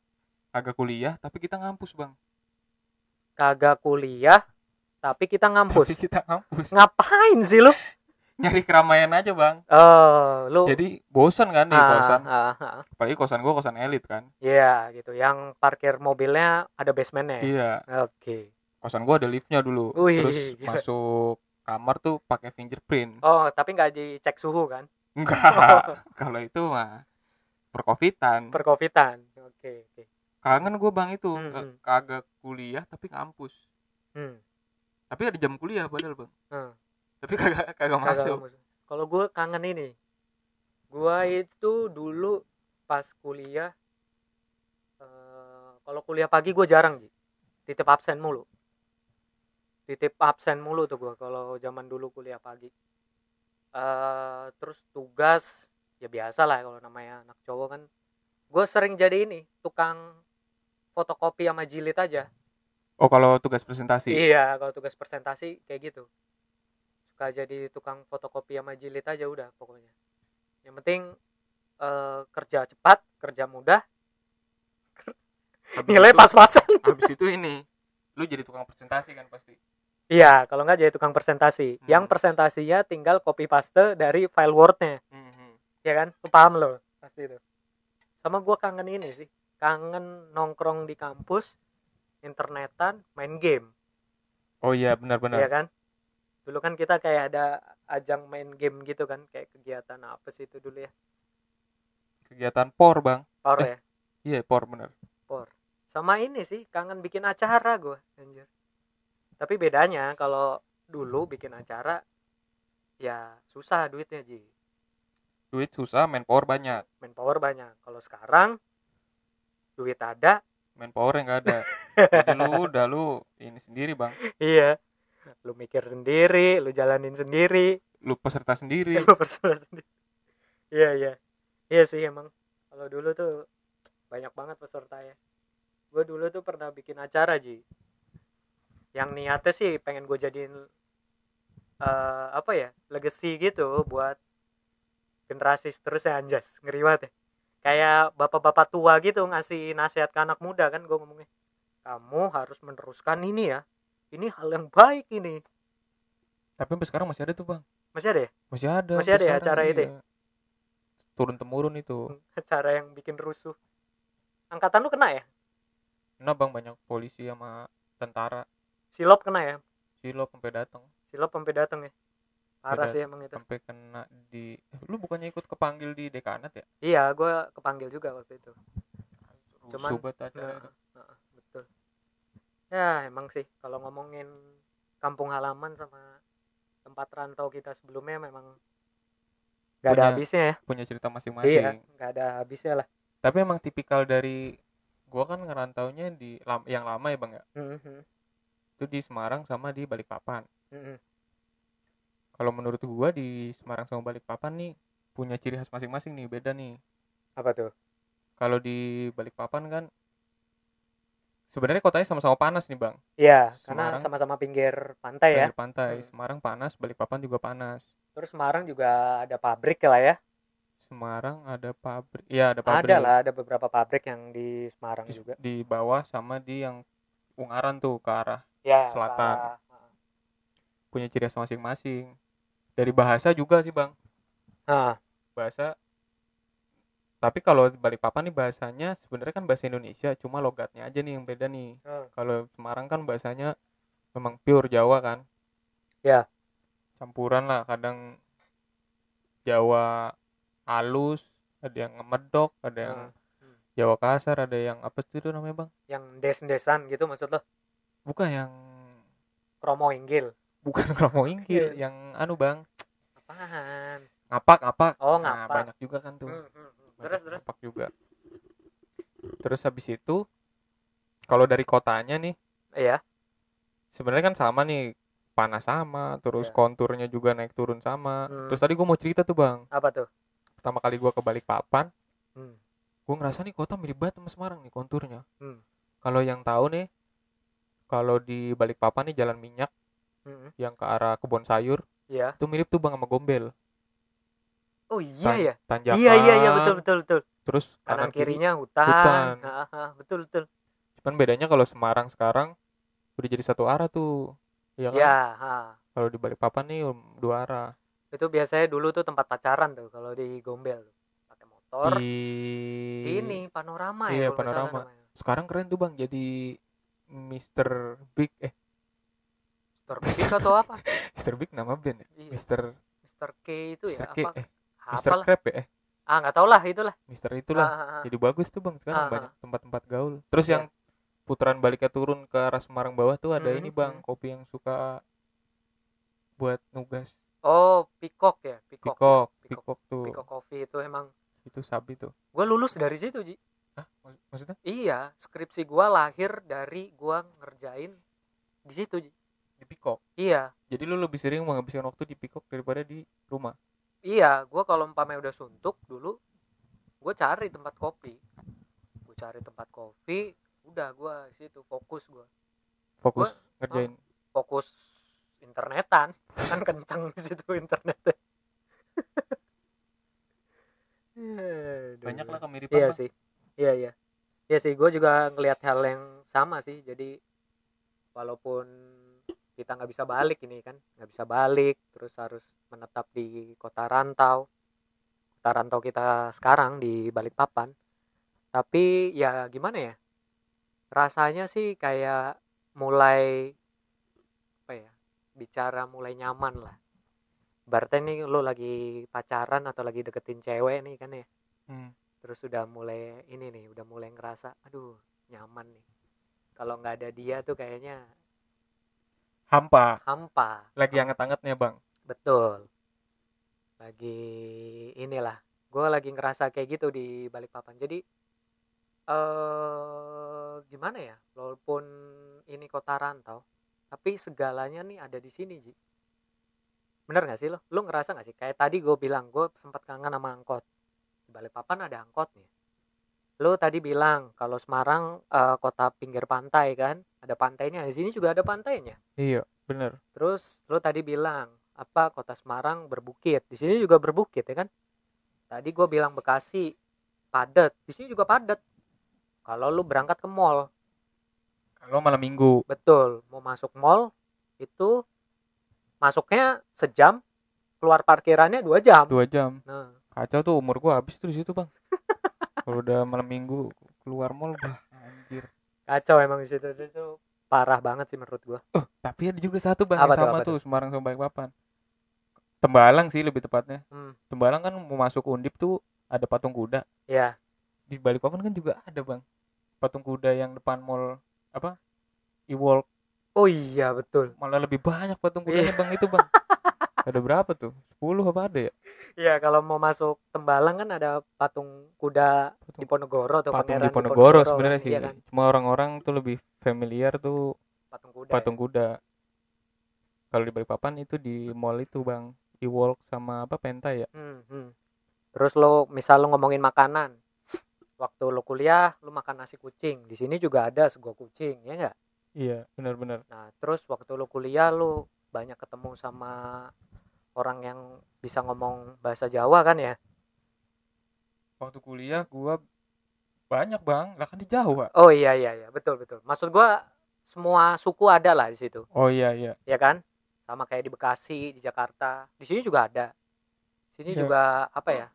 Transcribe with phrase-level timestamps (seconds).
[0.56, 2.12] agak kuliah tapi kita ngampus bang
[3.40, 4.44] kagak kuliah
[5.00, 5.88] tapi kita ngampus.
[5.88, 6.68] Tapi kita ngampus.
[6.76, 7.72] Ngapain sih lu?
[8.36, 9.64] Nyari keramaian aja bang.
[9.72, 12.20] Oh lu jadi bosan kan di Ah, kosan.
[12.28, 12.80] ah, ah.
[12.84, 14.28] apalagi kosan gua kosan elit kan.
[14.44, 15.16] Iya gitu.
[15.16, 17.40] Yang parkir mobilnya ada basementnya.
[17.40, 17.44] Ya?
[17.48, 17.70] iya.
[18.04, 18.52] Oke.
[18.76, 19.96] Kosan gua ada liftnya dulu.
[19.96, 20.68] Wih, terus gila.
[20.76, 23.24] masuk kamar tuh pakai fingerprint.
[23.24, 24.84] Oh tapi nggak dicek suhu kan?
[25.16, 25.36] Enggak
[26.20, 27.08] kalau itu mah
[27.70, 30.02] perkovitan perkovitan oke oke
[30.40, 31.32] kangen gua bang itu.
[31.32, 31.72] Hmm, hmm.
[31.84, 33.54] kagak kuliah tapi ngampus.
[34.10, 34.42] Hmm.
[35.06, 36.32] tapi ada jam kuliah padahal bang.
[36.50, 36.72] Hmm.
[37.22, 38.38] tapi kagak kagak masuk.
[38.88, 39.88] kalau gue kangen ini.
[40.90, 42.42] Gue itu dulu
[42.90, 43.70] pas kuliah
[44.98, 47.12] eh, kalau kuliah pagi gue jarang sih
[47.70, 48.42] titip absen mulu.
[49.86, 52.66] Titip absen mulu tuh gua kalau zaman dulu kuliah pagi.
[53.70, 55.70] Eh terus tugas
[56.02, 57.82] ya biasa lah kalau namanya anak cowok kan.
[58.50, 60.18] Gue sering jadi ini tukang
[60.94, 62.26] fotokopi sama jilid aja.
[63.00, 64.12] Oh kalau tugas presentasi?
[64.12, 66.04] Iya kalau tugas presentasi kayak gitu.
[67.14, 69.88] Suka jadi tukang fotokopi sama jilid aja udah pokoknya.
[70.68, 71.00] Yang penting
[71.80, 73.80] eh, kerja cepat kerja mudah.
[75.80, 76.66] Habis nilai itu- pas-pasan.
[76.84, 77.64] habis itu ini
[78.18, 79.56] lu jadi tukang presentasi kan pasti?
[80.10, 81.80] Iya kalau nggak jadi tukang presentasi.
[81.80, 81.86] Hmm.
[81.88, 85.00] yang presentasinya tinggal copy paste dari file wordnya.
[85.08, 85.52] Hmm, hmm.
[85.86, 86.08] ya kan?
[86.20, 87.38] Lu paham lo pasti itu.
[88.20, 89.28] Sama gua kangen ini sih
[89.60, 91.54] kangen nongkrong di kampus
[92.24, 93.68] internetan main game.
[94.64, 95.40] Oh iya benar-benar.
[95.40, 95.64] Ya kan?
[96.48, 100.56] Dulu kan kita kayak ada ajang main game gitu kan kayak kegiatan apa sih itu
[100.58, 100.90] dulu ya?
[102.26, 103.20] Kegiatan por bang.
[103.44, 103.68] Power Eh.
[103.68, 103.78] ya?
[104.20, 104.92] iya por bener
[105.24, 105.48] por.
[105.88, 108.44] Sama ini sih kangen bikin acara gua anjir.
[109.40, 112.00] Tapi bedanya kalau dulu bikin acara
[113.00, 114.40] ya susah duitnya ji.
[115.50, 116.84] Duit susah main power banyak.
[117.02, 117.74] Manpower banyak.
[117.82, 118.60] Kalau sekarang
[119.80, 120.44] duit ada.
[120.76, 121.58] Main power yang nggak ada.
[122.20, 124.12] Jadi lu udah lu ini sendiri bang.
[124.36, 124.76] Iya.
[125.48, 127.80] Lu mikir sendiri lu jalanin sendiri.
[128.04, 129.00] Lu peserta sendiri.
[129.00, 129.88] Lu personal sendiri.
[130.68, 131.12] Iya iya.
[131.72, 132.28] Iya sih emang.
[132.68, 133.48] Kalau dulu tuh
[134.12, 135.16] banyak banget peserta ya.
[135.88, 137.64] Gue dulu tuh pernah bikin acara ji.
[138.92, 140.52] Yang niatnya sih pengen gue jadiin
[141.80, 144.20] eh, apa ya legacy gitu buat
[145.32, 146.60] generasi seterusnya anjas.
[146.60, 147.12] Ngeri banget ya
[147.60, 151.28] kayak bapak-bapak tua gitu ngasih nasihat ke anak muda kan gue ngomongnya.
[151.84, 153.60] Kamu harus meneruskan ini ya.
[154.10, 155.40] Ini hal yang baik ini.
[156.58, 157.62] Tapi sampai sekarang masih ada tuh bang.
[157.94, 158.30] Masih ada ya?
[158.52, 159.90] Masih ada Masih ada ya acara itu ya?
[159.90, 160.00] iya.
[161.16, 162.08] turun temurun itu.
[162.38, 163.52] Acara yang bikin rusuh.
[164.48, 165.22] Angkatan lu kena ya?
[166.20, 167.68] Nah bang banyak polisi sama
[168.00, 168.44] tentara.
[168.90, 169.54] Silop kena ya?
[170.00, 171.92] Silop sampai datang silop sampai datang ya
[172.60, 172.92] parah Beda.
[172.92, 173.32] sih emang itu.
[173.34, 174.54] sampai kena di
[174.84, 176.64] lu bukannya ikut kepanggil di dekanat ya?
[176.84, 178.52] Iya gue kepanggil juga waktu itu.
[179.72, 180.68] Cuman- acara Nah, itu.
[180.96, 181.64] nah, betul.
[182.70, 184.28] Ya emang sih kalau ngomongin
[185.00, 186.20] kampung halaman sama
[186.84, 188.56] tempat rantau kita sebelumnya memang
[189.80, 190.54] nggak ada habisnya ya.
[190.68, 191.64] punya cerita iya masing-masing
[191.96, 192.86] nggak ada habisnya lah.
[193.20, 194.56] Tapi emang tipikal dari
[195.08, 197.42] gua kan ngerantaunya di lam- yang lama ya bang ya?
[197.56, 198.04] Mhm,
[198.76, 200.44] itu di Semarang sama di Balikpapan.
[200.72, 200.96] Mhm.
[202.40, 204.72] Kalau menurut gua di Semarang sama Balikpapan nih
[205.12, 206.80] punya ciri khas masing-masing nih beda nih.
[207.36, 207.68] Apa tuh?
[208.40, 209.84] Kalau di Balikpapan kan
[211.52, 212.96] sebenarnya kotanya sama-sama panas nih bang.
[213.20, 215.52] Iya karena sama-sama pinggir pantai ya.
[215.52, 216.00] Pinggir pantai.
[216.00, 216.08] Hmm.
[216.08, 217.84] Semarang panas Balikpapan juga panas.
[218.16, 220.14] Terus Semarang juga ada pabrik lah ya?
[220.88, 222.88] Semarang ada pabrik iya ada pabrik.
[222.88, 225.36] Ada lah ada beberapa pabrik yang di Semarang di, juga.
[225.36, 226.80] di bawah sama di yang
[227.36, 229.36] Ungaran tuh ke arah ya Selatan.
[229.36, 229.60] arah-
[230.90, 232.10] punya ciri khas masing-masing
[232.74, 233.90] dari bahasa juga sih bang.
[234.66, 234.96] Ah
[235.34, 235.74] bahasa.
[237.20, 241.24] Tapi kalau di Balikpapan nih bahasanya sebenarnya kan bahasa Indonesia cuma logatnya aja nih yang
[241.28, 241.76] beda nih.
[241.84, 242.08] Ah.
[242.16, 243.60] kalau Semarang kan bahasanya
[244.16, 245.18] memang pure Jawa kan?
[246.00, 246.24] Ya.
[247.00, 248.20] campuran lah kadang
[249.48, 250.12] Jawa
[250.68, 251.24] halus
[251.64, 253.56] ada yang medok ada yang Ah.
[253.72, 255.70] Jawa kasar ada yang apa sih itu namanya bang?
[255.88, 257.40] Yang des-desan gitu maksud lo?
[258.04, 258.52] Bukan yang
[259.60, 261.88] kromo inggil bukan kromo inggil Iya.
[261.88, 262.64] yang anu bang
[263.16, 266.90] apaan ngapak ngapak oh nah ngapa banyak juga kan tuh Hmm, hmm, hmm.
[267.00, 267.86] Terus terus ngapak juga
[269.40, 270.16] terus habis itu
[271.24, 272.34] kalau dari kotanya nih
[272.74, 273.00] iya
[273.90, 274.92] sebenarnya kan sama nih
[275.32, 276.54] panas sama terus Iya.
[276.54, 278.48] konturnya juga naik turun sama Hmm.
[278.48, 280.06] terus tadi gue mau cerita tuh bang apa tuh
[280.54, 281.88] pertama kali gue ke Balikpapan
[282.36, 282.54] hmm.
[283.06, 285.64] gue ngerasa nih kota mirip banget sama Semarang nih konturnya Hmm.
[285.98, 286.86] kalau yang tahu nih
[287.86, 289.70] kalau di Balikpapan nih jalan minyak
[290.24, 290.52] Hmm.
[290.60, 291.80] yang ke arah kebun sayur.
[292.12, 292.36] Iya.
[292.36, 293.54] Itu mirip tuh bang sama Gombel.
[294.90, 295.54] Oh iya Tan- ya?
[295.70, 295.98] tanjakan.
[296.02, 297.20] Iya iya iya betul betul betul.
[297.46, 299.36] Terus kanan kanan kiri kirinya hutan, hutan.
[299.72, 300.44] Ah, betul betul.
[301.00, 302.48] Cuman bedanya kalau Semarang sekarang
[303.16, 304.34] udah jadi satu arah tuh.
[304.76, 304.98] Ya kan?
[304.98, 305.54] Ya ha.
[305.94, 307.68] kalau di Balikpapan nih um, dua arah.
[308.10, 310.94] Itu biasanya dulu tuh tempat pacaran tuh kalau di Gombel tuh.
[311.30, 311.92] Pakai motor.
[311.96, 312.10] Di
[313.06, 314.80] di ini panorama Iya, ya nggak salah panorama.
[315.20, 316.26] sekarang keren tuh bang jadi
[317.10, 317.98] Mr.
[318.14, 318.52] Big eh
[319.98, 320.22] Mr.
[320.22, 320.74] Big atau apa
[321.16, 321.34] Mr.
[321.34, 322.30] Big nama band ya Iya.
[322.30, 322.60] Mr.
[323.02, 323.30] Mr.
[323.42, 324.08] K itu ya Mr.
[324.12, 324.46] K apa eh
[324.90, 325.10] Mr.
[325.20, 325.66] Crab ya eh
[326.04, 327.30] ah nggak tau lah itulah Mr.
[327.36, 328.02] itulah Ah, ah, ah.
[328.02, 330.52] jadi bagus tuh bang sekarang Ah, banyak tempat-tempat gaul terus Iya.
[330.52, 330.64] yang
[331.22, 334.02] putaran baliknya turun ke arah Semarang bawah tuh ada Hmm, ini bang hmm.
[334.02, 334.98] kopi yang suka
[336.34, 337.12] buat nugas
[337.42, 339.60] oh Peacock ya Peacock pikok Peacock.
[339.60, 341.06] pikok tuh Peacock Coffee itu emang
[341.42, 343.36] itu sabi tuh gue lulus dari situ Ji
[343.70, 343.86] Hah?
[344.02, 347.94] Mak- maksudnya iya skripsi gua lahir dari gua ngerjain
[348.60, 349.10] di situ Ji
[349.60, 350.48] di pikok iya.
[350.72, 353.52] Jadi lu lebih sering menghabiskan waktu di pikok daripada di rumah?
[354.00, 356.16] Iya gue kalau umpamanya udah suntuk dulu
[357.00, 358.16] gue cari tempat kopi.
[359.04, 360.32] Gue cari tempat kopi
[360.64, 362.24] udah gue situ fokus gue
[363.04, 363.92] fokus Gua- ngerjain?
[364.30, 364.66] Fokus
[365.42, 366.14] internetan.
[366.50, 368.16] Kan kencang di situ internetnya.
[372.00, 372.96] Banyak lah kemiripan iya Bang.
[372.96, 373.10] sih.
[373.60, 373.92] Iya iya.
[374.48, 376.80] Iya sih gue juga ngelihat hal yang sama sih.
[376.86, 377.18] Jadi
[378.16, 378.64] walaupun
[379.60, 384.48] kita nggak bisa balik ini kan nggak bisa balik terus harus menetap di kota rantau
[385.40, 387.72] kota rantau kita sekarang di Balikpapan.
[388.52, 389.94] Tapi ya gimana ya
[390.92, 392.36] rasanya sih kayak
[392.76, 393.56] mulai
[394.60, 394.90] apa ya
[395.32, 396.76] bicara mulai nyaman lah.
[397.64, 401.26] Berarti nih lo lagi pacaran atau lagi deketin cewek nih kan ya?
[401.72, 401.94] Hmm.
[402.20, 404.92] terus udah mulai ini nih udah mulai ngerasa aduh
[405.32, 405.86] nyaman nih.
[406.52, 408.04] Kalau nggak ada dia tuh kayaknya
[409.50, 409.98] hampa.
[410.06, 410.70] Hampa.
[410.78, 411.74] Lagi anget-angetnya bang.
[412.06, 412.70] Betul.
[413.82, 414.20] Lagi
[414.94, 415.36] inilah
[415.70, 418.02] gue lagi ngerasa kayak gitu di Balikpapan jadi
[419.10, 421.82] eh gimana ya walaupun
[422.50, 423.46] ini kota rantau
[423.86, 425.74] tapi segalanya nih ada di sini Ji.
[427.06, 427.58] Bener gak sih lo?
[427.74, 428.36] Lo ngerasa gak sih?
[428.38, 430.62] Kayak tadi gue bilang gue sempat kangen sama angkot.
[431.26, 432.46] Di Balikpapan ada angkotnya
[433.40, 438.36] lo tadi bilang kalau Semarang eh, kota pinggir pantai kan ada pantainya di sini juga
[438.36, 441.48] ada pantainya iya bener Terus lo tadi bilang
[441.80, 443.40] apa kota Semarang berbukit.
[443.48, 444.68] Di sini juga berbukit ya kan?
[445.48, 446.76] Tadi gue bilang Bekasi
[447.32, 447.72] padat.
[447.88, 448.60] Di sini juga padat.
[449.40, 450.68] Kalau lo berangkat ke mall,
[451.80, 453.24] kalau malam minggu betul.
[453.32, 454.12] Mau masuk mall
[454.60, 455.00] itu
[455.96, 457.24] masuknya sejam,
[457.80, 459.08] keluar parkirannya dua jam.
[459.08, 461.66] dua jam Nah, kacau tuh umur gua habis tuh di situ bang
[462.70, 463.74] kalau udah malam minggu
[464.06, 465.44] keluar mall bah anjir.
[465.82, 467.18] Kacau emang di situ itu
[467.50, 468.58] parah banget sih menurut gue.
[468.78, 471.48] oh tapi ada juga satu bang Apa tuh, sama apa tuh Semarang sama Balikpapan.
[472.62, 473.82] Tembalang sih lebih tepatnya.
[473.90, 474.14] Hmm.
[474.30, 476.86] Tembalang kan mau masuk undip tuh ada patung kuda.
[477.10, 477.34] Ya,
[477.90, 479.20] di Balikpapan kan juga ada bang.
[479.82, 481.18] Patung kuda yang depan mall
[481.50, 481.74] apa?
[482.46, 482.86] Iwalk
[483.34, 484.34] oh iya betul.
[484.36, 486.26] malah lebih banyak patung kudanya bang itu bang
[487.06, 487.72] ada berapa tuh?
[488.00, 488.72] 10 apa ada ya?
[489.16, 493.94] Iya kalau mau masuk Tembalang kan ada patung kuda di Ponegoro atau patung pangeran di
[493.94, 494.92] Ponegoro sebenarnya sih.
[494.92, 495.14] Iya kan?
[495.28, 497.56] cuma orang-orang tuh lebih familiar tuh
[497.90, 498.30] Patung kuda.
[498.32, 498.88] patung kuda.
[500.30, 502.30] Kalau di Balikpapan itu di mall itu bang.
[502.60, 504.04] Iwalk sama apa Penta ya?
[504.12, 504.68] Hmm, hmm.
[505.32, 507.16] Terus lo misal lo ngomongin makanan,
[507.96, 511.96] waktu lo kuliah lo makan nasi kucing, di sini juga ada sego kucing, ya nggak?
[512.30, 513.26] iya benar-benar.
[513.26, 516.66] Nah terus waktu lo kuliah lo banyak ketemu sama
[517.34, 517.78] orang yang
[518.20, 519.94] bisa ngomong bahasa Jawa kan ya?
[521.60, 522.56] waktu kuliah gua
[523.52, 526.24] banyak bang lah kan di Jawa Oh iya iya iya betul betul.
[526.24, 526.80] Maksud gua
[527.20, 530.00] semua suku ada lah di situ, oh iya iya ya kan?
[530.48, 533.14] Sama kayak di Bekasi, di Jakarta, di sini juga ada.
[533.94, 534.26] Sini Iya.
[534.26, 535.06] juga apa ya?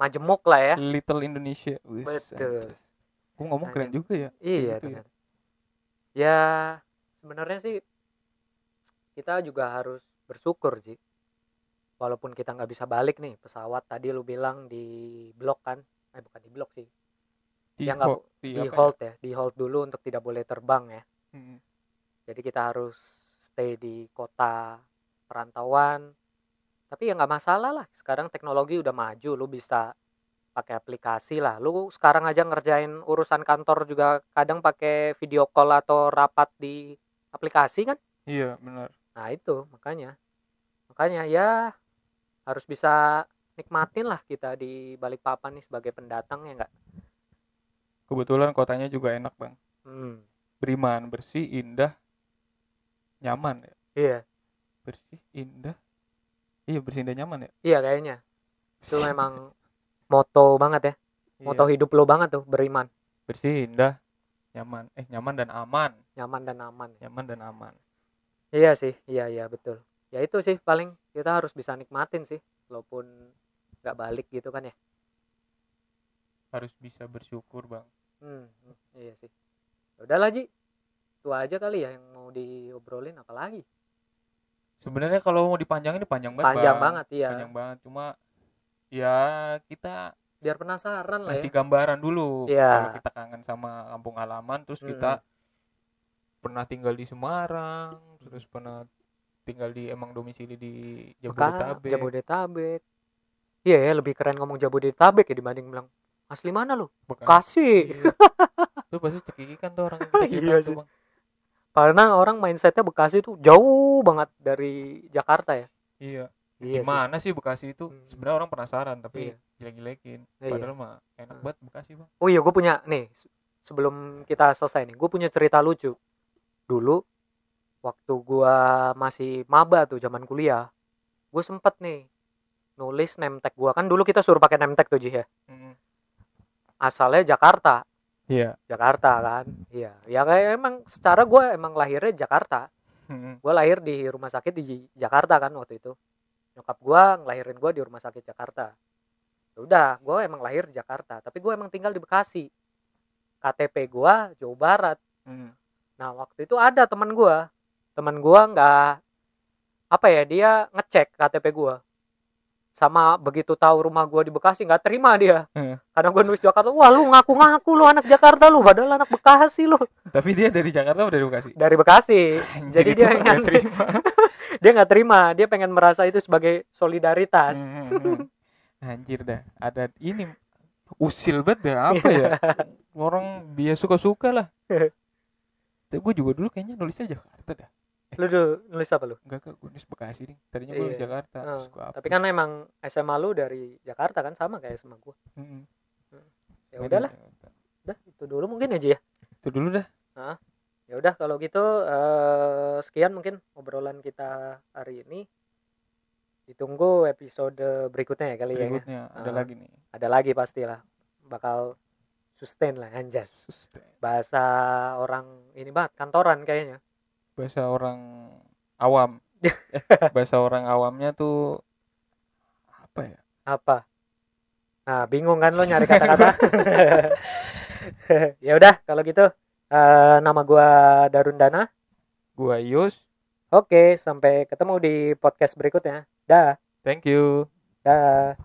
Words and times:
Majemuk 0.00 0.42
lah 0.48 0.58
ya. 0.64 0.74
Little 0.80 1.22
Indonesia 1.22 1.76
Wis, 1.86 2.08
Betul. 2.08 2.66
anjir. 2.66 2.74
gua 3.36 3.46
ngomong 3.56 3.68
keren 3.72 3.88
juga 3.94 4.12
ya 4.16 4.30
Iya 4.42 4.74
gitu 4.80 4.86
ya. 4.90 5.02
Ya 6.16 6.38
sebenarnya 7.22 7.58
sih 7.62 7.74
kita 9.14 9.44
juga 9.44 9.70
harus 9.70 10.02
bersyukur 10.26 10.80
sih. 10.82 10.98
Walaupun 12.00 12.32
kita 12.32 12.56
nggak 12.56 12.70
bisa 12.72 12.88
balik 12.88 13.20
nih 13.20 13.36
pesawat 13.36 13.84
tadi 13.84 14.08
lu 14.08 14.24
bilang 14.24 14.64
di 14.72 15.28
blok 15.36 15.60
kan? 15.60 15.78
Eh 16.16 16.24
bukan 16.24 16.40
di 16.40 16.50
blok 16.50 16.70
sih. 16.72 16.88
di, 17.76 17.84
Ya, 17.84 17.92
nggak 17.92 18.08
di, 18.40 18.56
Di 18.56 18.64
ya? 18.64 18.72
hold 18.72 18.96
ya, 19.04 19.12
di 19.20 19.30
hold 19.36 19.54
dulu 19.54 19.84
untuk 19.84 20.00
tidak 20.00 20.24
boleh 20.24 20.40
terbang 20.48 20.84
ya. 20.96 21.02
Hmm. 21.36 21.60
Jadi 22.24 22.40
kita 22.40 22.72
harus 22.72 22.96
stay 23.44 23.76
di 23.76 24.08
kota 24.16 24.80
perantauan. 25.28 26.08
Tapi 26.88 27.12
ya 27.12 27.14
nggak 27.14 27.32
masalah 27.36 27.70
lah. 27.84 27.86
Sekarang 27.92 28.32
teknologi 28.32 28.80
udah 28.80 28.96
maju, 28.96 29.30
lu 29.36 29.46
bisa 29.46 29.92
pakai 30.56 30.74
aplikasi 30.80 31.38
lah. 31.38 31.60
Lu 31.60 31.92
sekarang 31.92 32.24
aja 32.26 32.42
ngerjain 32.48 33.04
urusan 33.04 33.44
kantor 33.44 33.84
juga 33.84 34.24
kadang 34.32 34.64
pakai 34.64 35.14
video 35.20 35.46
call 35.52 35.70
atau 35.76 36.08
rapat 36.08 36.48
di 36.56 36.96
aplikasi 37.30 37.86
kan? 37.92 37.98
iya 38.26 38.56
benar 38.60 38.90
Nah 39.14 39.26
itu 39.34 39.66
makanya, 39.74 40.16
makanya 40.90 41.22
ya 41.26 41.74
harus 42.50 42.66
bisa 42.66 43.22
nikmatin 43.54 44.10
lah 44.10 44.18
kita 44.26 44.58
di 44.58 44.98
Balikpapan 44.98 45.54
nih 45.54 45.64
sebagai 45.64 45.94
pendatang 45.94 46.42
ya 46.50 46.52
nggak? 46.58 46.72
kebetulan 48.10 48.50
kotanya 48.50 48.90
juga 48.90 49.14
enak 49.14 49.30
bang. 49.38 49.54
Hmm, 49.86 50.18
beriman 50.58 51.06
bersih 51.06 51.46
indah 51.46 51.94
nyaman 53.22 53.62
ya? 53.62 53.74
Iya, 53.94 54.18
bersih 54.82 55.20
indah. 55.30 55.76
Iya 56.66 56.78
bersih 56.82 57.06
indah 57.06 57.16
nyaman 57.22 57.46
ya? 57.46 57.50
Iya 57.62 57.78
kayaknya. 57.86 58.16
Itu 58.82 58.98
memang 58.98 59.54
moto 60.10 60.58
banget 60.58 60.82
ya, 60.90 60.94
Iya. 61.38 61.46
moto 61.46 61.64
hidup 61.70 61.90
lo 61.94 62.02
banget 62.02 62.34
tuh 62.34 62.42
beriman, 62.42 62.90
bersih 63.30 63.70
indah 63.70 63.94
nyaman. 64.58 64.90
Eh 64.98 65.06
nyaman 65.06 65.34
dan 65.38 65.48
aman. 65.54 65.94
Nyaman 66.18 66.42
dan 66.42 66.58
aman. 66.66 66.90
nyaman 66.98 67.24
dan 67.30 67.40
aman. 67.46 67.74
Iya 68.50 68.74
sih, 68.74 68.98
iya 69.06 69.30
iya 69.30 69.46
betul. 69.46 69.78
Ya 70.10 70.18
itu 70.26 70.42
sih 70.42 70.58
paling 70.58 70.90
kita 71.10 71.30
harus 71.38 71.52
bisa 71.52 71.74
nikmatin 71.74 72.22
sih, 72.22 72.38
walaupun 72.66 73.04
nggak 73.80 73.96
balik 73.96 74.26
gitu 74.30 74.50
kan 74.50 74.66
ya. 74.66 74.74
harus 76.50 76.74
bisa 76.76 77.06
bersyukur 77.06 77.66
bang 77.66 77.86
Hmm, 78.20 78.44
hmm, 78.44 78.76
iya 78.98 79.14
sih. 79.16 79.30
Ya 79.96 80.04
Udahlah 80.04 80.28
Ji, 80.28 80.44
itu 80.44 81.28
aja 81.30 81.56
kali 81.56 81.80
ya 81.80 81.96
yang 81.96 82.04
mau 82.12 82.28
diobrolin 82.28 83.16
apalagi. 83.16 83.64
sebenarnya 84.76 85.20
kalau 85.20 85.52
mau 85.52 85.60
dipanjangin 85.60 86.04
panjang 86.04 86.32
banget 86.32 86.56
Panjang 86.56 86.76
Bang. 86.76 86.84
banget 86.84 87.06
ya. 87.12 87.28
panjang 87.32 87.52
banget 87.52 87.76
cuma 87.84 88.04
ya 88.88 89.16
kita 89.68 90.16
Biar 90.40 90.56
penasaran 90.56 91.20
lah 91.20 91.36
ya. 91.36 91.44
kasih 91.44 91.52
gambaran 91.52 92.00
dulu 92.00 92.48
Iya. 92.48 92.68
kalau 92.72 92.88
kita 92.96 93.10
kangen 93.12 93.42
sama 93.44 93.70
kampung 93.92 94.16
halaman 94.16 94.64
terus 94.64 94.80
Mm-mm. 94.80 94.90
kita 94.96 95.20
pernah 96.40 96.64
tinggal 96.64 96.96
di 96.96 97.04
Semarang 97.04 98.00
terus 98.24 98.48
pernah 98.48 98.88
tinggal 99.50 99.70
di 99.70 99.86
emang 99.86 100.10
domisili 100.10 100.54
di 100.54 100.72
Jabodetabek 101.18 101.90
Jabodetabek. 101.90 102.80
Iya 103.60 103.78
ya, 103.82 103.92
lebih 103.92 104.14
keren 104.14 104.34
ngomong 104.34 104.56
Jabodetabek 104.56 105.26
ya 105.26 105.34
dibanding 105.34 105.66
bilang 105.66 105.86
asli 106.26 106.48
mana 106.48 106.72
lu? 106.72 106.86
Bekasi. 107.04 107.90
Iya. 107.90 108.14
Tuh 108.88 108.98
pasti 108.98 109.18
cekikikan 109.20 109.70
tuh 109.72 109.84
orang 109.84 109.98
kita 110.00 110.26
Iya 110.26 110.58
sih. 110.60 110.72
tuh 110.72 110.74
bang 110.78 110.88
karena 111.70 112.04
orang 112.12 112.36
mindsetnya 112.36 112.82
Bekasi 112.82 113.22
tuh 113.22 113.38
jauh 113.38 114.02
banget 114.02 114.26
dari 114.34 114.74
Jakarta 115.06 115.54
ya 115.54 115.70
iya 115.96 116.26
iya 116.58 116.82
sih. 116.82 116.82
gimana 116.82 117.16
sih 117.16 117.30
Bekasi 117.30 117.70
itu 117.70 117.86
Hmm. 117.86 118.10
sebenarnya 118.10 118.36
orang 118.36 118.50
penasaran 118.50 118.98
tapi 118.98 119.30
Iya. 119.30 119.36
gila-gilekin 119.54 120.20
Iya. 120.36 120.50
padahal 120.50 120.74
mah 120.74 120.92
enak 121.14 121.30
Hmm. 121.30 121.44
banget 121.44 121.58
Bekasi 121.62 121.90
bang 121.94 122.08
oh 122.10 122.26
iya 122.26 122.42
gue 122.42 122.50
punya 122.50 122.82
nih 122.84 123.06
se- 123.14 123.30
sebelum 123.62 123.94
kita 124.24 124.50
selesai 124.50 124.82
nih 124.82 124.98
gue 124.98 125.08
punya 125.08 125.30
cerita 125.30 125.62
lucu 125.62 125.94
dulu 126.66 127.06
waktu 127.80 128.12
gua 128.24 128.90
masih 128.96 129.44
maba 129.48 129.88
tuh 129.88 130.00
zaman 130.00 130.24
kuliah 130.28 130.68
gue 131.30 131.42
sempet 131.46 131.74
nih 131.78 132.10
nulis 132.74 133.16
name 133.20 133.38
tag 133.38 133.54
gua. 133.54 133.70
Kan 133.76 133.86
dulu 133.86 134.02
kita 134.02 134.20
suruh 134.20 134.42
pakai 134.42 134.58
name 134.58 134.74
tag 134.74 134.90
tuh 134.90 134.98
Ji 134.98 135.14
ya? 135.14 135.24
Mm. 135.48 135.74
asalnya 136.80 137.36
Jakarta. 137.36 137.84
Iya. 138.24 138.56
Jakarta 138.64 139.20
kan? 139.20 139.44
Iya. 139.68 139.92
Ya 140.08 140.24
kayak 140.24 140.56
emang 140.56 140.74
secara 140.88 141.28
gue 141.28 141.44
emang 141.52 141.76
lahirnya 141.76 142.24
Jakarta. 142.24 142.72
Mm. 143.10 143.42
gue 143.42 143.52
lahir 143.52 143.78
di 143.84 144.06
rumah 144.08 144.30
sakit 144.32 144.52
di 144.54 144.88
Jakarta 144.96 145.36
kan 145.36 145.52
waktu 145.60 145.76
itu. 145.76 145.92
Nyokap 146.56 146.78
gue 146.80 147.02
ngelahirin 147.20 147.58
gue 147.60 147.70
di 147.76 147.82
rumah 147.84 148.00
sakit 148.00 148.22
Jakarta. 148.24 148.72
Ya 149.54 149.58
udah 149.60 149.88
gue 150.00 150.16
emang 150.24 150.40
lahir 150.40 150.64
di 150.70 150.74
Jakarta 150.74 151.20
tapi 151.20 151.36
gue 151.36 151.52
emang 151.52 151.68
tinggal 151.68 151.92
di 151.92 152.00
Bekasi. 152.00 152.48
KTP 153.40 153.76
gue 153.92 154.14
Jawa 154.40 154.56
Barat. 154.56 154.98
Mm. 155.28 155.52
nah 156.00 156.16
waktu 156.16 156.48
itu 156.48 156.56
ada 156.56 156.88
teman 156.88 157.12
gue 157.12 157.36
teman 158.00 158.16
gue 158.16 158.40
nggak 158.56 158.90
apa 159.92 160.06
ya 160.08 160.22
dia 160.24 160.50
ngecek 160.72 161.20
KTP 161.20 161.52
gue 161.52 161.74
sama 162.70 163.18
begitu 163.20 163.52
tahu 163.52 163.90
rumah 163.90 164.08
gue 164.08 164.30
di 164.30 164.32
Bekasi 164.32 164.64
nggak 164.64 164.80
terima 164.80 165.12
dia. 165.20 165.44
Hmm. 165.52 165.76
karena 165.92 166.08
gue 166.08 166.22
nulis 166.24 166.40
Jakarta 166.40 166.72
wah 166.72 166.88
lu 166.88 167.12
ngaku-ngaku 167.12 167.70
lu 167.76 167.84
anak 167.84 168.08
Jakarta 168.08 168.48
lu 168.48 168.64
padahal 168.64 168.96
anak 168.96 169.10
Bekasi 169.12 169.68
lu. 169.68 169.76
Tapi 170.08 170.30
dia 170.32 170.48
dari 170.48 170.72
Jakarta 170.72 171.04
udah 171.04 171.12
dari 171.12 171.26
Bekasi? 171.28 171.50
Dari 171.52 171.76
Bekasi. 171.76 172.20
Anjir, 172.40 172.72
Jadi 172.80 172.90
itu 172.94 172.98
dia 173.04 173.08
nggak 173.20 173.38
terima. 173.44 173.84
Dia 174.60 174.70
nggak 174.76 174.90
terima. 174.90 175.20
Dia 175.32 175.46
pengen 175.46 175.70
merasa 175.70 176.04
itu 176.10 176.18
sebagai 176.18 176.66
solidaritas. 176.74 177.62
Mm, 177.62 177.86
mm, 177.86 178.02
mm. 178.02 178.18
anjir 178.82 179.20
dah. 179.22 179.40
Ada 179.56 179.88
ini 180.02 180.26
usil 180.98 181.46
banget 181.46 181.70
dah. 181.70 181.94
Apa 181.94 182.08
ya? 182.10 182.28
Orang 183.06 183.54
dia 183.54 183.78
suka-suka 183.78 184.34
lah. 184.34 184.46
Tapi 185.88 185.98
gue 186.02 186.14
juga 186.18 186.34
dulu 186.34 186.50
kayaknya 186.50 186.74
nulisnya 186.76 187.14
Jakarta 187.14 187.56
dah 187.56 187.70
lu 188.18 188.26
dulu 188.26 188.50
nulis 188.74 188.90
apa 188.90 189.04
lu? 189.06 189.16
Enggak 189.22 189.40
kak 189.46 189.54
gue 189.54 189.68
nulis 189.70 189.86
Bekasi 189.86 190.22
nih. 190.26 190.38
Tadinya 190.50 190.72
gue 190.74 190.82
nulis 190.82 190.98
Iya. 190.98 191.06
Jakarta 191.06 191.38
terus 191.46 191.66
gua 191.70 191.94
tapi 191.94 192.08
kan 192.10 192.22
emang 192.26 192.50
SMA 192.82 193.14
lu 193.22 193.30
dari 193.30 193.78
Jakarta 193.86 194.18
kan 194.26 194.34
sama 194.34 194.58
kayak 194.58 194.82
SMA 194.82 194.98
gua. 194.98 195.14
Mm-mm. 195.38 195.62
ya 196.74 196.78
Beda 196.82 196.86
udahlah 197.06 197.12
udah 197.86 197.96
itu 198.06 198.24
dulu 198.26 198.44
mungkin 198.50 198.74
aja 198.74 198.94
ya. 198.94 198.98
Itu 199.38 199.48
dulu 199.54 199.78
dah. 199.78 199.86
Ya 200.90 200.94
udah 200.98 201.14
kalau 201.14 201.38
gitu 201.38 201.62
eh, 201.86 202.78
sekian 202.82 203.14
mungkin 203.14 203.38
obrolan 203.54 204.02
kita 204.02 204.58
hari 204.74 205.06
ini. 205.06 205.22
Ditunggu 206.50 207.06
episode 207.06 207.62
berikutnya 207.94 208.34
ya 208.34 208.36
kali 208.42 208.58
ya 208.58 208.66
berikutnya 208.66 209.00
ada 209.14 209.30
lagi 209.30 209.52
nih. 209.54 209.70
Ada 209.94 210.06
lagi 210.10 210.32
pastilah. 210.34 210.82
Bakal 211.30 211.78
sustain 212.34 212.74
lah 212.74 212.90
anjas. 212.90 213.30
Sustain. 213.46 213.86
bahasa 214.02 214.42
orang 214.96 215.52
ini 215.54 215.70
banget 215.70 215.92
kantoran 215.94 216.42
kayaknya 216.42 216.80
bahasa 217.34 217.66
orang 217.66 218.00
awam. 218.80 219.20
Bahasa 220.14 220.36
orang 220.36 220.68
awamnya 220.68 221.16
tuh 221.16 221.64
apa 222.68 223.00
ya? 223.08 223.20
Apa? 223.48 223.88
Nah 224.84 225.08
bingung 225.08 225.40
kan 225.40 225.56
lo 225.56 225.64
nyari 225.64 225.88
kata-kata? 225.88 226.36
Ya 228.44 228.60
udah 228.60 228.76
kalau 228.84 229.00
gitu 229.00 229.24
eh, 229.72 230.16
nama 230.20 230.44
gua 230.44 230.68
Darun 231.08 231.40
Dana. 231.40 231.64
Gua 232.36 232.60
Yus. 232.60 233.08
Oke 233.48 233.96
sampai 233.96 234.44
ketemu 234.44 234.74
di 234.76 234.94
podcast 235.16 235.56
berikutnya. 235.56 236.04
Dah. 236.28 236.60
Thank 236.84 237.08
you. 237.08 237.48
Dah 237.80 238.36